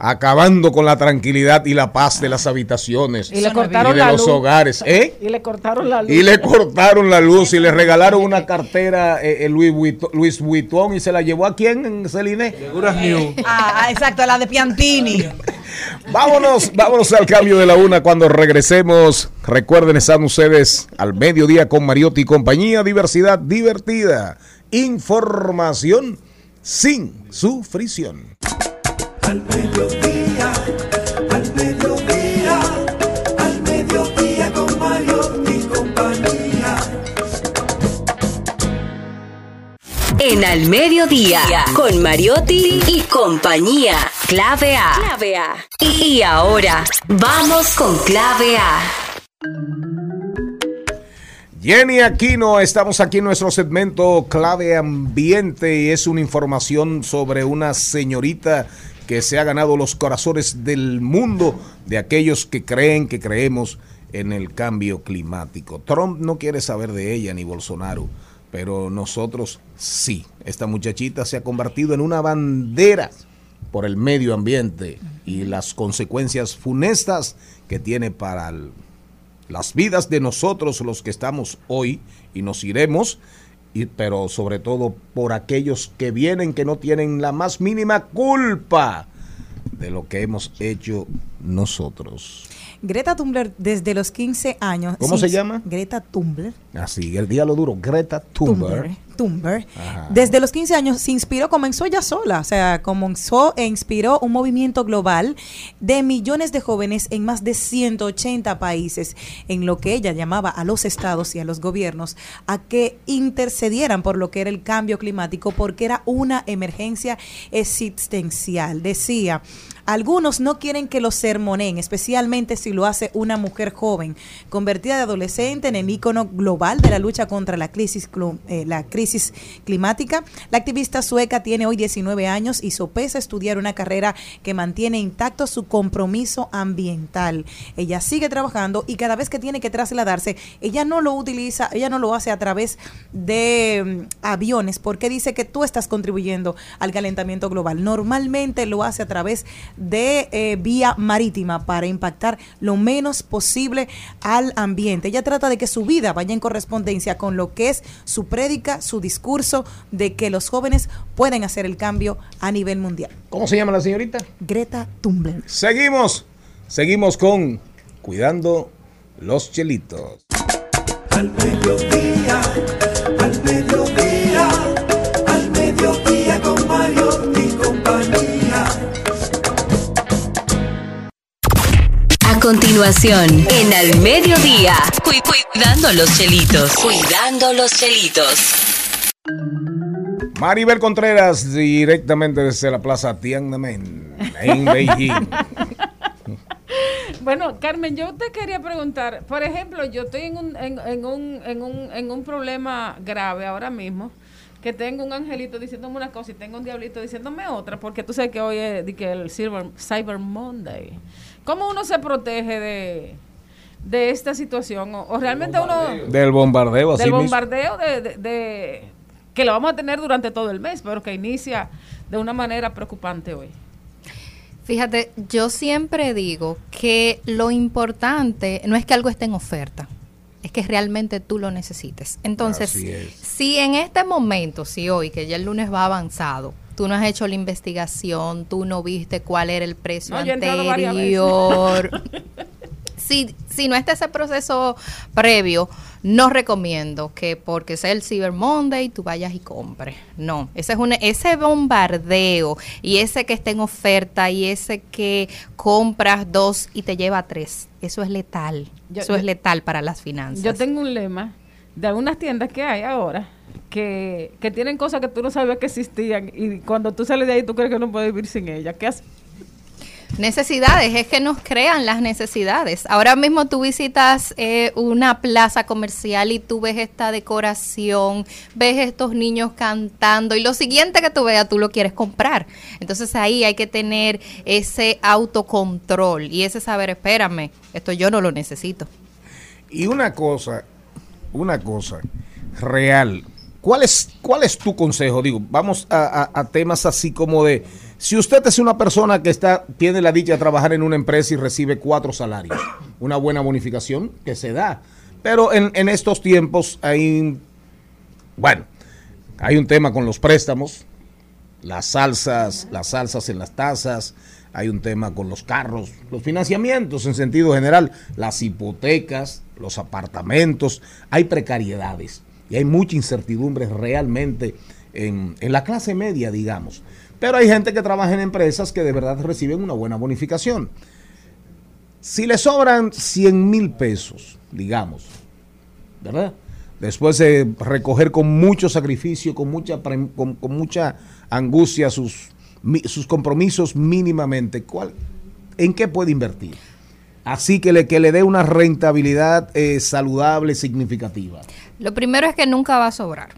acabando 0.01 0.73
con 0.73 0.85
la 0.85 0.97
tranquilidad 0.97 1.65
y 1.67 1.75
la 1.75 1.93
paz 1.93 2.21
de 2.21 2.29
las 2.29 2.47
habitaciones 2.47 3.31
Y 3.33 3.41
le 3.41 3.53
cortaron 3.53 3.93
de 3.93 3.99
la 3.99 4.13
los 4.13 4.23
luz. 4.23 4.29
hogares, 4.31 4.83
¿eh? 4.87 5.15
Y 5.21 5.29
le 5.29 5.43
cortaron 5.43 5.89
la 5.89 6.03
luz. 6.03 6.11
Y 6.11 6.23
le 6.23 6.41
cortaron 6.41 7.11
la 7.11 7.21
luz 7.21 7.53
y 7.53 7.61
le 7.61 7.71
regalaron 7.71 8.23
una 8.23 8.47
cartera 8.47 9.23
eh, 9.23 9.45
eh, 9.45 9.49
Louis, 9.49 10.41
Vuitton, 10.41 10.95
y 10.95 11.01
se 11.01 11.13
la 11.13 11.23
llevó 11.23 11.47
a 11.47 11.57
quién, 11.57 12.09
Celine? 12.09 12.55
Ah, 13.45 13.83
ah, 13.85 13.91
exacto, 13.91 14.25
la 14.27 14.39
de 14.39 14.47
Piantini. 14.47 15.25
Vámonos, 16.13 16.73
vámonos 16.75 17.13
al 17.13 17.27
cambio 17.27 17.59
de 17.59 17.67
la 17.67 17.75
una 17.75 18.03
cuando 18.03 18.29
regresemos. 18.29 19.31
Recuerden, 19.45 19.97
están 19.97 20.23
ustedes 20.25 20.89
al 20.97 21.15
mediodía 21.15 21.69
con 21.69 21.85
Mariotti 21.85 22.23
y 22.23 22.25
compañía. 22.25 22.83
Diversidad 22.83 23.39
divertida. 23.39 24.39
Información 24.71 26.19
sin 26.63 27.27
sufrición. 27.31 28.37
Al 29.27 29.43
mediodía, 29.43 30.53
al 31.31 31.55
mediodía, 31.55 32.61
al 33.39 33.63
mediodía 33.63 34.53
con 34.53 34.79
Mario 34.79 35.45
y 35.49 35.59
compañía. 35.67 36.77
En 40.21 40.45
Al 40.45 40.67
Mediodía, 40.69 41.41
con 41.75 42.01
Mariotti 42.03 42.81
y 42.87 43.01
compañía. 43.03 43.97
Clave 44.29 44.77
A. 44.77 44.93
Clave 44.97 45.37
A. 45.37 45.57
Y 45.81 46.23
ahora, 46.23 46.85
vamos 47.09 47.75
con 47.75 47.99
Clave 47.99 48.57
A. 48.59 48.81
Jenny 51.61 51.99
Aquino, 51.99 52.61
estamos 52.61 53.01
aquí 53.01 53.19
en 53.19 53.25
nuestro 53.25 53.51
segmento 53.51 54.27
clave 54.29 54.77
ambiente 54.77 55.83
y 55.83 55.91
es 55.91 56.07
una 56.07 56.21
información 56.21 57.03
sobre 57.03 57.43
una 57.43 57.75
señorita 57.75 58.69
que 59.07 59.23
se 59.23 59.39
ha 59.39 59.45
ganado 59.45 59.77
los 59.77 59.95
corazones 59.95 60.65
del 60.65 61.01
mundo 61.01 61.59
de 61.87 61.99
aquellos 61.99 62.47
que 62.47 62.65
creen 62.65 63.09
que 63.09 63.21
creemos 63.21 63.79
en 64.13 64.33
el 64.33 64.53
cambio 64.53 65.03
climático. 65.03 65.81
Trump 65.85 66.21
no 66.21 66.39
quiere 66.39 66.61
saber 66.61 66.93
de 66.93 67.15
ella 67.15 67.35
ni 67.35 67.45
Bolsonaro, 67.45 68.09
pero 68.51 68.91
nosotros 68.91 69.61
sí. 69.77 70.25
Esta 70.45 70.67
muchachita 70.67 71.25
se 71.25 71.37
ha 71.37 71.45
convertido 71.45 71.95
en 71.95 72.01
una 72.01 72.21
bandera 72.21 73.11
por 73.71 73.85
el 73.85 73.97
medio 73.97 74.35
ambiente 74.35 74.99
y 75.25 75.45
las 75.45 75.75
consecuencias 75.75 76.57
funestas 76.57 77.37
que 77.69 77.79
tiene 77.79 78.11
para 78.11 78.53
las 79.49 79.75
vidas 79.75 80.09
de 80.09 80.21
nosotros 80.21 80.81
los 80.81 81.03
que 81.03 81.11
estamos 81.11 81.59
hoy 81.69 82.01
y 82.35 82.43
nos 82.43 82.65
iremos, 82.65 83.19
pero 83.85 84.29
sobre 84.29 84.59
todo 84.59 84.95
por 85.13 85.35
aquellos 85.35 85.93
que 85.99 86.11
vienen 86.11 86.55
que 86.55 86.65
no 86.65 86.77
tienen 86.77 87.21
la 87.21 87.33
más 87.33 87.61
mínima 87.61 88.05
culpa 88.05 89.09
de 89.73 89.91
lo 89.91 90.09
que 90.09 90.23
hemos 90.23 90.53
hecho 90.59 91.07
nosotros. 91.41 92.49
Greta 92.87 93.17
Thunberg 93.17 93.53
desde 93.59 93.95
los 93.95 94.13
15 94.13 94.59
años. 94.61 94.97
¿Cómo 94.99 95.19
se 95.19 95.29
llama? 95.29 95.61
Greta 95.65 96.01
Thunberg. 96.01 96.55
Así, 96.75 97.17
el 97.17 97.27
día 97.27 97.45
lo 97.45 97.57
duro, 97.57 97.77
Greta 97.81 98.21
Thunberg. 98.21 98.97
Thunberg. 99.17 99.67
Ajá. 99.77 100.09
Desde 100.11 100.41
los 100.41 100.53
15 100.53 100.75
años 100.75 101.01
se 101.01 101.11
inspiró, 101.11 101.49
comenzó 101.49 101.85
ella 101.85 102.03
sola, 102.03 102.41
o 102.41 102.45
sea, 102.45 102.83
comenzó 102.83 103.55
e 103.57 103.65
inspiró 103.65 104.19
un 104.21 104.31
movimiento 104.31 104.85
global 104.85 105.37
de 105.81 106.03
millones 106.03 106.53
de 106.53 106.61
jóvenes 106.61 107.09
en 107.11 107.25
más 107.25 107.43
de 107.43 107.55
180 107.55 108.59
países, 108.59 109.17
en 109.49 109.67
lo 109.67 109.79
que 109.79 109.95
ella 109.95 110.13
llamaba 110.13 110.51
a 110.51 110.65
los 110.65 110.85
estados 110.85 111.35
y 111.35 111.41
a 111.41 111.45
los 111.45 111.61
gobiernos 111.61 112.17
a 112.47 112.59
que 112.59 112.99
intercedieran 113.07 114.03
por 114.03 114.17
lo 114.17 114.31
que 114.31 114.43
era 114.43 114.51
el 114.51 114.63
cambio 114.63 114.99
climático, 114.99 115.51
porque 115.51 115.87
era 115.87 116.03
una 116.05 116.45
emergencia 116.47 117.19
existencial. 117.51 118.83
Decía, 118.83 119.43
algunos 119.87 120.41
no 120.41 120.59
quieren 120.59 120.89
que 120.89 121.01
lo 121.01 121.11
sermoneen, 121.11 121.79
especialmente 121.79 122.57
si 122.57 122.73
lo 122.73 122.87
hace 122.87 123.11
una 123.15 123.37
mujer 123.37 123.73
joven, 123.73 124.17
convertida 124.49 124.97
de 124.97 125.03
adolescente 125.03 125.69
en 125.69 125.77
el 125.77 125.89
ícono 125.89 126.27
global 126.27 126.81
de 126.81 126.91
la 126.91 126.99
lucha 126.99 127.27
contra 127.27 127.57
la 127.57 127.71
crisis, 127.71 128.11
eh, 128.49 128.65
la 128.67 128.85
crisis 128.85 129.33
climática. 129.65 130.25
La 130.51 130.59
activista 130.59 131.03
sueca 131.03 131.43
tiene 131.43 131.67
hoy 131.67 131.77
19 131.77 132.27
años 132.27 132.63
y 132.63 132.73
sopesa 132.73 133.19
estudiar 133.19 133.59
una 133.59 133.75
carrera 133.75 134.15
que 134.43 134.55
mantiene 134.55 134.99
intacto 134.99 135.47
su 135.47 135.67
compromiso 135.67 136.49
ambiental. 136.53 137.45
Ella 137.77 138.01
sigue 138.01 138.29
trabajando 138.29 138.85
y 138.87 138.97
cada 138.97 139.17
vez 139.17 139.31
que 139.31 139.39
tiene 139.39 139.61
que 139.61 139.71
trasladarse, 139.71 140.37
ella 140.61 140.85
no 140.85 141.01
lo 141.01 141.15
utiliza, 141.15 141.69
ella 141.73 141.89
no 141.89 141.99
lo 141.99 142.15
hace 142.15 142.31
a 142.31 142.39
través 142.39 142.79
de 143.13 144.07
mm, 144.11 144.17
aviones, 144.23 144.81
porque 144.81 145.09
dice 145.09 145.33
que 145.33 145.45
tú 145.45 145.63
estás 145.63 145.87
contribuyendo 145.87 146.57
al 146.81 146.91
calentamiento 146.91 147.49
global. 147.49 147.85
Normalmente 147.85 148.67
lo 148.67 148.83
hace 148.83 149.03
a 149.03 149.07
través 149.07 149.47
de 149.77 150.29
eh, 150.33 150.57
vía 150.57 150.95
marítima 150.99 151.67
para 151.67 151.87
impactar 151.87 152.39
lo 152.61 152.77
menos 152.77 153.23
posible 153.23 153.89
al 154.21 154.53
ambiente. 154.57 155.09
Ella 155.09 155.23
trata 155.23 155.49
de 155.49 155.59
que 155.59 155.67
su 155.67 155.85
vida 155.85 156.13
vaya 156.13 156.33
en 156.33 156.41
correspondencia 156.41 157.19
con 157.19 157.37
lo 157.37 157.55
que 157.55 157.69
es 157.69 157.83
su 158.05 158.27
prédica, 158.27 158.81
su 158.81 159.01
discurso 159.01 159.65
de 159.91 160.15
que 160.15 160.31
los 160.31 160.49
jóvenes 160.49 160.89
pueden 161.15 161.45
hacer 161.45 161.67
el 161.67 161.77
cambio 161.77 162.19
a 162.41 162.53
nivel 162.53 162.79
mundial. 162.79 163.11
¿Cómo 163.31 163.47
se 163.47 163.57
llama 163.57 163.73
la 163.73 163.81
señorita? 163.81 164.19
Greta 164.41 164.89
Thunberg. 165.01 165.43
Seguimos, 165.49 166.27
seguimos 166.69 167.17
con 167.17 167.61
Cuidando 168.03 168.71
los 169.21 169.51
Chelitos. 169.51 170.25
Al 171.11 171.31
mediodía, 171.33 172.41
continuación, 182.51 183.27
en 183.51 183.73
Al 183.75 184.01
Mediodía, 184.01 184.75
cu- 185.03 185.11
cuidando 185.53 185.93
los 185.95 186.17
chelitos. 186.17 186.73
Cuidando 186.77 187.53
los 187.53 187.73
chelitos. 187.73 188.55
Maribel 190.39 190.79
Contreras, 190.79 191.53
directamente 191.53 192.43
desde 192.43 192.71
la 192.71 192.79
Plaza 192.79 193.19
Tiananmen, 193.19 194.15
en 194.41 194.65
Beijing. 194.73 195.29
Bueno, 197.23 197.59
Carmen, 197.59 197.97
yo 197.97 198.15
te 198.15 198.31
quería 198.31 198.61
preguntar, 198.63 199.25
por 199.27 199.43
ejemplo, 199.43 199.85
yo 199.85 200.03
estoy 200.03 200.21
en 200.21 200.37
un, 200.37 200.57
en, 200.57 200.79
en 200.79 201.05
un, 201.05 201.41
en, 201.45 201.63
un, 201.63 201.91
en 201.93 202.11
un 202.13 202.23
problema 202.23 202.97
grave 203.05 203.45
ahora 203.45 203.71
mismo, 203.71 204.13
que 204.63 204.73
tengo 204.73 205.03
un 205.03 205.13
angelito 205.13 205.59
diciéndome 205.59 205.97
una 205.97 206.13
cosa 206.13 206.31
y 206.31 206.35
tengo 206.35 206.59
un 206.59 206.65
diablito 206.65 207.01
diciéndome 207.03 207.49
otra, 207.49 207.81
porque 207.81 208.05
tú 208.05 208.13
sabes 208.13 208.31
que 208.31 208.41
hoy 208.41 208.57
es 208.59 208.87
di 208.87 208.95
que 208.95 209.11
el 209.11 209.31
Cyber, 209.33 209.67
Cyber 209.77 210.19
Monday. 210.19 210.93
¿Cómo 211.47 211.71
uno 211.71 211.85
se 211.87 211.99
protege 211.99 212.61
de, 212.61 213.15
de 213.85 214.11
esta 214.11 214.35
situación? 214.35 214.95
O, 214.95 215.07
o 215.09 215.19
realmente 215.19 215.59
uno... 215.59 215.75
Del 216.11 216.31
bombardeo, 216.33 216.93
así 216.93 217.05
del 217.05 217.13
bombardeo 217.13 217.79
de, 217.79 218.01
de- 218.03 218.17
de- 218.19 218.85
que 219.33 219.45
lo 219.47 219.53
vamos 219.53 219.73
a 219.73 219.77
tener 219.77 219.99
durante 220.01 220.31
todo 220.31 220.51
el 220.51 220.61
mes, 220.61 220.83
pero 220.83 221.03
que 221.03 221.15
inicia 221.15 221.69
de 222.11 222.19
una 222.19 222.33
manera 222.35 222.75
preocupante 222.75 223.33
hoy. 223.35 223.49
Fíjate, 224.65 225.13
yo 225.29 225.49
siempre 225.49 226.13
digo 226.15 226.59
que 226.71 227.21
lo 227.25 227.51
importante 227.51 228.61
no 228.67 228.75
es 228.77 228.85
que 228.85 228.95
algo 228.95 229.09
esté 229.09 229.27
en 229.27 229.35
oferta, 229.35 229.89
es 230.43 230.51
que 230.51 230.63
realmente 230.63 231.21
tú 231.21 231.39
lo 231.39 231.51
necesites. 231.53 232.19
Entonces, 232.25 232.71
si 233.23 233.59
en 233.59 233.75
este 233.77 234.03
momento, 234.05 234.65
si 234.65 234.91
hoy, 234.91 235.11
que 235.11 235.27
ya 235.29 235.37
el 235.37 235.45
lunes 235.45 235.73
va 235.73 235.85
avanzado, 235.85 236.53
tú 236.77 236.87
no 236.89 236.95
has 236.95 237.05
hecho 237.07 237.27
la 237.27 237.35
investigación, 237.35 238.45
tú 238.45 238.65
no 238.65 238.83
viste 238.83 239.23
cuál 239.23 239.51
era 239.51 239.65
el 239.65 239.75
precio 239.75 240.15
No, 240.15 240.21
anterior, 240.33 242.03
si, 242.97 243.35
si 243.49 243.69
no 243.69 243.77
está 243.77 243.93
ese 243.93 244.09
proceso 244.09 244.77
previo, 245.15 245.69
no 246.03 246.31
recomiendo 246.31 247.13
que 247.15 247.37
porque 247.37 247.77
sea 247.77 247.91
el 247.93 248.03
Cyber 248.03 248.33
Monday 248.33 248.89
tú 248.89 249.03
vayas 249.03 249.35
y 249.35 249.41
compres. 249.41 249.97
No, 250.17 250.49
ese 250.55 250.75
es 250.75 250.79
un, 250.79 250.93
ese 250.93 251.37
bombardeo 251.37 252.57
y 252.83 252.99
ese 252.99 253.25
que 253.27 253.33
está 253.33 253.51
en 253.51 253.61
oferta 253.61 254.31
y 254.31 254.45
ese 254.45 254.81
que 254.81 255.29
compras 255.57 256.31
dos 256.31 256.69
y 256.75 256.83
te 256.83 256.97
lleva 256.97 257.23
tres. 257.27 257.69
Eso 257.83 258.03
es 258.03 258.09
letal. 258.11 258.69
Yo- 258.91 259.03
eso 259.03 259.13
yo- 259.15 259.19
es 259.19 259.25
letal 259.25 259.63
para 259.63 259.83
las 259.83 260.01
finanzas. 260.01 260.45
Yo 260.45 260.55
tengo 260.55 260.81
un 260.81 260.95
lema 260.95 261.33
de 261.77 261.87
algunas 261.87 262.19
tiendas 262.19 262.53
que 262.53 262.63
hay 262.63 262.83
ahora 262.83 263.29
que, 263.71 264.33
que 264.41 264.51
tienen 264.51 264.77
cosas 264.77 265.01
que 265.01 265.09
tú 265.09 265.23
no 265.23 265.31
sabías 265.31 265.59
que 265.59 265.67
existían 265.67 266.33
y 266.35 266.59
cuando 266.59 266.93
tú 266.93 267.05
sales 267.05 267.29
de 267.29 267.35
ahí 267.35 267.43
tú 267.43 267.55
crees 267.55 267.71
que 267.71 267.79
no 267.79 267.93
puedes 267.93 268.13
vivir 268.13 268.27
sin 268.27 268.49
ellas. 268.49 268.75
¿Qué 268.79 268.89
haces? 268.89 269.05
Necesidades, 270.19 270.95
es 270.95 271.07
que 271.09 271.21
nos 271.21 271.37
crean 271.43 271.85
las 271.85 272.01
necesidades. 272.01 272.87
Ahora 272.89 273.17
mismo 273.17 273.49
tú 273.49 273.61
visitas 273.61 274.33
eh, 274.39 274.73
una 274.75 275.21
plaza 275.21 275.67
comercial 275.67 276.33
y 276.33 276.39
tú 276.39 276.61
ves 276.61 276.79
esta 276.79 277.13
decoración, 277.13 278.25
ves 278.55 278.79
estos 278.79 279.15
niños 279.15 279.53
cantando 279.55 280.35
y 280.35 280.43
lo 280.43 280.55
siguiente 280.55 281.03
que 281.03 281.11
tú 281.11 281.25
veas 281.25 281.51
tú 281.51 281.59
lo 281.59 281.71
quieres 281.71 281.93
comprar. 281.93 282.47
Entonces 282.81 283.15
ahí 283.15 283.45
hay 283.45 283.55
que 283.55 283.67
tener 283.67 284.21
ese 284.47 284.99
autocontrol 285.03 286.23
y 286.33 286.45
ese 286.45 286.63
saber, 286.63 286.89
espérame, 286.89 287.51
esto 287.75 287.93
yo 287.93 288.11
no 288.11 288.23
lo 288.23 288.33
necesito. 288.33 288.89
Y 289.69 289.87
una 289.87 290.15
cosa, 290.15 290.65
una 291.37 291.59
cosa 291.61 292.01
real. 292.61 293.25
¿Cuál 293.61 293.83
es, 293.83 294.11
cuál 294.23 294.45
es 294.45 294.57
tu 294.59 294.77
consejo? 294.77 295.23
Digo, 295.23 295.41
vamos 295.51 295.87
a, 295.91 296.31
a- 296.33 296.45
temas 296.45 296.87
así 296.87 297.11
como 297.11 297.45
de, 297.45 297.65
si 297.99 298.17
usted 298.17 298.47
es 298.47 298.59
una 298.61 298.79
persona 298.79 299.23
que 299.23 299.31
está, 299.31 299.65
tiene 299.77 300.01
la 300.01 300.13
dicha 300.13 300.33
de 300.35 300.39
trabajar 300.39 300.73
en 300.73 300.83
una 300.83 300.95
empresa 300.95 301.35
y 301.35 301.37
recibe 301.37 301.79
cuatro 301.79 302.13
salarios, 302.13 302.59
una 303.01 303.17
buena 303.17 303.41
bonificación 303.41 304.13
que 304.25 304.37
se 304.37 304.53
da. 304.53 304.83
Pero 305.23 305.53
en, 305.53 305.73
en 305.75 305.89
estos 305.89 306.21
tiempos 306.21 306.79
hay, 306.83 307.37
bueno, 308.37 308.65
hay 309.39 309.57
un 309.57 309.67
tema 309.67 309.93
con 309.93 310.05
los 310.07 310.21
préstamos, 310.21 310.85
las 311.67 311.87
salsas, 311.87 312.69
las 312.71 312.89
salsas 312.89 313.29
en 313.29 313.41
las 313.41 313.51
tasas, 313.51 314.15
hay 314.53 314.69
un 314.69 314.81
tema 314.81 315.15
con 315.15 315.29
los 315.29 315.43
carros, 315.43 315.91
los 316.13 316.23
financiamientos 316.23 317.07
en 317.07 317.15
sentido 317.15 317.53
general, 317.55 317.91
las 318.15 318.41
hipotecas, 318.41 319.43
los 319.59 319.77
apartamentos, 319.77 320.81
hay 321.11 321.25
precariedades 321.25 322.23
y 322.49 322.57
hay 322.57 322.65
mucha 322.65 322.95
incertidumbre 322.95 323.67
realmente 323.67 324.55
en, 324.95 325.35
en 325.41 325.53
la 325.53 325.65
clase 325.65 325.95
media, 325.95 326.31
digamos. 326.31 326.85
Pero 327.19 327.37
hay 327.37 327.49
gente 327.49 327.75
que 327.75 327.83
trabaja 327.83 328.15
en 328.15 328.21
empresas 328.21 328.73
que 328.73 328.85
de 328.85 328.93
verdad 328.93 329.21
reciben 329.21 329.61
una 329.61 329.73
buena 329.73 329.97
bonificación. 329.97 330.71
Si 332.01 332.29
le 332.29 332.39
sobran 332.39 332.93
100 332.93 333.51
mil 333.51 333.73
pesos, 333.73 334.39
digamos, 334.53 335.05
¿verdad? 336.01 336.33
Después 336.79 337.19
de 337.19 337.53
recoger 337.59 338.13
con 338.13 338.39
mucho 338.39 338.69
sacrificio, 338.69 339.35
con 339.35 339.51
mucha, 339.51 339.83
con 339.83 340.37
mucha 340.57 340.97
angustia 341.31 341.91
sus, 341.91 342.29
sus 342.85 343.07
compromisos 343.07 343.77
mínimamente, 343.77 344.63
¿cuál, 344.63 344.93
¿en 345.59 345.75
qué 345.75 345.89
puede 345.89 346.13
invertir? 346.13 346.57
así 347.27 347.59
que 347.59 347.73
le, 347.73 347.87
que 347.87 348.01
le 348.01 348.13
dé 348.13 348.23
una 348.23 348.45
rentabilidad 348.45 349.51
eh, 349.55 349.81
saludable, 349.81 350.55
significativa. 350.55 351.41
Lo 351.79 351.93
primero 351.93 352.29
es 352.29 352.35
que 352.35 352.47
nunca 352.47 352.79
va 352.79 352.87
a 352.87 352.93
sobrar. 352.93 353.31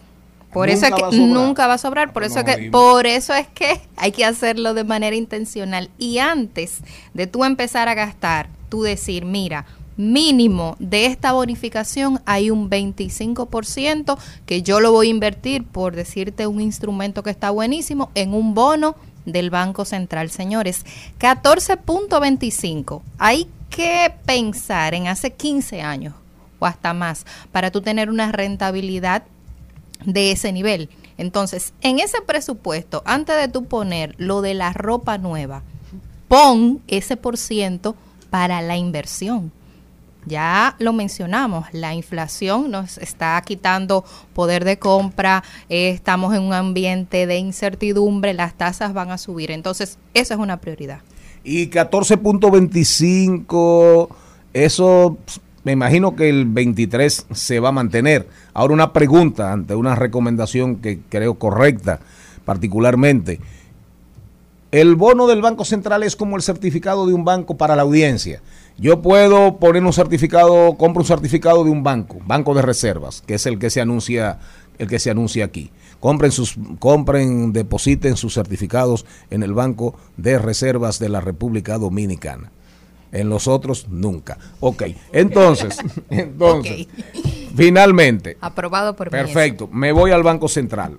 Por 0.53 0.69
Nunca 0.69 0.87
eso 0.87 0.87
es 0.87 0.95
que 0.95 1.03
va 1.03 1.27
nunca 1.27 1.67
va 1.67 1.75
a 1.75 1.79
sobrar, 1.79 2.13
por 2.13 2.25
eso 2.25 2.39
es 2.39 2.45
que 2.45 2.71
por 2.71 3.07
eso 3.07 3.35
es 3.35 3.47
que 3.49 3.83
hay 3.97 4.13
que 4.13 4.25
hacerlo 4.25 4.73
de 4.73 4.83
manera 4.83 5.15
intencional 5.15 5.91
y 5.99 6.19
antes 6.19 6.79
de 7.13 7.27
tú 7.27 7.45
empezar 7.45 7.89
a 7.89 7.95
gastar, 7.95 8.49
tú 8.71 8.83
decir, 8.83 9.27
mira, 9.27 9.67
mínimo 9.99 10.77
de 10.79 11.07
esta 11.07 11.33
bonificación 11.33 12.23
hay 12.25 12.51
un 12.51 12.71
25% 12.71 14.17
que 14.47 14.63
yo 14.63 14.81
lo 14.81 14.93
voy 14.93 15.09
a 15.09 15.11
invertir 15.11 15.65
por 15.65 15.95
decirte 15.95 16.47
un 16.47 16.61
instrumento 16.61 17.23
que 17.23 17.31
está 17.31 17.51
buenísimo 17.51 18.11
en 18.15 18.33
un 18.33 18.55
bono 18.55 18.95
del 19.27 19.51
Banco 19.51 19.85
Central, 19.85 20.31
señores. 20.31 20.87
14.25. 21.19 23.03
Hay 23.19 23.49
que 23.69 24.15
pensar 24.25 24.95
en 24.95 25.09
hace 25.09 25.33
15 25.33 25.83
años 25.83 26.15
o 26.61 26.67
hasta 26.67 26.95
más 26.95 27.27
para 27.53 27.71
tú 27.71 27.83
tener 27.83 28.09
una 28.09 28.33
rentabilidad 28.33 29.25
de 30.05 30.31
ese 30.31 30.53
nivel. 30.53 30.89
Entonces, 31.19 31.73
en 31.81 31.99
ese 31.99 32.21
presupuesto, 32.23 33.03
antes 33.05 33.37
de 33.37 33.49
tú 33.49 33.65
poner 33.65 34.15
lo 34.19 34.43
de 34.43 34.55
la 34.55 34.73
ropa 34.73 35.19
nueva, 35.19 35.63
pon 36.29 36.81
ese 36.87 37.17
por 37.17 37.37
ciento 37.37 37.97
para 38.31 38.63
la 38.63 38.77
inversión. 38.77 39.51
Ya 40.29 40.77
lo 40.79 40.93
mencionamos, 40.93 41.67
la 41.73 41.95
inflación 41.95 42.71
nos 42.71 42.99
está 42.99 43.43
quitando 43.45 44.05
poder 44.35 44.65
de 44.65 44.79
compra, 44.79 45.43
eh, 45.69 45.91
estamos 45.91 46.33
en 46.35 46.43
un 46.43 46.53
ambiente 46.53 47.27
de 47.27 47.39
incertidumbre, 47.39 48.35
las 48.35 48.55
tasas 48.55 48.93
van 48.93 49.11
a 49.11 49.19
subir, 49.19 49.51
entonces 49.51 49.99
eso 50.13 50.35
es 50.35 50.41
una 50.41 50.59
prioridad. 50.59 51.01
Y 51.45 51.71
14.25, 51.71 54.09
eso 54.53 55.17
ps, 55.25 55.41
me 55.65 55.73
imagino 55.73 56.15
que 56.17 56.31
el 56.31 56.47
23 56.47 57.27
se 57.31 57.61
va 57.61 57.69
a 57.71 57.73
mantener. 57.73 58.29
Ahora 58.55 58.73
una 58.73 58.93
pregunta 58.93 59.53
ante 59.53 59.75
una 59.75 59.95
recomendación 59.95 60.77
que 60.77 61.01
creo 61.09 61.35
correcta, 61.35 62.01
particularmente. 62.45 63.41
El 64.71 64.97
bono 64.97 65.27
del 65.27 65.43
Banco 65.43 65.67
Central 65.67 66.05
es 66.05 66.17
como 66.17 66.37
el 66.37 66.43
certificado 66.43 67.07
de 67.07 67.13
un 67.13 67.25
banco 67.25 67.57
para 67.57 67.77
la 67.77 67.83
audiencia. 67.83 68.41
Yo 68.81 69.03
puedo 69.03 69.57
poner 69.59 69.85
un 69.85 69.93
certificado, 69.93 70.77
compro 70.77 71.03
un 71.03 71.07
certificado 71.07 71.65
de 71.65 71.71
un 71.71 71.83
banco, 71.83 72.19
banco 72.25 72.55
de 72.55 72.63
reservas, 72.63 73.23
que 73.27 73.35
es 73.35 73.45
el 73.47 73.59
que 73.59 73.71
se 73.71 73.81
anuncia, 73.81 74.39
el 74.79 74.87
que 74.87 75.01
se 75.01 75.11
anuncia 75.11 75.45
aquí. 75.45 75.73
Compren 75.99 76.31
sus, 76.31 76.55
compren, 76.79 77.53
depositen 77.53 78.17
sus 78.17 78.35
certificados 78.35 79.05
en 79.31 79.43
el 79.43 79.53
Banco 79.53 79.97
de 80.17 80.39
Reservas 80.39 81.01
de 81.01 81.09
la 81.09 81.21
República 81.21 81.77
Dominicana. 81.77 82.53
En 83.11 83.29
los 83.29 83.49
otros, 83.49 83.89
nunca. 83.89 84.39
Ok, 84.61 84.85
entonces, 85.13 85.79
entonces, 86.11 86.87
finalmente, 87.57 88.37
Aprobado 88.41 88.95
por 88.95 89.09
mí. 89.09 89.11
Perfecto. 89.11 89.67
Me 89.73 89.91
voy 89.91 90.13
al 90.13 90.23
Banco 90.23 90.47
Central. 90.47 90.99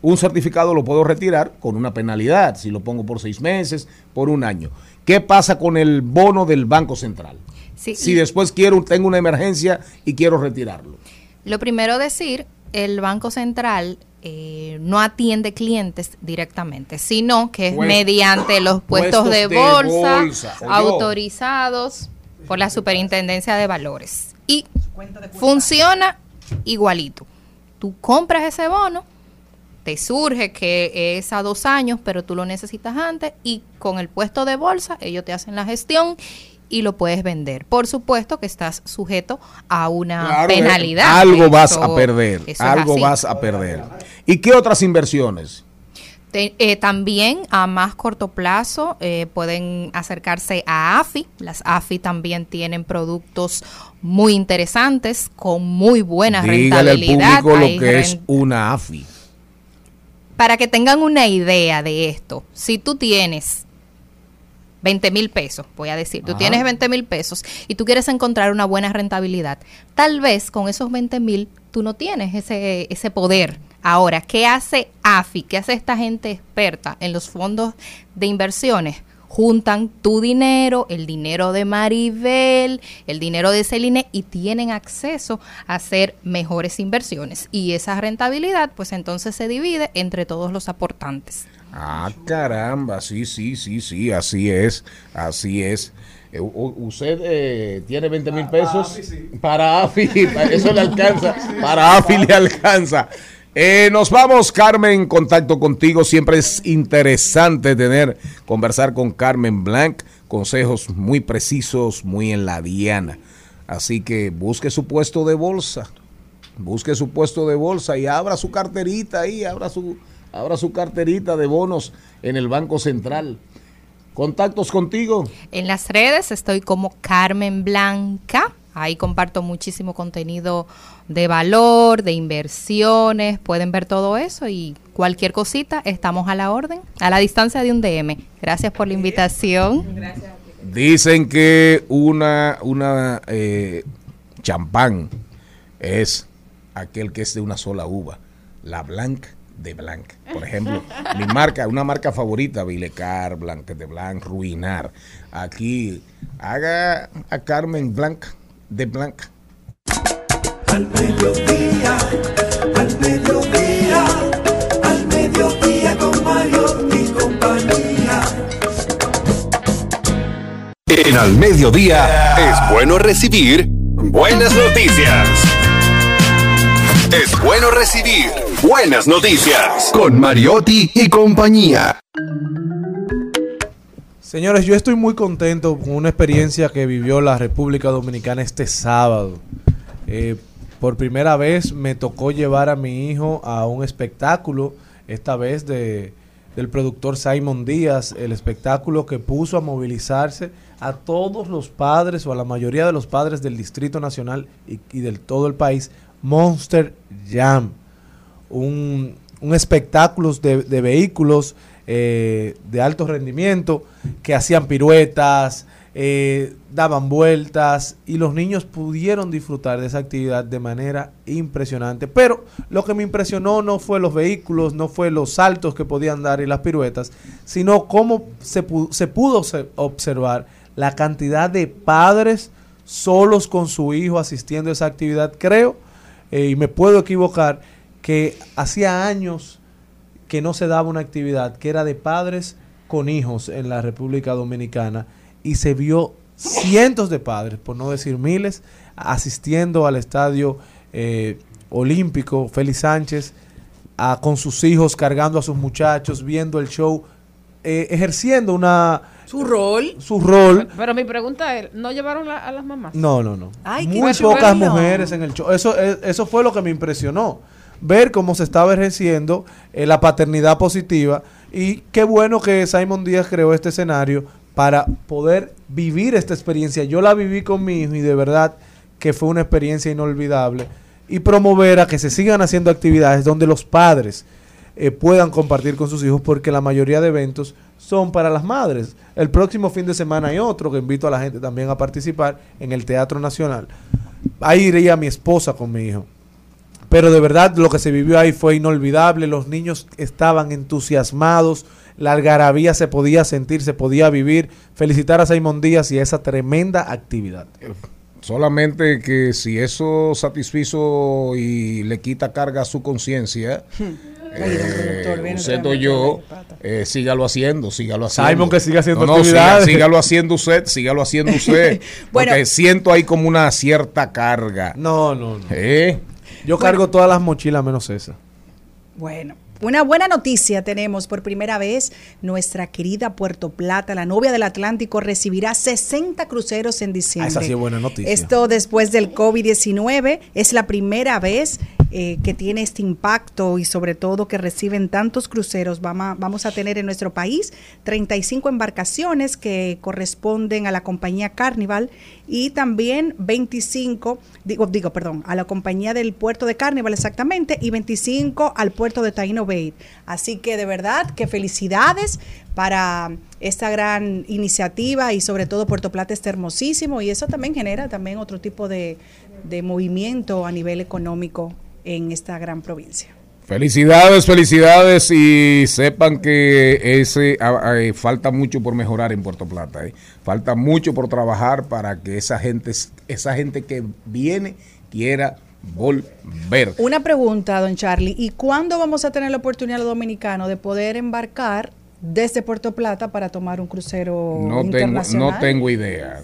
Un 0.00 0.16
certificado 0.16 0.74
lo 0.74 0.82
puedo 0.82 1.04
retirar 1.04 1.52
con 1.60 1.76
una 1.76 1.94
penalidad, 1.94 2.56
si 2.56 2.72
lo 2.72 2.80
pongo 2.80 3.06
por 3.06 3.20
seis 3.20 3.40
meses, 3.40 3.86
por 4.12 4.28
un 4.28 4.42
año. 4.42 4.70
¿Qué 5.04 5.20
pasa 5.20 5.58
con 5.58 5.76
el 5.76 6.00
bono 6.02 6.44
del 6.46 6.64
Banco 6.64 6.96
Central? 6.96 7.36
Sí, 7.76 7.96
si 7.96 8.12
y- 8.12 8.14
después 8.14 8.52
quiero, 8.52 8.82
tengo 8.84 9.08
una 9.08 9.18
emergencia 9.18 9.80
y 10.04 10.14
quiero 10.14 10.38
retirarlo. 10.38 10.96
Lo 11.44 11.58
primero 11.58 11.98
decir, 11.98 12.46
el 12.72 13.00
Banco 13.00 13.30
Central 13.30 13.98
eh, 14.22 14.78
no 14.80 15.00
atiende 15.00 15.52
clientes 15.52 16.12
directamente, 16.20 16.98
sino 16.98 17.50
que 17.50 17.68
es 17.68 17.74
Pues- 17.74 17.88
mediante 17.88 18.60
los 18.60 18.80
puestos, 18.82 19.22
puestos 19.22 19.30
de, 19.30 19.48
de 19.48 19.56
bolsa, 19.56 20.16
bolsa, 20.20 20.54
autorizados 20.68 22.08
por 22.46 22.58
la 22.60 22.70
Superintendencia 22.70 23.56
de 23.56 23.66
Valores. 23.66 24.36
Y 24.46 24.66
funciona 25.34 26.18
igualito. 26.64 27.26
Tú 27.80 27.94
compras 28.00 28.44
ese 28.44 28.68
bono, 28.68 29.04
te 29.84 29.96
surge 29.96 30.52
que 30.52 31.18
es 31.18 31.32
a 31.32 31.42
dos 31.42 31.66
años, 31.66 31.98
pero 32.02 32.22
tú 32.24 32.34
lo 32.34 32.44
necesitas 32.44 32.96
antes 32.96 33.32
y 33.42 33.62
con 33.78 33.98
el 33.98 34.08
puesto 34.08 34.44
de 34.44 34.56
bolsa 34.56 34.96
ellos 35.00 35.24
te 35.24 35.32
hacen 35.32 35.54
la 35.56 35.64
gestión 35.64 36.16
y 36.68 36.82
lo 36.82 36.96
puedes 36.96 37.22
vender. 37.22 37.64
Por 37.66 37.86
supuesto 37.86 38.38
que 38.40 38.46
estás 38.46 38.80
sujeto 38.86 39.38
a 39.68 39.88
una 39.88 40.26
Claro, 40.26 40.52
eh, 40.52 40.56
penalidad. 40.56 41.18
Algo 41.20 41.50
vas 41.50 41.72
Eso- 41.72 41.82
a 41.82 41.94
perder. 41.94 42.40
Algo 42.60 42.98
vas 42.98 43.24
a 43.24 43.38
perder. 43.40 43.82
¿Y 44.24 44.38
qué 44.38 44.54
otras 44.54 44.80
inversiones? 44.82 45.64
Te- 46.30 46.54
eh, 46.58 46.76
también 46.76 47.40
a 47.50 47.66
más 47.66 47.94
corto 47.94 48.28
plazo 48.28 48.96
eh, 49.00 49.26
pueden 49.34 49.90
acercarse 49.92 50.64
a 50.66 50.98
AFI. 50.98 51.26
Las 51.38 51.60
AFI 51.66 51.98
también 51.98 52.46
tienen 52.46 52.84
productos 52.84 53.62
muy 54.00 54.32
interesantes 54.32 55.28
con 55.36 55.62
muy 55.66 56.00
buena 56.00 56.40
Dígale 56.40 56.92
al 56.92 57.00
rentabilidad. 57.00 57.42
público 57.42 57.58
Hay 57.58 57.74
lo 57.74 57.80
que 57.82 57.98
es 58.00 58.18
una 58.26 58.72
AFI. 58.72 59.04
Para 60.42 60.56
que 60.56 60.66
tengan 60.66 61.02
una 61.02 61.28
idea 61.28 61.84
de 61.84 62.08
esto, 62.08 62.42
si 62.52 62.76
tú 62.76 62.96
tienes 62.96 63.64
20 64.82 65.12
mil 65.12 65.30
pesos, 65.30 65.66
voy 65.76 65.90
a 65.90 65.94
decir, 65.94 66.24
tú 66.24 66.32
Ajá. 66.32 66.38
tienes 66.38 66.64
20 66.64 66.88
mil 66.88 67.04
pesos 67.04 67.44
y 67.68 67.76
tú 67.76 67.84
quieres 67.84 68.08
encontrar 68.08 68.50
una 68.50 68.64
buena 68.64 68.92
rentabilidad, 68.92 69.58
tal 69.94 70.20
vez 70.20 70.50
con 70.50 70.68
esos 70.68 70.90
20 70.90 71.20
mil 71.20 71.48
tú 71.70 71.84
no 71.84 71.94
tienes 71.94 72.34
ese, 72.34 72.88
ese 72.90 73.12
poder. 73.12 73.60
Ahora, 73.84 74.20
¿qué 74.20 74.44
hace 74.44 74.88
AFI? 75.04 75.44
¿Qué 75.44 75.58
hace 75.58 75.74
esta 75.74 75.96
gente 75.96 76.32
experta 76.32 76.96
en 76.98 77.12
los 77.12 77.30
fondos 77.30 77.74
de 78.16 78.26
inversiones? 78.26 78.96
Juntan 79.34 79.88
tu 79.88 80.20
dinero, 80.20 80.84
el 80.90 81.06
dinero 81.06 81.52
de 81.52 81.64
Maribel, 81.64 82.82
el 83.06 83.18
dinero 83.18 83.50
de 83.50 83.64
Celine 83.64 84.06
y 84.12 84.24
tienen 84.24 84.70
acceso 84.70 85.40
a 85.66 85.76
hacer 85.76 86.16
mejores 86.22 86.78
inversiones. 86.78 87.48
Y 87.50 87.72
esa 87.72 87.98
rentabilidad, 87.98 88.72
pues 88.76 88.92
entonces 88.92 89.34
se 89.34 89.48
divide 89.48 89.90
entre 89.94 90.26
todos 90.26 90.52
los 90.52 90.68
aportantes. 90.68 91.46
Ah, 91.72 92.10
caramba, 92.26 93.00
sí, 93.00 93.24
sí, 93.24 93.56
sí, 93.56 93.80
sí, 93.80 94.12
así 94.12 94.50
es, 94.50 94.84
así 95.14 95.62
es. 95.62 95.94
Eh, 96.30 96.38
¿Usted 96.38 97.18
eh, 97.22 97.82
tiene 97.86 98.10
20 98.10 98.32
mil 98.32 98.48
pesos? 98.48 99.00
Para 99.40 99.82
AFI, 99.82 100.26
para 100.26 100.42
eso 100.52 100.74
le 100.74 100.80
alcanza, 100.82 101.34
para 101.58 101.96
AFI 101.96 102.18
le 102.18 102.34
alcanza. 102.34 103.08
Eh, 103.54 103.90
nos 103.92 104.08
vamos, 104.08 104.50
Carmen, 104.50 105.06
contacto 105.06 105.60
contigo. 105.60 106.04
Siempre 106.04 106.38
es 106.38 106.64
interesante 106.64 107.76
tener, 107.76 108.16
conversar 108.46 108.94
con 108.94 109.10
Carmen 109.10 109.62
Blanc, 109.62 110.02
consejos 110.26 110.88
muy 110.88 111.20
precisos, 111.20 112.02
muy 112.02 112.32
en 112.32 112.46
la 112.46 112.62
diana. 112.62 113.18
Así 113.66 114.00
que 114.00 114.30
busque 114.30 114.70
su 114.70 114.86
puesto 114.86 115.26
de 115.26 115.34
bolsa, 115.34 115.90
busque 116.56 116.94
su 116.94 117.10
puesto 117.10 117.46
de 117.46 117.54
bolsa 117.54 117.98
y 117.98 118.06
abra 118.06 118.38
su 118.38 118.50
carterita 118.50 119.20
ahí, 119.20 119.44
abra 119.44 119.68
su, 119.68 119.98
abra 120.32 120.56
su 120.56 120.72
carterita 120.72 121.36
de 121.36 121.46
bonos 121.46 121.92
en 122.22 122.38
el 122.38 122.48
Banco 122.48 122.78
Central. 122.78 123.38
Contactos 124.14 124.72
contigo. 124.72 125.24
En 125.50 125.66
las 125.66 125.90
redes 125.90 126.32
estoy 126.32 126.62
como 126.62 126.94
Carmen 127.02 127.64
Blanca. 127.64 128.54
Ahí 128.74 128.96
comparto 128.96 129.42
muchísimo 129.42 129.92
contenido 129.92 130.66
de 131.14 131.28
valor, 131.28 132.02
de 132.02 132.12
inversiones. 132.12 133.38
Pueden 133.38 133.72
ver 133.72 133.86
todo 133.86 134.16
eso 134.16 134.48
y 134.48 134.76
cualquier 134.92 135.32
cosita, 135.32 135.82
estamos 135.84 136.28
a 136.28 136.34
la 136.34 136.50
orden, 136.50 136.80
a 137.00 137.10
la 137.10 137.18
distancia 137.18 137.62
de 137.62 137.70
un 137.72 137.80
DM. 137.80 138.16
Gracias 138.40 138.72
por 138.72 138.88
la 138.88 138.94
invitación. 138.94 139.84
Dicen 140.62 141.28
que 141.28 141.84
una, 141.88 142.58
una 142.62 143.20
eh, 143.26 143.84
champán 144.42 145.10
es 145.80 146.26
aquel 146.74 147.12
que 147.12 147.22
es 147.22 147.34
de 147.34 147.40
una 147.40 147.56
sola 147.56 147.86
uva, 147.86 148.18
la 148.62 148.82
Blanc 148.82 149.26
de 149.58 149.74
Blanc. 149.74 150.06
Por 150.32 150.44
ejemplo, 150.44 150.82
mi 151.18 151.26
marca, 151.26 151.66
una 151.68 151.84
marca 151.84 152.12
favorita, 152.12 152.64
Vilecar, 152.64 153.36
Blanc 153.36 153.66
de 153.66 153.86
Blanc, 153.86 154.24
Ruinar. 154.24 154.92
Aquí 155.30 156.02
haga 156.38 157.10
a 157.30 157.38
Carmen 157.40 157.94
Blanc 157.94 158.24
de 158.68 158.86
Blanc. 158.86 159.14
Al 160.72 160.88
mediodía, 160.88 161.98
al 162.76 162.98
mediodía, 162.98 164.06
al 164.82 165.06
mediodía 165.06 165.98
con 165.98 166.24
Mario 166.24 166.88
y 166.90 167.12
compañía. 167.12 168.22
En 170.86 171.14
Al 171.18 171.36
Mediodía 171.36 172.36
es 172.38 172.74
bueno 172.74 172.98
recibir 172.98 173.66
buenas 173.68 174.54
noticias. 174.54 175.28
Es 177.12 177.38
bueno 177.42 177.70
recibir 177.70 178.30
buenas 178.62 179.06
noticias 179.06 179.90
con 179.92 180.18
Mariotti 180.18 180.90
y 180.94 181.10
compañía. 181.10 182.00
Señores, 184.22 184.64
yo 184.64 184.74
estoy 184.74 184.94
muy 184.94 185.14
contento 185.14 185.76
con 185.78 185.96
una 185.96 186.08
experiencia 186.08 186.70
que 186.70 186.86
vivió 186.86 187.20
la 187.20 187.36
República 187.36 187.90
Dominicana 187.90 188.40
este 188.40 188.66
sábado. 188.66 189.38
Eh, 190.06 190.36
por 190.82 190.96
primera 190.96 191.36
vez 191.36 191.72
me 191.72 191.94
tocó 191.94 192.32
llevar 192.32 192.68
a 192.68 192.74
mi 192.74 193.08
hijo 193.08 193.40
a 193.44 193.68
un 193.68 193.84
espectáculo, 193.84 194.74
esta 195.06 195.36
vez 195.36 195.64
de, 195.64 196.12
del 196.56 196.68
productor 196.68 197.16
Simon 197.16 197.64
Díaz, 197.64 198.16
el 198.18 198.32
espectáculo 198.32 199.06
que 199.06 199.20
puso 199.20 199.56
a 199.56 199.60
movilizarse 199.60 200.50
a 200.80 200.94
todos 200.94 201.46
los 201.46 201.68
padres 201.68 202.26
o 202.26 202.32
a 202.32 202.34
la 202.34 202.42
mayoría 202.42 202.84
de 202.84 202.92
los 202.92 203.06
padres 203.06 203.42
del 203.42 203.56
Distrito 203.56 204.00
Nacional 204.00 204.48
y, 204.66 204.80
y 204.92 204.98
del 205.02 205.20
todo 205.20 205.46
el 205.46 205.54
país 205.54 205.92
Monster 206.20 206.92
Jam, 207.30 207.70
un, 208.50 209.14
un 209.40 209.54
espectáculo 209.54 210.34
de, 210.34 210.64
de 210.64 210.80
vehículos 210.80 211.54
eh, 211.86 212.56
de 212.72 212.80
alto 212.82 213.06
rendimiento 213.06 213.84
que 214.20 214.34
hacían 214.34 214.66
piruetas, 214.66 215.64
eh, 215.94 216.56
daban 216.72 217.08
vueltas 217.08 217.96
y 218.06 218.16
los 218.16 218.32
niños 218.32 218.64
pudieron 218.64 219.30
disfrutar 219.30 219.80
de 219.80 219.86
esa 219.86 219.98
actividad 219.98 220.42
de 220.44 220.58
manera 220.58 221.12
impresionante. 221.26 222.06
Pero 222.08 222.44
lo 222.70 222.84
que 222.84 222.94
me 222.94 223.02
impresionó 223.02 223.62
no 223.62 223.78
fue 223.78 224.00
los 224.00 224.14
vehículos, 224.14 224.72
no 224.74 224.88
fue 224.88 225.10
los 225.10 225.34
saltos 225.34 225.74
que 225.74 225.84
podían 225.84 226.22
dar 226.22 226.40
y 226.40 226.46
las 226.46 226.60
piruetas, 226.60 227.12
sino 227.44 227.86
cómo 227.88 228.24
se, 228.40 228.66
pu- 228.66 228.90
se 228.90 229.06
pudo 229.06 229.42
obse- 229.42 229.66
observar 229.76 230.46
la 230.76 230.94
cantidad 230.94 231.50
de 231.50 231.66
padres 231.66 232.50
solos 232.84 233.46
con 233.46 233.68
su 233.68 233.92
hijo 233.92 234.18
asistiendo 234.18 234.70
a 234.70 234.72
esa 234.72 234.86
actividad. 234.86 235.34
Creo, 235.38 235.76
eh, 236.30 236.48
y 236.48 236.56
me 236.56 236.68
puedo 236.68 237.00
equivocar, 237.00 237.60
que 238.00 238.36
hacía 238.56 239.06
años 239.06 239.60
que 240.26 240.40
no 240.42 240.54
se 240.54 240.66
daba 240.66 240.88
una 240.88 241.00
actividad 241.00 241.56
que 241.58 241.68
era 241.68 241.84
de 241.84 241.94
padres 241.94 242.56
con 242.88 243.08
hijos 243.08 243.48
en 243.50 243.68
la 243.68 243.82
República 243.82 244.32
Dominicana 244.32 245.06
y 245.42 245.54
se 245.56 245.74
vio 245.74 246.12
cientos 246.36 247.10
de 247.10 247.18
padres, 247.18 247.58
por 247.58 247.76
no 247.76 247.90
decir 247.90 248.18
miles, 248.18 248.62
asistiendo 248.96 249.86
al 249.86 249.96
estadio 249.96 250.58
eh, 250.92 251.38
olímpico 251.70 252.48
Félix 252.48 252.78
Sánchez 252.80 253.32
a- 253.96 254.18
con 254.20 254.36
sus 254.36 254.62
hijos, 254.64 254.96
cargando 254.96 255.38
a 255.38 255.42
sus 255.42 255.56
muchachos, 255.56 256.22
viendo 256.24 256.58
el 256.58 256.68
show, 256.68 257.04
eh, 257.64 257.86
ejerciendo 257.90 258.54
una 258.54 259.02
su 259.26 259.44
rol, 259.44 259.94
su 259.98 260.20
rol. 260.20 260.68
Pero 260.76 260.94
mi 260.94 261.04
pregunta 261.04 261.56
es, 261.58 261.72
¿no 261.72 261.90
llevaron 261.92 262.26
la- 262.28 262.38
a 262.46 262.52
las 262.52 262.64
mamás? 262.64 262.94
No, 262.94 263.22
no, 263.22 263.36
no. 263.36 263.50
Ay, 263.64 263.86
Muy 263.86 264.12
pocas 264.14 264.54
mujeres 264.56 265.12
en 265.12 265.22
el 265.22 265.32
show. 265.32 265.50
Eso, 265.50 265.78
eh, 265.78 265.98
eso 266.02 266.26
fue 266.26 266.42
lo 266.42 266.52
que 266.52 266.60
me 266.60 266.70
impresionó. 266.70 267.40
Ver 267.80 268.10
cómo 268.12 268.34
se 268.34 268.44
estaba 268.44 268.74
ejerciendo 268.74 269.44
eh, 269.72 269.86
la 269.86 270.00
paternidad 270.00 270.58
positiva. 270.58 271.22
Y 271.52 271.76
qué 271.92 272.04
bueno 272.04 272.40
que 272.40 272.66
Simon 272.66 273.04
Díaz 273.04 273.26
creó 273.28 273.54
este 273.54 273.70
escenario 273.70 274.24
para 274.54 274.86
poder 275.06 275.54
vivir 275.68 276.14
esta 276.14 276.34
experiencia. 276.34 276.84
Yo 276.84 277.00
la 277.00 277.14
viví 277.14 277.42
con 277.42 277.64
mi 277.64 277.82
hijo 277.82 277.94
y 277.94 278.00
de 278.00 278.14
verdad 278.14 278.54
que 278.98 279.12
fue 279.12 279.28
una 279.28 279.40
experiencia 279.40 279.90
inolvidable. 279.90 280.66
Y 281.08 281.18
promover 281.18 281.80
a 281.80 281.86
que 281.86 281.98
se 281.98 282.10
sigan 282.10 282.40
haciendo 282.42 282.70
actividades 282.70 283.24
donde 283.24 283.46
los 283.46 283.64
padres 283.64 284.24
eh, 284.76 284.90
puedan 284.90 285.30
compartir 285.30 285.76
con 285.76 285.88
sus 285.88 286.02
hijos 286.02 286.20
porque 286.20 286.50
la 286.50 286.60
mayoría 286.60 287.00
de 287.00 287.08
eventos 287.08 287.54
son 287.76 288.12
para 288.12 288.30
las 288.30 288.44
madres. 288.44 288.96
El 289.16 289.28
próximo 289.28 289.68
fin 289.68 289.84
de 289.84 289.94
semana 289.94 290.28
hay 290.28 290.38
otro 290.38 290.70
que 290.70 290.78
invito 290.78 291.06
a 291.06 291.10
la 291.10 291.20
gente 291.20 291.40
también 291.40 291.68
a 291.68 291.76
participar 291.76 292.38
en 292.60 292.72
el 292.72 292.84
Teatro 292.84 293.20
Nacional. 293.20 293.68
Ahí 294.40 294.62
iría 294.62 294.96
mi 294.96 295.06
esposa 295.06 295.52
con 295.52 295.72
mi 295.72 295.82
hijo. 295.82 296.06
Pero 296.88 297.10
de 297.10 297.20
verdad 297.20 297.56
lo 297.56 297.68
que 297.68 297.78
se 297.78 297.90
vivió 297.90 298.18
ahí 298.18 298.32
fue 298.32 298.56
inolvidable. 298.56 299.26
Los 299.26 299.48
niños 299.48 299.88
estaban 299.96 300.52
entusiasmados. 300.52 301.66
La 301.96 302.12
algarabía 302.12 302.74
se 302.74 302.88
podía 302.88 303.24
sentir, 303.24 303.62
se 303.62 303.74
podía 303.74 304.08
vivir. 304.10 304.48
Felicitar 304.74 305.20
a 305.20 305.26
Simon 305.26 305.60
Díaz 305.60 305.90
y 305.92 305.98
a 305.98 306.02
esa 306.02 306.22
tremenda 306.22 306.90
actividad. 306.92 307.46
Solamente 308.20 309.00
que 309.00 309.32
si 309.32 309.58
eso 309.58 310.12
satisfizo 310.14 311.32
y 311.34 311.82
le 311.82 312.00
quita 312.00 312.32
carga 312.32 312.62
a 312.62 312.64
su 312.64 312.80
conciencia, 312.82 313.64
eh, 314.34 315.32
usted 315.34 315.66
o 315.66 315.74
yo, 315.74 316.20
eh, 316.62 316.84
sígalo 316.86 317.24
haciendo, 317.24 317.70
sígalo 317.72 318.06
haciendo. 318.06 318.30
Simon, 318.30 318.48
que 318.50 318.60
siga 318.60 318.80
haciendo 318.80 319.06
No, 319.06 319.14
no, 319.14 319.18
actividades. 319.18 319.64
siga- 319.64 319.74
sígalo 319.74 319.98
haciendo 319.98 320.34
usted, 320.36 320.66
sígalo 320.66 321.02
haciendo 321.02 321.32
usted. 321.32 321.80
Bueno. 322.12 322.30
porque 322.30 322.46
siento 322.46 322.92
ahí 322.92 323.02
como 323.02 323.26
una 323.28 323.50
cierta 323.50 324.12
carga. 324.12 324.72
No, 324.76 325.14
no, 325.16 325.38
no. 325.38 325.44
¿Eh? 325.50 325.98
Yo 326.46 326.58
cargo 326.58 326.88
todas 326.90 327.08
las 327.08 327.20
mochilas 327.20 327.64
menos 327.64 327.90
esa. 327.90 328.14
Bueno, 328.96 329.34
una 329.62 329.82
buena 329.82 330.08
noticia 330.08 330.62
tenemos. 330.64 331.06
Por 331.06 331.22
primera 331.22 331.58
vez, 331.58 331.92
nuestra 332.20 332.66
querida 332.66 333.16
Puerto 333.16 333.50
Plata, 333.50 333.94
la 333.94 334.06
novia 334.06 334.32
del 334.32 334.42
Atlántico, 334.42 335.00
recibirá 335.00 335.54
60 335.54 336.26
cruceros 336.28 336.82
en 336.82 336.90
Ah, 336.90 336.92
diciembre. 336.92 337.28
esa 337.30 337.42
sí 337.42 337.52
es 337.52 337.58
buena 337.58 337.80
noticia. 337.80 338.12
Esto 338.12 338.48
después 338.48 338.92
del 338.92 339.14
COVID-19 339.14 340.20
es 340.34 340.52
la 340.52 340.66
primera 340.66 341.18
vez 341.20 341.60
eh, 341.94 342.18
que 342.24 342.32
tiene 342.32 342.62
este 342.62 342.80
impacto 342.80 343.58
y 343.58 343.66
sobre 343.66 343.94
todo 343.94 344.26
que 344.26 344.38
reciben 344.38 344.88
tantos 344.88 345.28
cruceros. 345.28 345.80
Vamos 345.82 346.06
a, 346.06 346.14
vamos 346.18 346.46
a 346.46 346.52
tener 346.52 346.78
en 346.78 346.86
nuestro 346.86 347.12
país 347.12 347.52
35 347.84 348.48
embarcaciones 348.48 349.36
que 349.36 349.76
corresponden 349.82 350.66
a 350.66 350.70
la 350.72 350.82
compañía 350.82 351.30
Carnival 351.30 351.90
y 352.26 352.50
también 352.50 353.14
25, 353.18 354.18
digo, 354.44 354.66
digo, 354.66 354.92
perdón, 354.92 355.22
a 355.26 355.34
la 355.34 355.44
compañía 355.44 355.94
del 355.94 356.12
puerto 356.12 356.46
de 356.46 356.56
Carnival 356.56 356.92
exactamente 356.92 357.58
y 357.60 357.70
25 357.70 358.54
al 358.56 358.70
puerto 358.70 359.02
de 359.02 359.12
Taino 359.12 359.44
Bay. 359.44 359.74
Así 360.06 360.36
que 360.36 360.56
de 360.56 360.64
verdad 360.64 361.10
que 361.10 361.26
felicidades 361.26 362.20
para 362.54 363.12
esta 363.40 363.70
gran 363.70 364.24
iniciativa 364.28 365.12
y 365.12 365.20
sobre 365.20 365.46
todo 365.46 365.66
Puerto 365.66 365.90
Plata 365.90 366.14
está 366.14 366.30
hermosísimo 366.30 367.02
y 367.02 367.10
eso 367.10 367.26
también 367.26 367.54
genera 367.54 367.88
también 367.88 368.18
otro 368.18 368.40
tipo 368.40 368.68
de, 368.68 368.98
de 369.44 369.62
movimiento 369.62 370.46
a 370.46 370.52
nivel 370.52 370.80
económico 370.80 371.52
en 371.84 372.12
esta 372.12 372.38
gran 372.38 372.62
provincia. 372.62 373.08
Felicidades, 373.52 374.24
felicidades 374.24 375.10
y 375.10 375.66
sepan 375.66 376.20
que 376.20 377.00
ese 377.02 377.36
ah, 377.38 377.74
eh, 377.76 377.92
falta 377.92 378.30
mucho 378.30 378.62
por 378.62 378.74
mejorar 378.74 379.12
en 379.12 379.22
Puerto 379.22 379.44
Plata. 379.44 379.86
eh. 379.86 379.92
Falta 380.24 380.54
mucho 380.54 380.94
por 380.94 381.06
trabajar 381.08 381.64
para 381.64 382.00
que 382.00 382.16
esa 382.16 382.38
gente, 382.38 382.70
esa 383.08 383.34
gente 383.34 383.60
que 383.60 383.82
viene 384.06 384.54
quiera 384.90 385.36
volver. 385.74 386.72
Una 386.78 387.00
pregunta, 387.00 387.60
don 387.60 387.76
Charlie, 387.76 388.14
¿y 388.16 388.30
cuándo 388.30 388.78
vamos 388.78 389.04
a 389.04 389.12
tener 389.12 389.30
la 389.30 389.36
oportunidad 389.36 389.76
los 389.76 389.86
dominicanos 389.86 390.48
de 390.48 390.56
poder 390.56 390.96
embarcar 390.96 391.74
desde 392.00 392.40
Puerto 392.40 392.72
Plata 392.72 393.12
para 393.12 393.28
tomar 393.28 393.60
un 393.60 393.66
crucero 393.66 394.38
No 394.40 394.62
tengo, 394.62 394.78
internacional? 394.78 395.30
no 395.32 395.38
tengo 395.40 395.68
idea. 395.68 396.22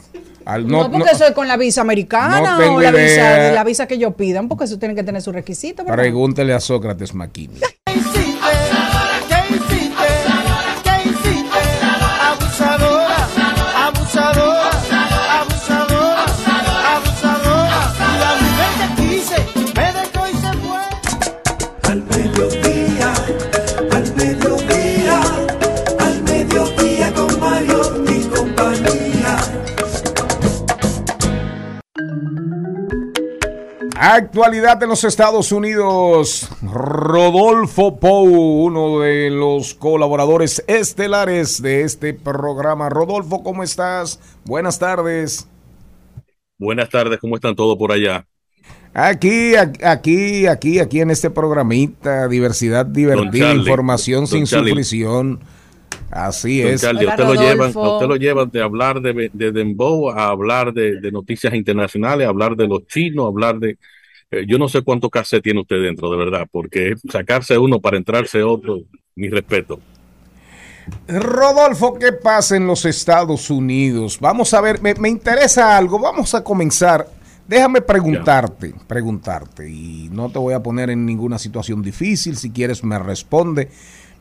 Al- 0.49 0.67
No, 0.67 0.85
no- 0.85 0.91
porque 0.91 1.05
no- 1.11 1.13
eso 1.13 1.27
es 1.27 1.33
con 1.33 1.47
la 1.47 1.59
visa 1.59 1.83
americana 1.83 2.41
No 2.41 2.75
o 2.77 2.81
la 2.81 2.91
visa, 2.91 3.53
la 3.53 3.65
visa 3.65 3.87
que 3.87 3.97
ellos 3.97 4.15
pidan, 4.15 4.49
porque 4.49 4.65
eso 4.65 4.79
tiene 4.79 4.95
que 4.95 5.03
tener 5.03 5.21
su 5.21 5.31
requisito. 5.31 5.85
¿verdad? 5.85 5.99
pregúntele 5.99 6.55
a 6.55 6.61
Sócrates 6.61 7.15
Maquini. 7.15 7.61
Actualidad 34.19 34.83
en 34.83 34.89
los 34.89 35.05
Estados 35.05 35.53
Unidos. 35.53 36.49
Rodolfo 36.61 38.01
Pou, 38.01 38.27
uno 38.27 38.99
de 38.99 39.31
los 39.31 39.75
colaboradores 39.75 40.65
estelares 40.67 41.63
de 41.63 41.83
este 41.83 42.15
programa. 42.15 42.89
Rodolfo, 42.89 43.45
¿cómo 43.45 43.63
estás? 43.63 44.19
Buenas 44.45 44.81
tardes. 44.81 45.49
Buenas 46.59 46.89
tardes, 46.89 47.21
¿cómo 47.21 47.37
están 47.37 47.55
todos 47.55 47.79
por 47.79 47.93
allá? 47.93 48.27
Aquí, 48.93 49.55
aquí, 49.55 50.49
aquí, 50.49 50.81
aquí 50.81 51.01
en 51.01 51.13
este 51.13 51.31
programita, 51.31 52.27
diversidad 52.27 52.87
divertida, 52.87 53.51
Charlie, 53.51 53.61
información 53.61 54.27
sin 54.27 54.47
Charlie. 54.47 54.71
sufrición. 54.71 55.39
Así 56.11 56.61
Don 56.61 56.73
es. 56.73 56.81
Charlie, 56.81 57.07
a 57.07 57.11
usted, 57.11 57.25
lo 57.25 57.35
llevan, 57.35 57.69
usted 57.69 58.07
lo 58.09 58.17
llevan 58.17 58.51
de 58.51 58.63
hablar 58.63 59.01
de, 59.01 59.31
de 59.33 59.53
Dembow 59.53 60.11
a 60.11 60.27
hablar 60.27 60.73
de, 60.73 61.01
de 61.01 61.13
noticias 61.13 61.55
internacionales, 61.55 62.27
a 62.27 62.31
hablar 62.31 62.57
de 62.57 62.67
los 62.67 62.85
chinos, 62.89 63.27
a 63.27 63.29
hablar 63.29 63.61
de... 63.61 63.79
eh, 64.31 64.45
yo 64.47 64.59
no 64.59 64.69
sé 64.69 64.83
cuánto 64.83 65.11
cassette 65.11 65.43
tiene 65.43 65.61
usted 65.61 65.83
dentro, 65.83 66.11
de 66.11 66.17
verdad, 66.17 66.47
porque 66.51 66.95
sacarse 67.11 67.59
uno 67.59 67.81
para 67.81 67.97
entrarse 67.97 68.43
otro, 68.43 68.81
mi 69.15 69.29
respeto. 69.29 69.81
Rodolfo, 71.07 71.99
¿qué 71.99 72.13
pasa 72.13 72.57
en 72.57 72.67
los 72.67 72.85
Estados 72.85 73.51
Unidos? 73.51 74.19
Vamos 74.21 74.55
a 74.55 74.61
ver, 74.61 74.81
me, 74.81 74.95
me 74.95 75.09
interesa 75.09 75.77
algo. 75.77 75.99
Vamos 75.99 76.35
a 76.35 76.43
comenzar. 76.43 77.07
Déjame 77.47 77.81
preguntarte, 77.81 78.75
preguntarte, 78.87 79.71
y 79.71 80.11
no 80.13 80.31
te 80.31 80.39
voy 80.39 80.53
a 80.53 80.63
poner 80.63 80.91
en 80.91 81.07
ninguna 81.07 81.39
situación 81.39 81.81
difícil, 81.81 82.37
si 82.37 82.51
quieres 82.51 82.85
me 82.85 82.99
responde, 82.99 83.71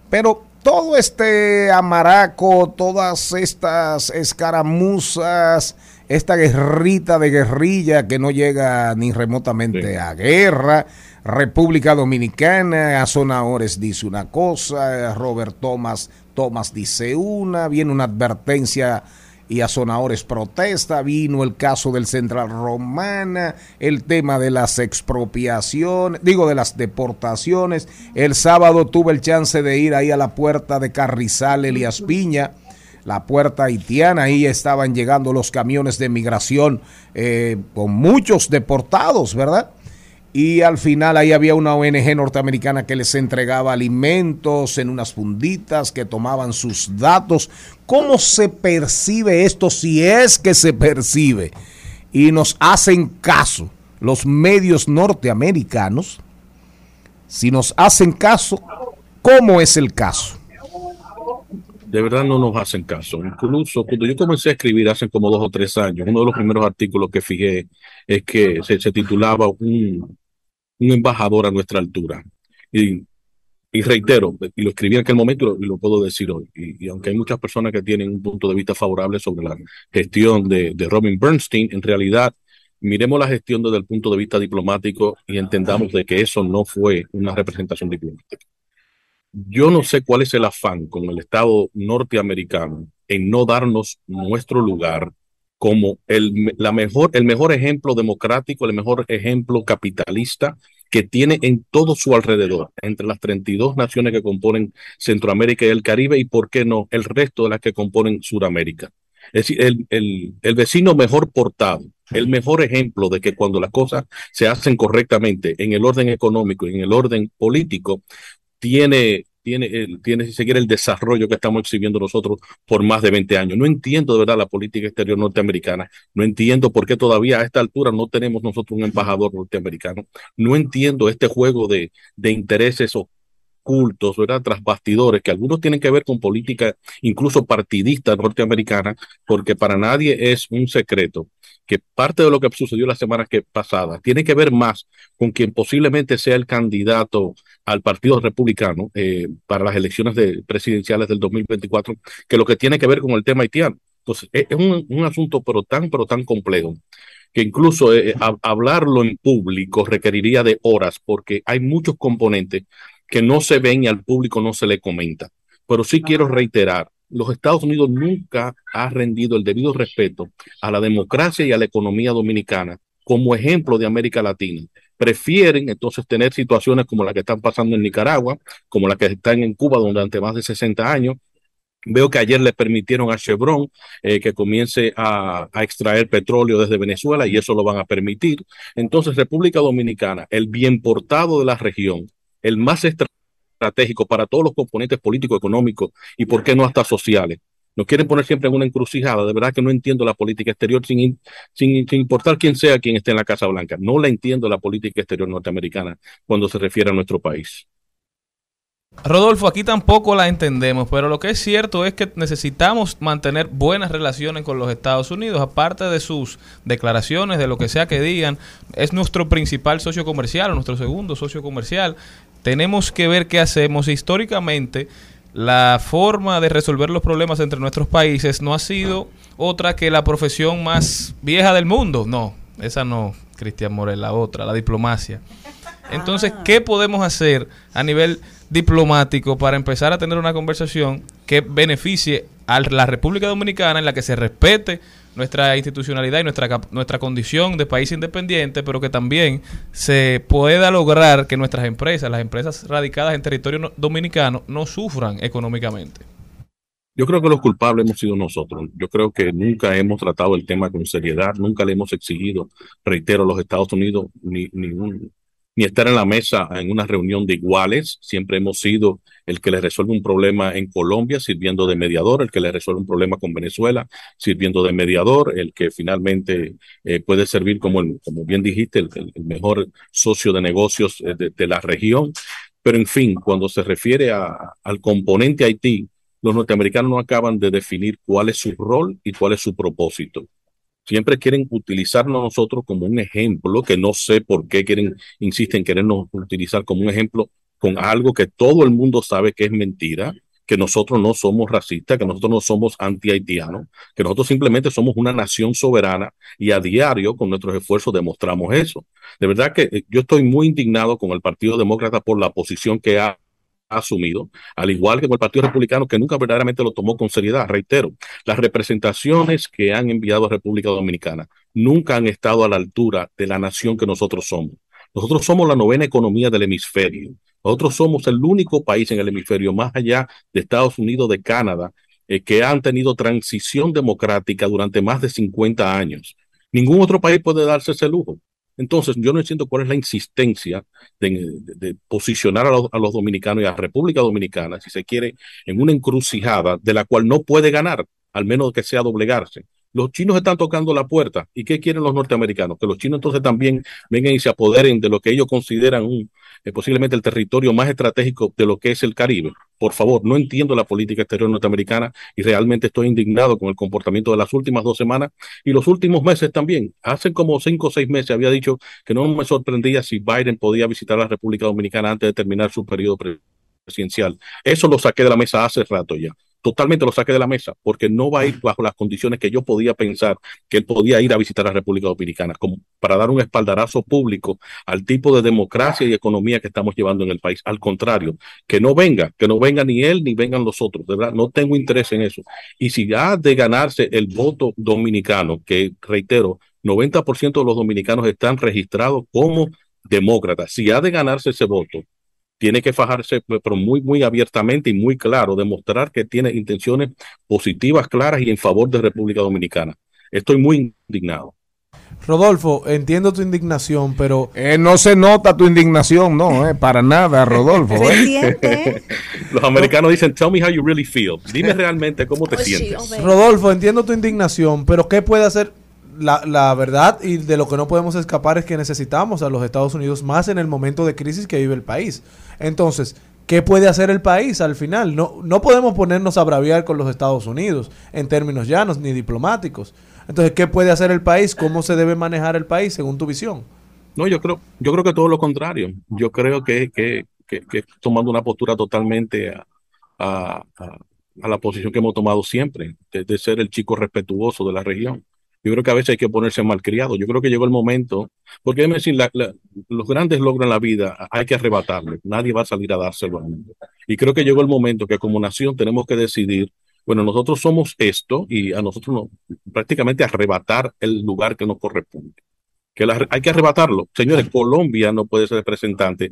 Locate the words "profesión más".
230.06-231.14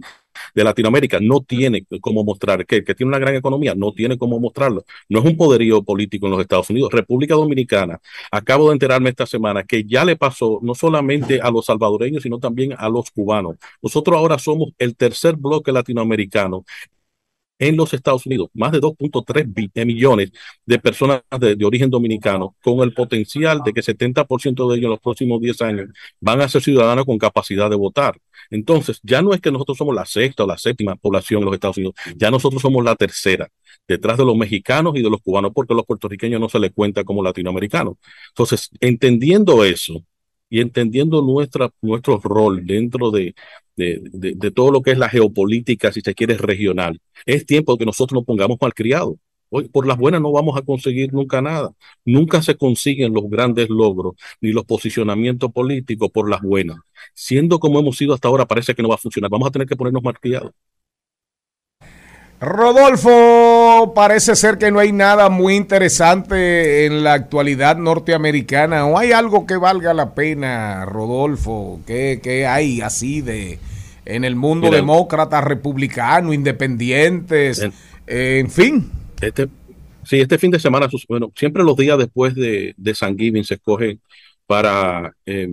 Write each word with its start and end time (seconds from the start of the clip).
de 0.54 0.64
Latinoamérica, 0.64 1.20
no 1.22 1.42
tiene 1.42 1.86
cómo 2.02 2.24
mostrar 2.24 2.66
que, 2.66 2.84
que 2.84 2.96
tiene 2.96 3.10
una 3.10 3.20
gran 3.20 3.36
economía, 3.36 3.74
no 3.76 3.94
tiene 3.94 4.18
cómo 4.18 4.40
mostrarlo. 4.40 4.84
No 5.08 5.20
es 5.20 5.26
un 5.26 5.38
poderío 5.38 5.84
político 5.84 6.26
en 6.26 6.32
los 6.34 6.42
Estados 6.42 6.70
Unidos. 6.72 6.92
República 6.92 7.36
Dominicana, 7.36 8.00
acabo 8.32 8.68
de 8.70 8.74
enterarme 8.74 9.12
esta 9.12 9.26
semana 9.28 9.64
que 9.64 9.84
ya 9.84 10.04
le 10.04 10.16
pasó 10.16 10.60
no 10.64 10.74
solamente 10.76 11.40
a 11.40 11.52
los 11.52 11.66
salvadoreños, 11.68 12.24
sino 12.24 12.40
también 12.40 12.74
a 12.78 12.90
los 12.90 13.12
cubanos. 13.12 13.58
Nosotros 13.82 14.18
ahora 14.18 14.40
somos 14.40 14.70
el 14.80 14.96
tercer 14.96 15.36
bloque 15.36 15.72
latinoamericano 15.72 16.66
en 17.58 17.78
los 17.78 17.94
Estados 17.94 18.26
Unidos, 18.26 18.50
más 18.54 18.72
de 18.72 18.80
2.3 18.80 19.46
bi- 19.48 19.72
eh, 19.74 19.86
millones 19.86 20.32
de 20.66 20.80
personas 20.80 21.22
de, 21.40 21.58
origen 21.66 21.90
dominicano, 21.90 22.56
con 22.64 22.80
el 22.82 22.94
potencial 22.94 23.62
de 23.64 23.74
que 23.74 23.82
70% 23.82 24.68
de 24.70 24.76
ellos 24.76 24.86
en 24.86 24.90
los 24.92 25.00
próximos 25.00 25.40
10 25.42 25.62
años 25.62 25.90
van 26.20 26.42
a 26.42 26.50
ser 26.50 26.62
ciudadanos 26.62 27.06
con 27.06 27.18
capacidad 27.18 27.70
de 27.70 27.76
votar. 27.76 28.18
Entonces, 28.50 29.00
ya 29.04 29.22
no 29.22 29.34
es 29.34 29.42
que 29.42 29.52
nosotros 29.52 29.78
somos 29.78 29.96
la 29.96 30.06
sexta 30.06 30.44
o 30.44 30.48
la 30.48 30.58
séptima 30.58 30.96
población 30.96 31.40
en 31.40 31.46
los 31.46 31.54
Estados 31.54 31.78
Unidos, 31.78 31.96
ya 32.16 32.30
nosotros 32.30 32.62
somos 32.62 32.84
la 32.84 32.96
tercera, 32.96 33.50
detrás 33.88 34.18
de 34.18 34.26
los 34.26 34.36
mexicanos 34.36 34.96
y 34.96 35.02
de 35.02 35.10
los 35.10 35.22
cubanos, 35.22 35.52
porque 35.54 35.74
los 35.74 35.86
puertorriqueños 35.86 36.40
no 36.40 36.50
se 36.50 36.60
les 36.60 36.72
cuenta 36.74 37.04
como 37.04 37.24
latinoamericanos. 37.24 37.96
Entonces, 38.30 38.70
entendiendo 38.80 39.64
eso 39.64 40.04
y 40.50 40.62
entendiendo 40.62 41.22
nuestra, 41.22 41.70
nuestro 41.82 42.20
rol 42.24 42.66
dentro 42.66 43.12
de, 43.12 43.36
de, 43.76 44.02
de- 44.12 44.36
de 44.36 44.52
todo 44.52 44.72
lo 44.72 44.82
que 44.82 44.92
es 44.92 44.98
la 44.98 45.10
geopolítica, 45.10 45.92
si 45.92 46.02
se 46.02 46.14
quiere, 46.16 46.38
regional, 46.38 47.00
es 47.26 47.46
tiempo 47.46 47.78
que 47.78 47.86
nosotros 47.86 48.18
nos 48.20 48.26
pongamos 48.26 48.58
malcriados. 48.62 49.16
Hoy, 49.50 49.70
por 49.70 49.86
las 49.88 49.98
buenas 49.98 50.22
no 50.22 50.32
vamos 50.32 50.58
a 50.58 50.64
conseguir 50.64 51.14
nunca 51.14 51.42
nada. 51.42 51.72
Nunca 52.04 52.42
se 52.42 52.56
consiguen 52.56 53.14
los 53.14 53.30
grandes 53.30 53.70
logros 53.70 54.16
ni 54.42 54.52
los 54.52 54.66
posicionamientos 54.66 55.52
políticos 55.52 56.10
por 56.12 56.30
las 56.30 56.42
buenas. 56.42 56.78
Siendo 57.14 57.60
como 57.60 57.80
hemos 57.80 57.98
sido 57.98 58.14
hasta 58.14 58.28
ahora, 58.28 58.46
parece 58.48 58.74
que 58.76 58.82
no 58.82 58.90
va 58.90 58.96
a 58.96 58.98
funcionar. 58.98 59.30
Vamos 59.32 59.48
a 59.48 59.52
tener 59.52 59.68
que 59.68 59.76
ponernos 59.76 60.04
malcriados. 60.04 60.52
Rodolfo, 62.46 63.94
parece 63.96 64.36
ser 64.36 64.58
que 64.58 64.72
no 64.72 64.80
hay 64.80 64.92
nada 64.92 65.30
muy 65.30 65.56
interesante 65.56 66.86
en 66.86 67.04
la 67.04 67.14
actualidad 67.14 67.78
norteamericana. 67.78 68.86
¿O 68.86 68.98
hay 68.98 69.12
algo 69.12 69.46
que 69.46 69.58
valga 69.58 69.94
la 69.94 70.14
pena, 70.14 70.86
Rodolfo? 70.86 71.82
¿Qué, 71.88 72.20
qué 72.22 72.46
hay 72.46 72.82
así 72.82 73.22
de 73.22 73.60
en 74.06 74.24
el 74.24 74.36
mundo 74.36 74.68
Mira, 74.68 74.78
demócrata, 74.78 75.42
republicano, 75.42 76.32
independientes? 76.34 77.66
eh, 78.08 78.40
en 78.40 78.52
fin. 78.52 78.92
Este, 79.20 79.48
sí, 80.04 80.20
este 80.22 80.38
fin 80.38 80.52
de 80.52 80.60
semana, 80.60 80.88
bueno, 81.10 81.32
siempre 81.36 81.64
los 81.64 81.76
días 81.76 81.98
después 81.98 82.36
de, 82.36 82.76
de 82.78 82.96
San 82.96 83.18
Giving 83.18 83.44
se 83.44 83.56
escoge 83.56 83.98
para 84.46 85.16
eh, 85.26 85.50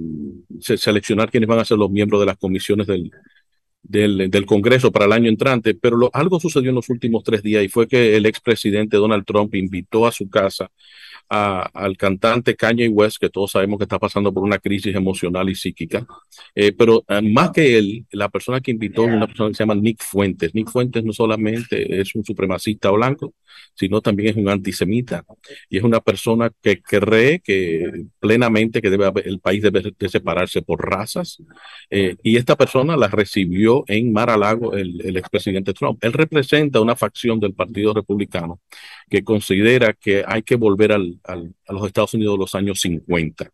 se- 0.60 0.76
seleccionar 0.76 1.30
quiénes 1.30 1.48
van 1.48 1.60
a 1.60 1.64
ser 1.64 1.78
los 1.78 1.90
miembros 1.90 2.20
de 2.20 2.26
las 2.26 2.36
comisiones 2.36 2.86
del, 2.86 3.10
del, 3.82 4.30
del 4.30 4.46
Congreso 4.46 4.92
para 4.92 5.06
el 5.06 5.12
año 5.12 5.28
entrante, 5.28 5.74
pero 5.74 5.96
lo- 5.96 6.10
algo 6.12 6.40
sucedió 6.40 6.70
en 6.70 6.76
los 6.76 6.88
últimos 6.90 7.24
tres 7.24 7.42
días 7.42 7.64
y 7.64 7.68
fue 7.68 7.88
que 7.88 8.16
el 8.16 8.26
expresidente 8.26 8.96
Donald 8.96 9.24
Trump 9.26 9.54
invitó 9.54 10.06
a 10.06 10.12
su 10.12 10.28
casa 10.30 10.70
a- 11.34 11.62
al 11.72 11.96
cantante 11.96 12.54
Kanye 12.56 12.88
West, 12.88 13.16
que 13.20 13.30
todos 13.30 13.50
sabemos 13.52 13.78
que 13.78 13.84
está 13.84 13.98
pasando 13.98 14.32
por 14.34 14.42
una 14.42 14.58
crisis 14.58 14.94
emocional 14.94 15.48
y 15.48 15.54
psíquica, 15.54 16.06
Eh, 16.54 16.72
pero 16.72 17.02
eh, 17.08 17.22
más 17.22 17.50
que 17.50 17.78
él, 17.78 18.04
la 18.12 18.28
persona 18.28 18.60
que 18.60 18.70
invitó 18.72 19.06
es 19.08 19.14
una 19.14 19.26
persona 19.26 19.48
que 19.50 19.54
se 19.54 19.62
llama 19.62 19.74
Nick 19.74 20.02
Fuentes. 20.02 20.54
Nick 20.54 20.68
Fuentes 20.70 21.02
no 21.04 21.12
solamente 21.12 22.00
es 22.00 22.14
un 22.14 22.24
supremacista 22.24 22.90
blanco, 22.90 23.34
sino 23.74 24.00
también 24.02 24.30
es 24.30 24.36
un 24.36 24.48
antisemita 24.48 25.24
y 25.70 25.78
es 25.78 25.82
una 25.84 26.00
persona 26.00 26.50
que 26.62 26.80
cree 26.82 27.40
que 27.40 28.06
plenamente 28.20 28.80
que 28.82 28.90
debe 28.90 29.06
haber- 29.06 29.26
el 29.28 29.40
país 29.40 29.62
debe 29.62 29.80
de 29.98 30.08
separarse 30.08 30.60
por 30.62 30.78
razas 30.88 31.38
eh, 31.90 32.16
y 32.22 32.36
esta 32.36 32.56
persona 32.56 32.96
la 32.96 33.08
recibió 33.08 33.84
en 33.88 34.12
Mar-a-Lago 34.12 34.74
el, 34.74 35.00
el 35.04 35.16
expresidente 35.16 35.72
Trump. 35.72 35.98
Él 36.04 36.12
representa 36.12 36.80
una 36.80 36.96
facción 36.96 37.40
del 37.40 37.54
Partido 37.54 37.94
Republicano 37.94 38.60
que 39.10 39.22
considera 39.24 39.92
que 39.94 40.24
hay 40.26 40.42
que 40.42 40.56
volver 40.56 40.92
al- 40.92 41.18
a 41.24 41.72
los 41.72 41.86
Estados 41.86 42.14
Unidos 42.14 42.34
de 42.34 42.38
los 42.38 42.54
años 42.54 42.80
50 42.80 43.50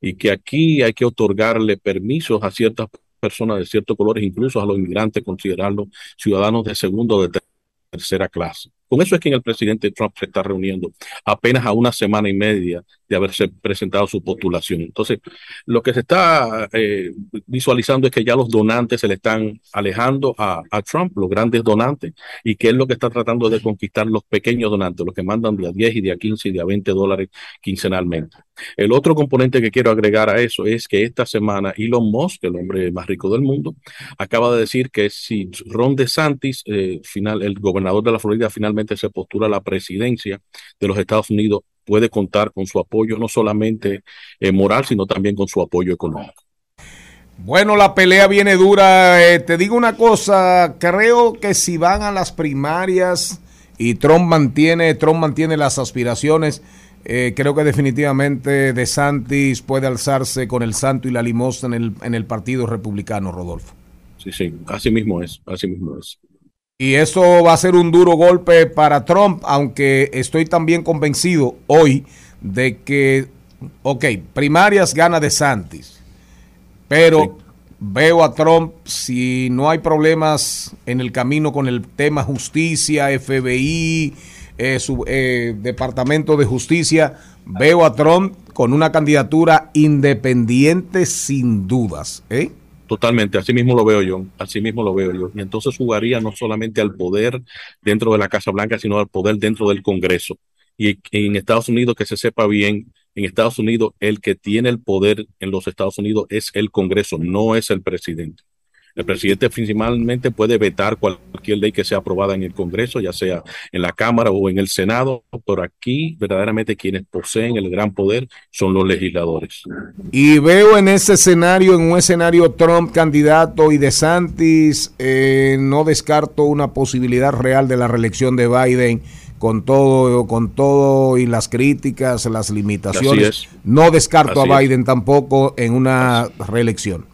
y 0.00 0.14
que 0.14 0.30
aquí 0.30 0.82
hay 0.82 0.92
que 0.92 1.04
otorgarle 1.04 1.76
permisos 1.76 2.42
a 2.42 2.50
ciertas 2.50 2.88
personas 3.20 3.58
de 3.58 3.66
ciertos 3.66 3.96
colores, 3.96 4.24
incluso 4.24 4.60
a 4.60 4.66
los 4.66 4.78
inmigrantes, 4.78 5.22
considerarlos 5.22 5.88
ciudadanos 6.16 6.64
de 6.64 6.74
segundo 6.74 7.16
o 7.16 7.28
de 7.28 7.40
tercera 7.90 8.28
clase. 8.28 8.70
Con 8.88 9.02
eso 9.02 9.14
es 9.14 9.20
que 9.20 9.28
el 9.28 9.42
presidente 9.42 9.90
Trump 9.90 10.14
se 10.18 10.26
está 10.26 10.42
reuniendo 10.42 10.90
apenas 11.24 11.66
a 11.66 11.72
una 11.72 11.92
semana 11.92 12.28
y 12.28 12.32
media 12.32 12.82
de 13.10 13.16
haberse 13.16 13.48
presentado 13.48 14.06
su 14.06 14.22
postulación. 14.22 14.82
Entonces, 14.82 15.18
lo 15.66 15.82
que 15.82 15.92
se 15.92 16.00
está 16.00 16.68
eh, 16.72 17.10
visualizando 17.46 18.06
es 18.06 18.12
que 18.12 18.24
ya 18.24 18.36
los 18.36 18.48
donantes 18.48 19.00
se 19.00 19.08
le 19.08 19.14
están 19.14 19.60
alejando 19.72 20.34
a, 20.38 20.62
a, 20.70 20.82
Trump, 20.82 21.12
los 21.16 21.28
grandes 21.28 21.64
donantes, 21.64 22.14
y 22.44 22.54
que 22.54 22.68
él 22.68 22.76
lo 22.76 22.86
que 22.86 22.94
está 22.94 23.10
tratando 23.10 23.50
de 23.50 23.60
conquistar 23.60 24.06
los 24.06 24.22
pequeños 24.22 24.70
donantes, 24.70 25.04
los 25.04 25.14
que 25.14 25.24
mandan 25.24 25.56
de 25.56 25.68
a 25.68 25.72
10 25.72 25.96
y 25.96 26.00
de 26.02 26.12
a 26.12 26.16
15 26.16 26.48
y 26.48 26.52
de 26.52 26.60
a 26.60 26.64
20 26.64 26.92
dólares 26.92 27.28
quincenalmente. 27.60 28.36
El 28.76 28.92
otro 28.92 29.14
componente 29.14 29.60
que 29.60 29.70
quiero 29.70 29.90
agregar 29.90 30.30
a 30.30 30.40
eso 30.40 30.66
es 30.66 30.86
que 30.86 31.02
esta 31.02 31.26
semana 31.26 31.74
Elon 31.76 32.10
Musk, 32.10 32.44
el 32.44 32.56
hombre 32.56 32.92
más 32.92 33.06
rico 33.06 33.30
del 33.30 33.42
mundo, 33.42 33.74
acaba 34.18 34.54
de 34.54 34.60
decir 34.60 34.90
que 34.90 35.10
si 35.10 35.50
Ron 35.66 35.96
DeSantis, 35.96 36.62
eh, 36.66 37.00
final, 37.02 37.42
el 37.42 37.54
gobernador 37.54 38.04
de 38.04 38.12
la 38.12 38.18
Florida, 38.18 38.50
finalmente 38.50 38.96
se 38.96 39.10
postula 39.10 39.46
a 39.46 39.50
la 39.50 39.60
presidencia 39.60 40.40
de 40.78 40.88
los 40.88 40.98
Estados 40.98 41.30
Unidos, 41.30 41.60
puede 41.84 42.08
contar 42.08 42.52
con 42.52 42.66
su 42.66 42.78
apoyo 42.78 43.16
no 43.18 43.28
solamente 43.28 44.02
eh, 44.38 44.52
moral, 44.52 44.84
sino 44.84 45.06
también 45.06 45.34
con 45.34 45.48
su 45.48 45.60
apoyo 45.60 45.92
económico. 45.92 46.44
Bueno, 47.38 47.76
la 47.76 47.94
pelea 47.94 48.26
viene 48.26 48.54
dura. 48.56 49.26
Eh, 49.26 49.40
te 49.40 49.56
digo 49.56 49.74
una 49.74 49.96
cosa, 49.96 50.76
creo 50.78 51.32
que 51.32 51.54
si 51.54 51.78
van 51.78 52.02
a 52.02 52.12
las 52.12 52.32
primarias 52.32 53.40
y 53.78 53.94
Trump 53.94 54.26
mantiene, 54.26 54.94
Trump 54.94 55.20
mantiene 55.20 55.56
las 55.56 55.78
aspiraciones, 55.78 56.62
eh, 57.04 57.32
creo 57.34 57.54
que 57.54 57.64
definitivamente 57.64 58.74
De 58.74 58.84
Santis 58.84 59.62
puede 59.62 59.86
alzarse 59.86 60.46
con 60.46 60.62
el 60.62 60.74
santo 60.74 61.08
y 61.08 61.12
la 61.12 61.22
limosna 61.22 61.74
en 61.74 61.82
el, 61.82 61.92
en 62.02 62.14
el 62.14 62.26
Partido 62.26 62.66
Republicano, 62.66 63.32
Rodolfo. 63.32 63.74
Sí, 64.18 64.32
sí, 64.32 64.54
así 64.66 64.90
mismo 64.90 65.22
es, 65.22 65.40
así 65.46 65.66
mismo 65.66 65.96
es. 65.98 66.18
Y 66.80 66.94
eso 66.94 67.42
va 67.44 67.52
a 67.52 67.56
ser 67.58 67.74
un 67.74 67.90
duro 67.90 68.12
golpe 68.14 68.64
para 68.64 69.04
Trump, 69.04 69.42
aunque 69.44 70.08
estoy 70.14 70.46
también 70.46 70.82
convencido 70.82 71.56
hoy 71.66 72.06
de 72.40 72.78
que, 72.78 73.28
ok, 73.82 74.06
primarias 74.32 74.94
gana 74.94 75.20
de 75.20 75.30
Santis, 75.30 76.00
pero 76.88 77.36
sí. 77.38 77.44
veo 77.80 78.24
a 78.24 78.32
Trump, 78.32 78.72
si 78.86 79.48
no 79.50 79.68
hay 79.68 79.80
problemas 79.80 80.74
en 80.86 81.02
el 81.02 81.12
camino 81.12 81.52
con 81.52 81.68
el 81.68 81.86
tema 81.86 82.22
justicia, 82.22 83.08
FBI, 83.08 84.14
eh, 84.56 84.78
su 84.80 85.04
eh, 85.06 85.54
Departamento 85.58 86.38
de 86.38 86.46
Justicia, 86.46 87.18
veo 87.44 87.84
a 87.84 87.94
Trump 87.94 88.34
con 88.54 88.72
una 88.72 88.90
candidatura 88.90 89.68
independiente 89.74 91.04
sin 91.04 91.68
dudas. 91.68 92.22
¿eh? 92.30 92.52
Totalmente, 92.90 93.38
así 93.38 93.52
mismo 93.52 93.76
lo 93.76 93.84
veo 93.84 94.02
yo, 94.02 94.26
así 94.36 94.60
mismo 94.60 94.82
lo 94.82 94.92
veo 94.92 95.12
yo. 95.12 95.30
Y 95.32 95.40
entonces 95.40 95.76
jugaría 95.76 96.20
no 96.20 96.32
solamente 96.34 96.80
al 96.80 96.92
poder 96.96 97.40
dentro 97.82 98.10
de 98.10 98.18
la 98.18 98.28
Casa 98.28 98.50
Blanca, 98.50 98.80
sino 98.80 98.98
al 98.98 99.06
poder 99.06 99.36
dentro 99.36 99.68
del 99.68 99.80
Congreso. 99.80 100.38
Y 100.76 100.98
en 101.12 101.36
Estados 101.36 101.68
Unidos, 101.68 101.94
que 101.94 102.04
se 102.04 102.16
sepa 102.16 102.48
bien, 102.48 102.92
en 103.14 103.24
Estados 103.24 103.60
Unidos 103.60 103.92
el 104.00 104.20
que 104.20 104.34
tiene 104.34 104.70
el 104.70 104.80
poder 104.80 105.28
en 105.38 105.52
los 105.52 105.68
Estados 105.68 105.98
Unidos 105.98 106.26
es 106.30 106.50
el 106.54 106.72
Congreso, 106.72 107.16
no 107.20 107.54
es 107.54 107.70
el 107.70 107.80
presidente. 107.80 108.42
El 109.00 109.06
presidente 109.06 109.48
principalmente 109.48 110.30
puede 110.30 110.58
vetar 110.58 110.98
cualquier 110.98 111.56
ley 111.56 111.72
que 111.72 111.84
sea 111.84 111.98
aprobada 111.98 112.34
en 112.34 112.42
el 112.42 112.52
Congreso, 112.52 113.00
ya 113.00 113.14
sea 113.14 113.42
en 113.72 113.80
la 113.80 113.92
Cámara 113.92 114.30
o 114.30 114.50
en 114.50 114.58
el 114.58 114.68
Senado, 114.68 115.24
pero 115.46 115.62
aquí 115.62 116.16
verdaderamente 116.20 116.76
quienes 116.76 117.04
poseen 117.10 117.56
el 117.56 117.70
gran 117.70 117.94
poder 117.94 118.28
son 118.50 118.74
los 118.74 118.86
legisladores. 118.86 119.62
Y 120.12 120.38
veo 120.38 120.76
en 120.76 120.88
ese 120.88 121.14
escenario, 121.14 121.74
en 121.76 121.92
un 121.92 121.98
escenario 121.98 122.50
Trump 122.52 122.92
candidato 122.92 123.72
y 123.72 123.78
de 123.78 123.90
Santis, 123.90 124.92
eh, 124.98 125.56
no 125.58 125.84
descarto 125.84 126.44
una 126.44 126.74
posibilidad 126.74 127.32
real 127.32 127.68
de 127.68 127.78
la 127.78 127.88
reelección 127.88 128.36
de 128.36 128.48
Biden 128.48 129.00
con 129.38 129.64
todo, 129.64 130.26
con 130.26 130.50
todo 130.50 131.16
y 131.16 131.24
las 131.24 131.48
críticas, 131.48 132.26
las 132.26 132.50
limitaciones. 132.50 133.48
No 133.64 133.90
descarto 133.90 134.42
Así 134.42 134.52
a 134.52 134.58
Biden 134.58 134.80
es. 134.80 134.86
tampoco 134.86 135.54
en 135.56 135.72
una 135.72 136.28
reelección. 136.46 137.06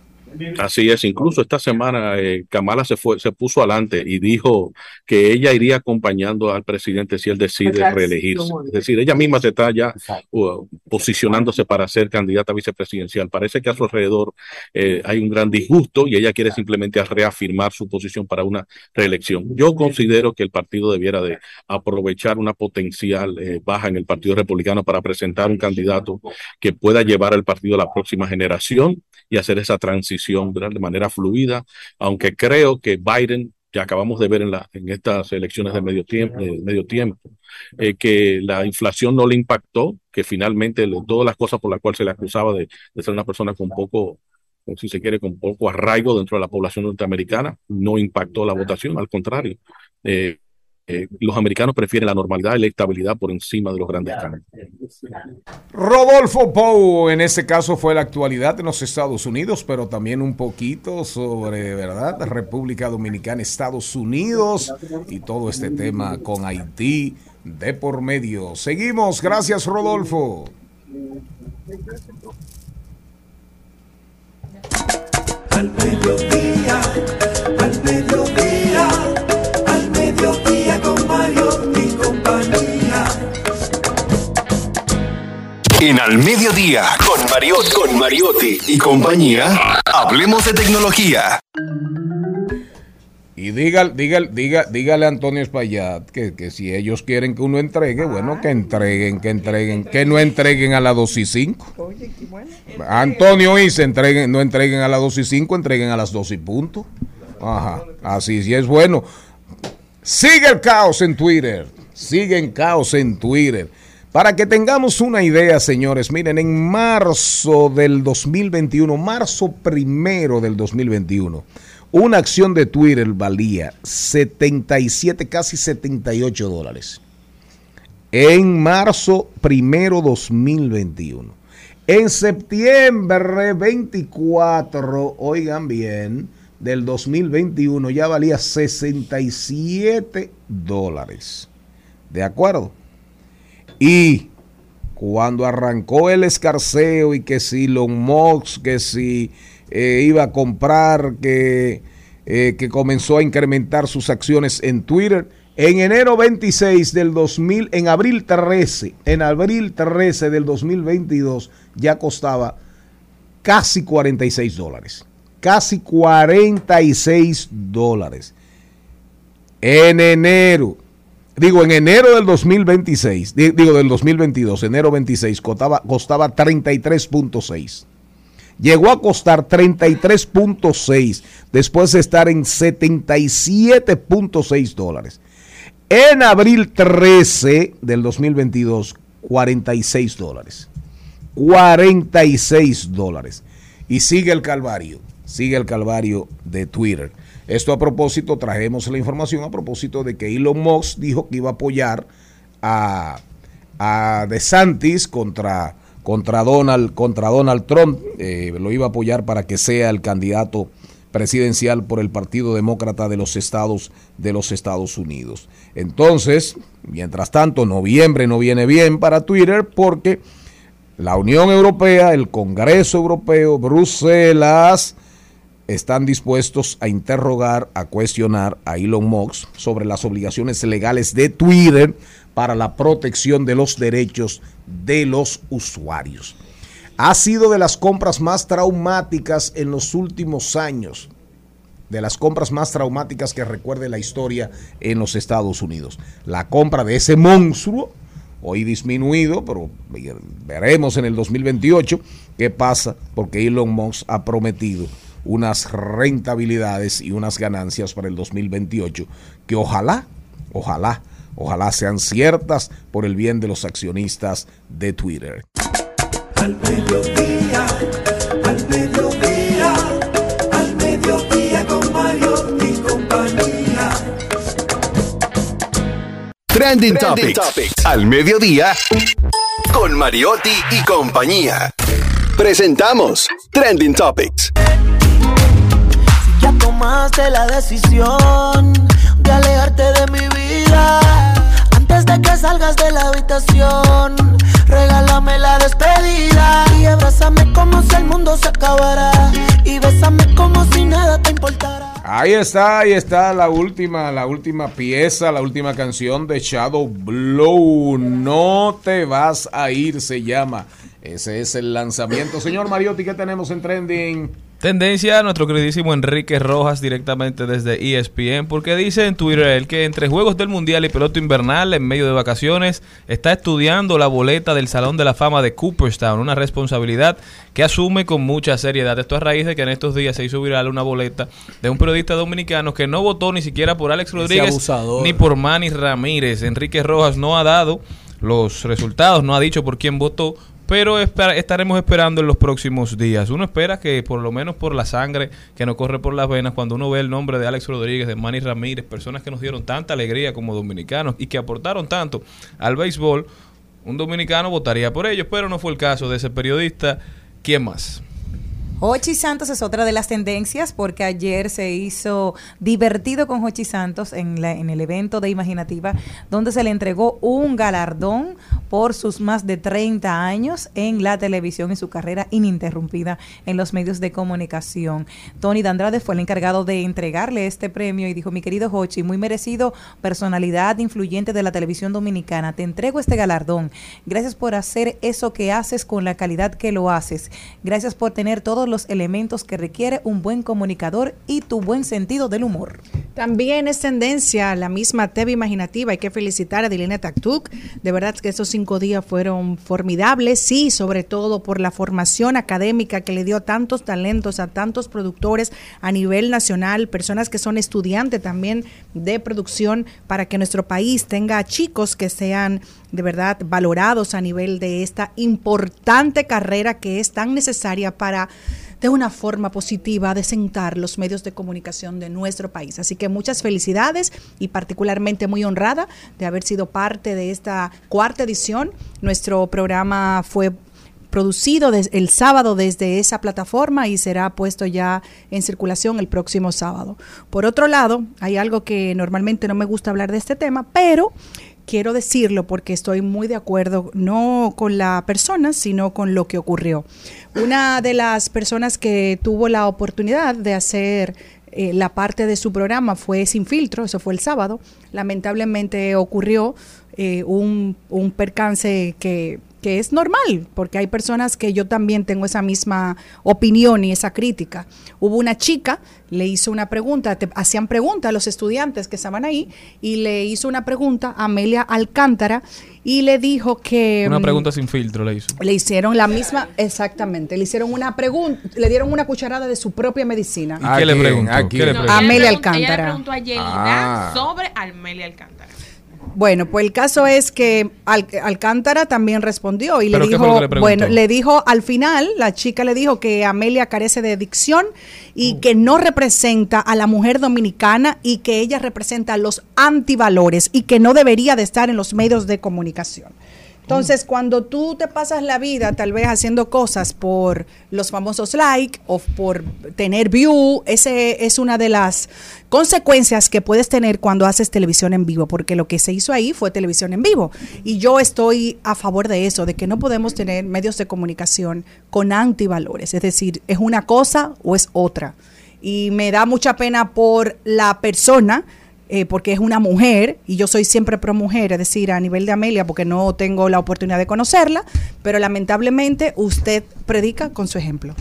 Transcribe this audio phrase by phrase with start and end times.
[0.59, 4.73] Así es, incluso esta semana eh, Kamala se fue, se puso adelante y dijo
[5.05, 8.53] que ella iría acompañando al presidente si él decide reelegirse.
[8.67, 9.95] Es decir, ella misma se está ya
[10.31, 13.29] uh, posicionándose para ser candidata vicepresidencial.
[13.29, 14.35] Parece que a su alrededor
[14.75, 19.45] eh, hay un gran disgusto y ella quiere simplemente reafirmar su posición para una reelección.
[19.57, 21.39] Yo considero que el partido debiera de
[21.69, 26.21] aprovechar una potencial eh, baja en el Partido Republicano para presentar un candidato
[26.61, 31.11] que pueda llevar al partido a la próxima generación y hacer esa transición de manera
[31.11, 31.65] fluida,
[31.99, 36.05] aunque creo que Biden, ya acabamos de ver en, la, en estas elecciones de medio
[36.05, 37.19] tiempo, de medio tiempo
[37.79, 41.99] eh, que la inflación no le impactó, que finalmente todas las cosas por las cuales
[41.99, 44.19] se le acusaba de, ser una persona con poco
[44.77, 48.99] si se quiere, con poco arraigo dentro de la población norteamericana, no impactó la votación,
[48.99, 49.57] al contrario.
[50.03, 50.39] Eh,
[50.89, 54.45] eh, los americanos prefieren la normalidad y la estabilidad por encima de los grandes cambios.
[55.73, 60.37] Rodolfo Pou, en ese caso fue la actualidad en los Estados Unidos, pero también un
[60.37, 62.21] poquito sobre, ¿verdad?
[62.27, 64.73] República Dominicana, Estados Unidos
[65.09, 68.55] y todo este tema con Haití de por medio.
[68.55, 70.45] Seguimos, gracias Rodolfo.
[75.51, 76.81] Al mediodía,
[77.59, 78.89] al mediodía,
[79.67, 80.76] al mediodía
[81.17, 83.05] Mario y compañía.
[85.81, 91.41] En Al Mediodía, con Mariotti, con Mariotti y compañía, hablemos de tecnología.
[93.35, 97.59] Y diga, diga, diga, dígale a Antonio Espaillat que, que, si ellos quieren que uno
[97.59, 101.95] entregue, bueno, que entreguen, que entreguen, que no entreguen a las 2 y 5.
[102.89, 106.37] Antonio dice, entreguen, no entreguen a las 2 y 5, entreguen a las 2 y
[106.39, 106.87] punto.
[107.41, 109.05] Ajá, así sí es bueno.
[110.07, 113.69] Sigue el caos en Twitter, sigue el caos en Twitter.
[114.13, 121.43] Para que tengamos una idea, señores, miren, en marzo del 2021, marzo primero del 2021,
[121.91, 127.01] una acción de Twitter valía 77, casi 78 dólares.
[128.13, 131.35] En marzo primero 2021.
[131.89, 136.29] En septiembre 24, oigan bien,
[136.61, 141.49] del 2021 ya valía 67 dólares.
[142.11, 142.73] ¿De acuerdo?
[143.79, 144.31] Y
[144.95, 149.31] cuando arrancó el escarceo y que si Elon Musk, que si
[149.71, 151.83] eh, iba a comprar, que,
[152.25, 155.29] eh, que comenzó a incrementar sus acciones en Twitter.
[155.57, 162.57] En enero 26 del 2000, en abril 13, en abril 13 del 2022 ya costaba
[163.43, 165.07] casi 46 dólares.
[165.47, 168.35] Casi 46 dólares.
[169.61, 170.77] En enero,
[171.37, 177.85] digo, en enero del 2026, di- digo del 2022, enero 26, costaba, costaba 33.6.
[178.59, 185.21] Llegó a costar 33.6 después de estar en 77.6 dólares.
[185.89, 190.69] En abril 13 del 2022, 46 dólares.
[191.37, 193.45] 46 dólares.
[193.89, 197.13] Y sigue el calvario, sigue el calvario de Twitter.
[197.47, 201.51] Esto a propósito, trajemos la información a propósito de que Elon Musk dijo que iba
[201.51, 202.07] a apoyar
[202.63, 203.19] a,
[204.29, 208.01] DeSantis contra, contra, Donald, contra Donald Trump.
[208.19, 210.71] Eh, lo iba a apoyar para que sea el candidato
[211.13, 215.49] presidencial por el Partido Demócrata de los Estados de los Estados Unidos.
[215.75, 220.21] Entonces, mientras tanto, noviembre no viene bien para Twitter porque
[220.99, 224.97] la Unión Europea, el Congreso Europeo, Bruselas
[225.69, 231.97] están dispuestos a interrogar, a cuestionar a Elon Musk sobre las obligaciones legales de Twitter
[232.35, 236.37] para la protección de los derechos de los usuarios.
[236.99, 241.09] Ha sido de las compras más traumáticas en los últimos años,
[241.91, 245.99] de las compras más traumáticas que recuerde la historia en los Estados Unidos.
[246.25, 247.93] La compra de ese monstruo,
[248.41, 249.69] hoy disminuido, pero
[250.47, 252.01] veremos en el 2028
[252.39, 254.87] qué pasa, porque Elon Musk ha prometido
[255.27, 259.07] unas rentabilidades y unas ganancias para el 2028
[259.47, 260.07] que ojalá,
[260.53, 261.03] ojalá,
[261.35, 265.45] ojalá sean ciertas por el bien de los accionistas de Twitter.
[266.37, 267.67] Al mediodía,
[268.45, 269.75] al mediodía,
[270.53, 273.91] al mediodía con Mario y compañía.
[276.47, 277.85] Trending, Topics.
[277.85, 278.73] Al mediodía
[279.73, 281.71] con Mariotti y compañía.
[282.37, 284.53] Presentamos Trending Topics.
[286.79, 288.75] Tomaste la decisión
[289.21, 291.01] de alejarte de mi vida.
[291.75, 294.15] Antes de que salgas de la habitación,
[294.67, 299.11] regálame la despedida y abrázame como si el mundo se acabara.
[299.65, 301.95] Y bésame como si nada te importara.
[302.05, 307.97] Ahí está, ahí está la última, la última pieza, la última canción de Shadow Blow.
[307.97, 310.67] No te vas a ir, se llama.
[311.01, 312.39] Ese es el lanzamiento.
[312.39, 314.46] Señor Mariotti, ¿qué tenemos en trending?
[314.61, 319.85] Tendencia a nuestro queridísimo Enrique Rojas directamente desde ESPN, porque dice en Twitter él que
[319.85, 324.55] entre juegos del Mundial y pelota invernal en medio de vacaciones está estudiando la boleta
[324.55, 327.19] del Salón de la Fama de Cooperstown, una responsabilidad
[327.53, 328.99] que asume con mucha seriedad.
[328.99, 331.29] Esto a raíz de que en estos días se hizo viral una boleta
[331.61, 334.71] de un periodista dominicano que no votó ni siquiera por Alex Rodríguez
[335.03, 336.43] ni por Manny Ramírez.
[336.43, 337.83] Enrique Rojas no ha dado
[338.23, 340.37] los resultados, no ha dicho por quién votó,
[340.67, 343.31] pero estaremos esperando en los próximos días.
[343.31, 346.55] Uno espera que por lo menos por la sangre que nos corre por las venas,
[346.55, 349.65] cuando uno ve el nombre de Alex Rodríguez, de Manny Ramírez, personas que nos dieron
[349.65, 352.23] tanta alegría como dominicanos y que aportaron tanto
[352.59, 353.27] al béisbol,
[353.85, 356.99] un dominicano votaría por ellos, pero no fue el caso de ese periodista.
[357.43, 358.03] ¿Quién más?
[358.79, 364.13] Hochi Santos es otra de las tendencias porque ayer se hizo divertido con Hochi Santos
[364.13, 365.95] en, la- en el evento de Imaginativa
[366.31, 368.37] donde se le entregó un galardón
[368.69, 373.73] por sus más de 30 años en la televisión y su carrera ininterrumpida en los
[373.73, 375.07] medios de comunicación.
[375.41, 379.17] Tony Dandrade fue el encargado de entregarle este premio y dijo, mi querido Hochi, muy
[379.17, 379.73] merecido,
[380.03, 383.71] personalidad influyente de la televisión dominicana, te entrego este galardón.
[384.05, 387.31] Gracias por hacer eso que haces con la calidad que lo haces.
[387.63, 392.45] Gracias por tener los elementos que requiere un buen comunicador y tu buen sentido del
[392.45, 392.81] humor.
[393.15, 395.93] También es tendencia la misma TV imaginativa.
[395.93, 397.49] Hay que felicitar a Dilena Taktuk.
[397.83, 400.41] De verdad que estos cinco días fueron formidables.
[400.41, 405.53] Sí, sobre todo por la formación académica que le dio tantos talentos a tantos productores
[405.81, 408.65] a nivel nacional, personas que son estudiantes también
[408.95, 412.61] de producción para que nuestro país tenga chicos que sean
[412.93, 418.29] de verdad valorados a nivel de esta importante carrera que es tan necesaria para
[418.81, 422.79] de una forma positiva de sentar los medios de comunicación de nuestro país.
[422.79, 425.89] Así que muchas felicidades y particularmente muy honrada
[426.19, 428.73] de haber sido parte de esta cuarta edición.
[429.01, 430.53] Nuestro programa fue
[431.17, 436.99] producido el sábado desde esa plataforma y será puesto ya en circulación el próximo sábado.
[437.31, 441.15] Por otro lado, hay algo que normalmente no me gusta hablar de este tema, pero
[441.67, 446.39] quiero decirlo porque estoy muy de acuerdo no con la persona, sino con lo que
[446.39, 446.85] ocurrió.
[447.35, 451.15] Una de las personas que tuvo la oportunidad de hacer
[451.53, 454.61] eh, la parte de su programa fue Sin Filtro, eso fue el sábado.
[454.93, 456.55] Lamentablemente ocurrió
[456.97, 462.25] eh, un, un percance que, que es normal, porque hay personas que yo también tengo
[462.25, 464.65] esa misma opinión y esa crítica.
[465.01, 469.25] Hubo una chica, le hizo una pregunta, te- hacían preguntas a los estudiantes que estaban
[469.25, 469.49] ahí,
[469.81, 472.45] y le hizo una pregunta a Amelia Alcántara
[472.85, 474.05] y le dijo que...
[474.07, 475.27] Una mm, pregunta sin filtro le hizo.
[475.41, 479.73] le hicieron la misma, exactamente, le hicieron una pregunta, le dieron una cucharada de su
[479.73, 480.61] propia medicina.
[480.63, 481.33] ¿Y qué le preguntó?
[481.49, 481.93] ¿Qué le No, preguntó?
[481.93, 482.85] A Amelia ella le preguntó- Ella le Alcántara.
[482.85, 483.43] preguntó a Yelida
[484.11, 484.13] Ah.
[484.15, 485.51] sobre Amelia Alcántara.
[486.17, 490.27] Bueno, pues el caso es que Al- Alcántara también respondió y le ¿Pero qué fue
[490.27, 494.01] lo dijo, le bueno, le dijo al final, la chica le dijo que Amelia carece
[494.01, 494.65] de dicción
[495.15, 495.41] y Mm.
[495.41, 500.81] que no representa a la mujer dominicana y que ella representa los antivalores y que
[500.81, 503.13] no debería de estar en los medios de comunicación.
[503.67, 508.81] Entonces, cuando tú te pasas la vida tal vez haciendo cosas por los famosos like
[508.87, 509.43] o por
[509.75, 512.09] tener view, ese es una de las
[512.49, 516.33] consecuencias que puedes tener cuando haces televisión en vivo, porque lo que se hizo ahí
[516.33, 517.33] fue televisión en vivo.
[517.65, 521.65] Y yo estoy a favor de eso, de que no podemos tener medios de comunicación
[521.91, 525.17] con antivalores, es decir, es una cosa o es otra.
[525.61, 528.45] Y me da mucha pena por la persona
[528.89, 532.27] eh, porque es una mujer y yo soy siempre pro mujer, es decir, a nivel
[532.27, 534.65] de Amelia, porque no tengo la oportunidad de conocerla,
[535.03, 537.95] pero lamentablemente usted predica con su ejemplo.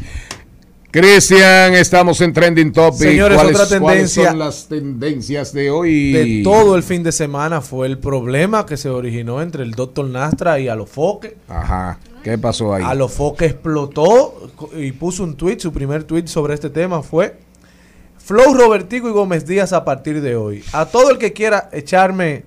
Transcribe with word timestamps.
Cristian, 0.91 1.73
estamos 1.73 2.21
en 2.21 2.31
Trending 2.31 2.71
Topic. 2.71 2.99
Señores, 2.99 3.37
¿Cuáles- 3.37 3.59
otra 3.59 3.79
cuáles 3.79 3.97
tendencia 4.13 4.29
son 4.29 4.39
las 4.39 4.67
tendencias 4.69 5.51
de 5.51 5.69
hoy? 5.69 6.13
De 6.13 6.41
todo 6.41 6.77
el 6.77 6.83
fin 6.83 7.03
de 7.03 7.11
semana 7.11 7.59
fue 7.59 7.87
el 7.87 7.97
problema 7.97 8.65
que 8.65 8.77
se 8.77 8.87
originó 8.87 9.41
entre 9.41 9.63
el 9.63 9.71
doctor 9.71 10.05
Nastra 10.07 10.57
y 10.59 10.69
Alofoque. 10.69 11.35
Ajá. 11.49 11.99
¿Qué 12.23 12.37
pasó 12.37 12.73
ahí? 12.73 12.83
Alofoque 12.85 13.45
explotó 13.45 14.49
y 14.77 14.93
puso 14.93 15.23
un 15.23 15.35
tweet, 15.35 15.59
su 15.59 15.73
primer 15.73 16.05
tweet 16.05 16.27
sobre 16.27 16.53
este 16.53 16.69
tema 16.69 17.03
fue 17.03 17.35
Flow 18.25 18.55
Robertico 18.55 19.07
y 19.07 19.11
Gómez 19.11 19.45
Díaz 19.45 19.71
a 19.71 19.85
partir 19.85 20.19
de 20.19 20.35
hoy. 20.35 20.63
A 20.73 20.87
todo 20.87 21.11
el 21.11 21.19
que 21.19 21.31
quiera 21.31 21.69
echarme 21.71 22.43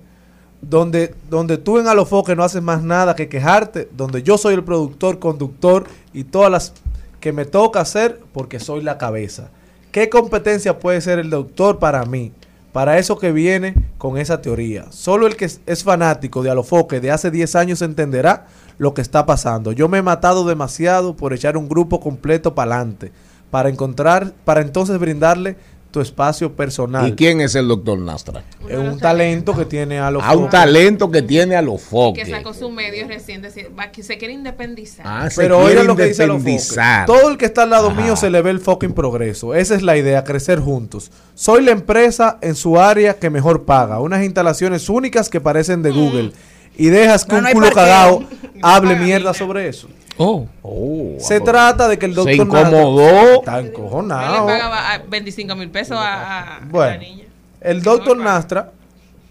donde, 0.61 1.15
donde 1.29 1.57
tú 1.57 1.79
en 1.79 1.87
Alofoque 1.87 2.35
no 2.35 2.43
haces 2.43 2.61
más 2.61 2.83
nada 2.83 3.15
que 3.15 3.29
quejarte, 3.29 3.87
donde 3.95 4.21
yo 4.21 4.37
soy 4.37 4.55
el 4.55 4.65
productor, 4.65 5.19
conductor 5.19 5.85
y 6.11 6.25
todas 6.25 6.51
las 6.51 6.73
que 7.21 7.31
me 7.31 7.45
toca 7.45 7.79
hacer 7.79 8.19
porque 8.33 8.59
soy 8.59 8.81
la 8.83 8.97
cabeza. 8.97 9.51
¿Qué 9.93 10.09
competencia 10.09 10.79
puede 10.79 10.99
ser 10.99 11.17
el 11.17 11.29
doctor 11.29 11.79
para 11.79 12.03
mí? 12.03 12.33
Para 12.73 12.97
eso 12.97 13.17
que 13.17 13.31
viene 13.31 13.73
con 13.97 14.17
esa 14.17 14.41
teoría. 14.41 14.87
Solo 14.89 15.27
el 15.27 15.37
que 15.37 15.45
es, 15.45 15.83
fanático 15.85 16.43
de 16.43 16.49
Alofoque 16.49 16.99
de 16.99 17.11
hace 17.11 17.31
10 17.31 17.55
años 17.55 17.81
entenderá 17.81 18.47
lo 18.79 18.93
que 18.93 19.01
está 19.01 19.25
pasando. 19.25 19.71
Yo 19.71 19.87
me 19.87 19.99
he 19.99 20.01
matado 20.01 20.45
demasiado 20.45 21.15
por 21.15 21.31
echar 21.31 21.55
un 21.55 21.69
grupo 21.69 22.01
completo 22.01 22.53
para 22.53 22.75
adelante, 22.75 23.13
para 23.49 23.69
encontrar, 23.69 24.33
para 24.45 24.61
entonces 24.61 24.99
brindarle 24.99 25.55
tu 25.91 26.01
espacio 26.01 26.53
personal. 26.53 27.07
¿Y 27.07 27.13
quién 27.13 27.41
es 27.41 27.55
el 27.55 27.67
doctor 27.67 27.97
Nastra? 27.97 28.43
Es 28.67 28.77
un 28.77 28.99
talento 28.99 29.55
que 29.55 29.65
tiene. 29.65 29.97
A 29.99 30.09
un 30.09 30.49
talento 30.49 31.09
que 31.09 31.21
tiene 31.21 31.55
a 31.55 31.61
los 31.61 31.81
Que 31.81 31.87
foques. 31.87 32.29
sacó 32.29 32.53
su 32.53 32.69
medio 32.69 33.07
recién, 33.07 33.41
decir, 33.41 33.71
va, 33.77 33.91
que 33.91 34.03
se 34.03 34.17
quiere 34.17 34.33
independizar. 34.35 35.05
Ah, 35.07 35.29
se 35.29 35.41
Pero 35.41 35.57
quiere 35.57 35.71
oigan 35.71 35.87
lo 35.87 35.95
que 35.95 36.05
dice 36.05 36.23
independizar. 36.25 37.05
Todo 37.07 37.29
el 37.29 37.37
que 37.37 37.45
está 37.45 37.63
al 37.63 37.71
lado 37.71 37.89
Ajá. 37.89 38.01
mío 38.01 38.15
se 38.15 38.29
le 38.29 38.41
ve 38.41 38.51
el 38.51 38.59
fucking 38.59 38.93
progreso. 38.93 39.55
Esa 39.55 39.73
es 39.75 39.81
la 39.81 39.97
idea, 39.97 40.23
crecer 40.23 40.59
juntos. 40.59 41.11
Soy 41.33 41.63
la 41.63 41.71
empresa 41.71 42.37
en 42.41 42.55
su 42.55 42.79
área 42.79 43.15
que 43.15 43.29
mejor 43.29 43.63
paga. 43.65 43.99
Unas 43.99 44.23
instalaciones 44.23 44.89
únicas 44.89 45.29
que 45.29 45.41
parecen 45.41 45.81
de 45.81 45.91
Google. 45.91 46.31
Y 46.77 46.87
dejas 46.89 47.25
que 47.25 47.35
No, 47.41 47.47
un 47.47 47.53
culo 47.53 47.71
cagado 47.71 48.23
hable 48.61 48.95
mierda 48.95 49.33
sobre 49.33 49.67
eso. 49.67 49.89
Oh. 50.21 51.15
Se 51.17 51.39
trata 51.39 51.87
de 51.87 51.97
que 51.97 52.05
el 52.05 52.13
doctor 52.13 52.33
Se 52.35 52.39
Nastra- 52.45 52.67
incomodó. 52.69 53.09
Está 53.39 53.57
Él 53.59 53.63
le 53.65 53.69
encojonado. 53.71 54.45
pagaba 54.45 54.93
ah, 54.93 55.01
25 55.07 55.55
mil 55.55 55.69
pesos 55.69 55.97
a, 55.97 56.57
a- 56.57 56.57
a 56.57 56.61
la 56.73 56.97
niña. 56.97 57.23
el 57.61 57.81
doctor 57.81 58.17
Nastra 58.17 58.71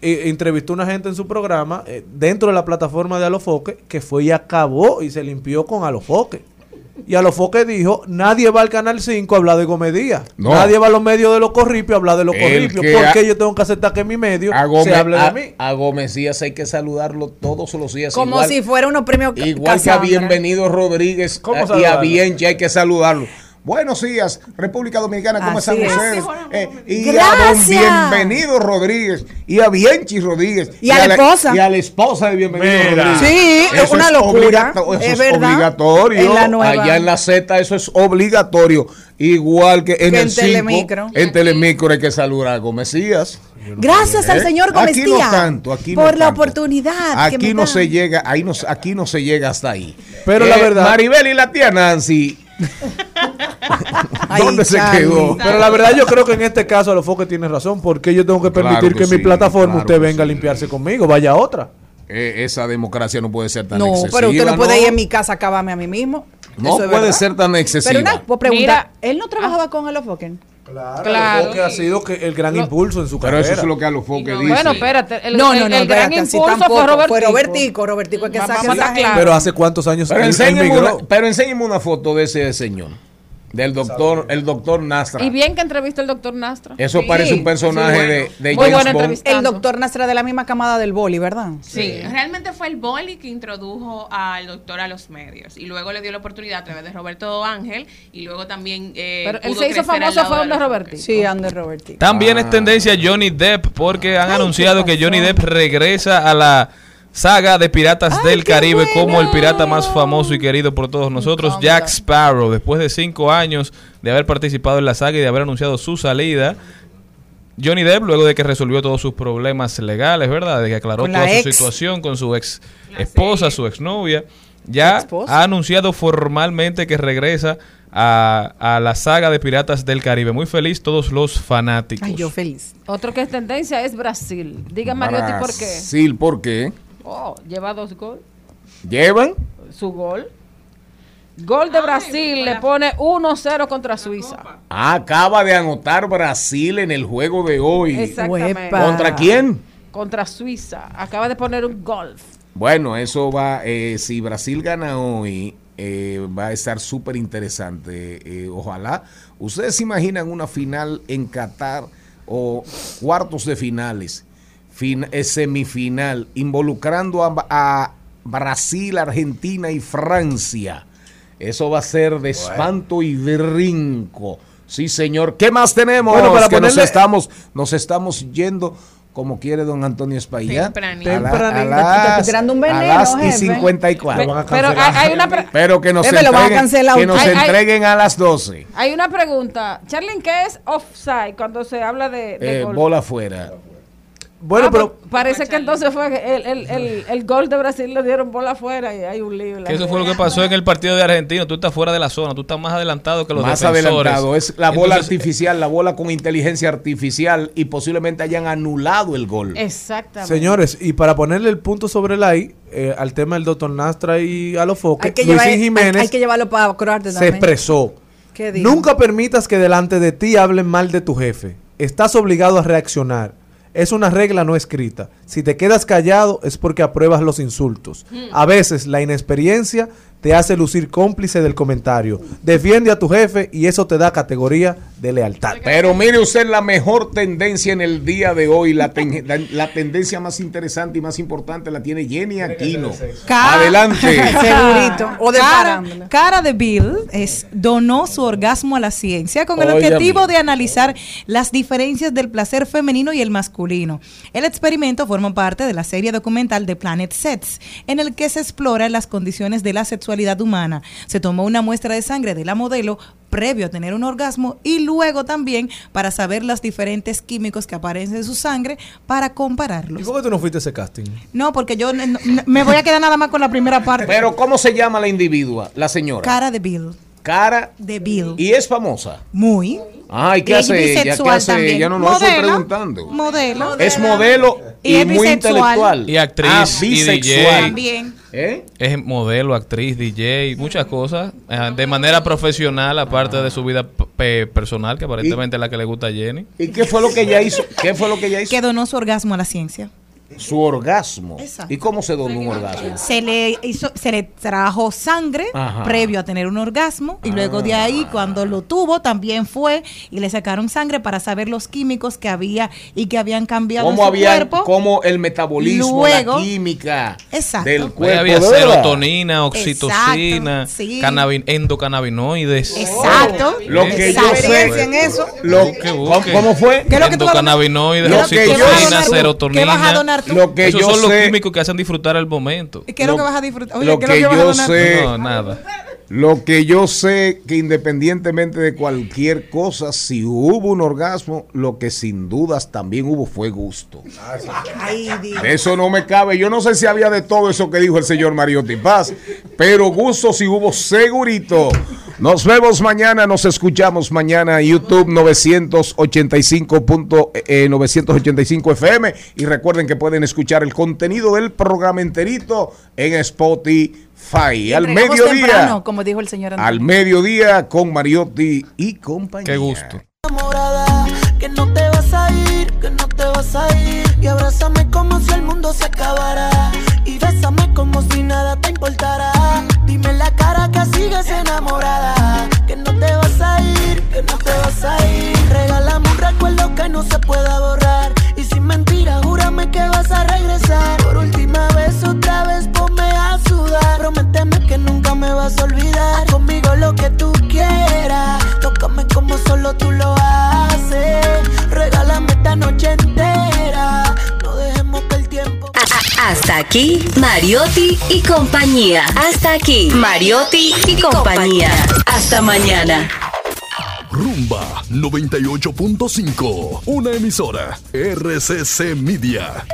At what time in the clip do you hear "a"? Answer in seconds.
0.73-0.75, 9.35-9.37, 10.87-10.89, 11.95-11.97, 14.53-14.65, 15.23-15.31, 15.57-15.71, 19.91-19.97, 21.85-21.97, 27.17-27.23, 29.59-29.67, 30.91-31.05, 31.59-31.69, 42.53-42.57, 60.23-60.25, 61.31-61.35, 65.33-65.35, 65.71-65.75, 73.85-73.91, 94.79-94.87, 96.59-96.63, 106.29-106.33, 127.91-128.53, 128.59-128.79, 156.47-156.51, 167.25-167.45, 167.49-167.91, 171.79-171.81, 181.11-181.19, 181.29-181.31, 182.63-182.83, 187.83-187.95, 214.55-214.65, 222.57-222.61, 228.31-228.45, 232.91-232.99, 248.75-248.81, 263.67-263.69, 270.57-270.59, 272.75-272.83, 296.07-296.11, 299.33-299.37, 306.19-306.23, 329.89-329.93, 333.35-333.41, 334.35-334.39, 372.13-372.31, 373.55-373.67, 383.41-383.61, 384.83-385.07, 390.11-390.25, 395.59-395.65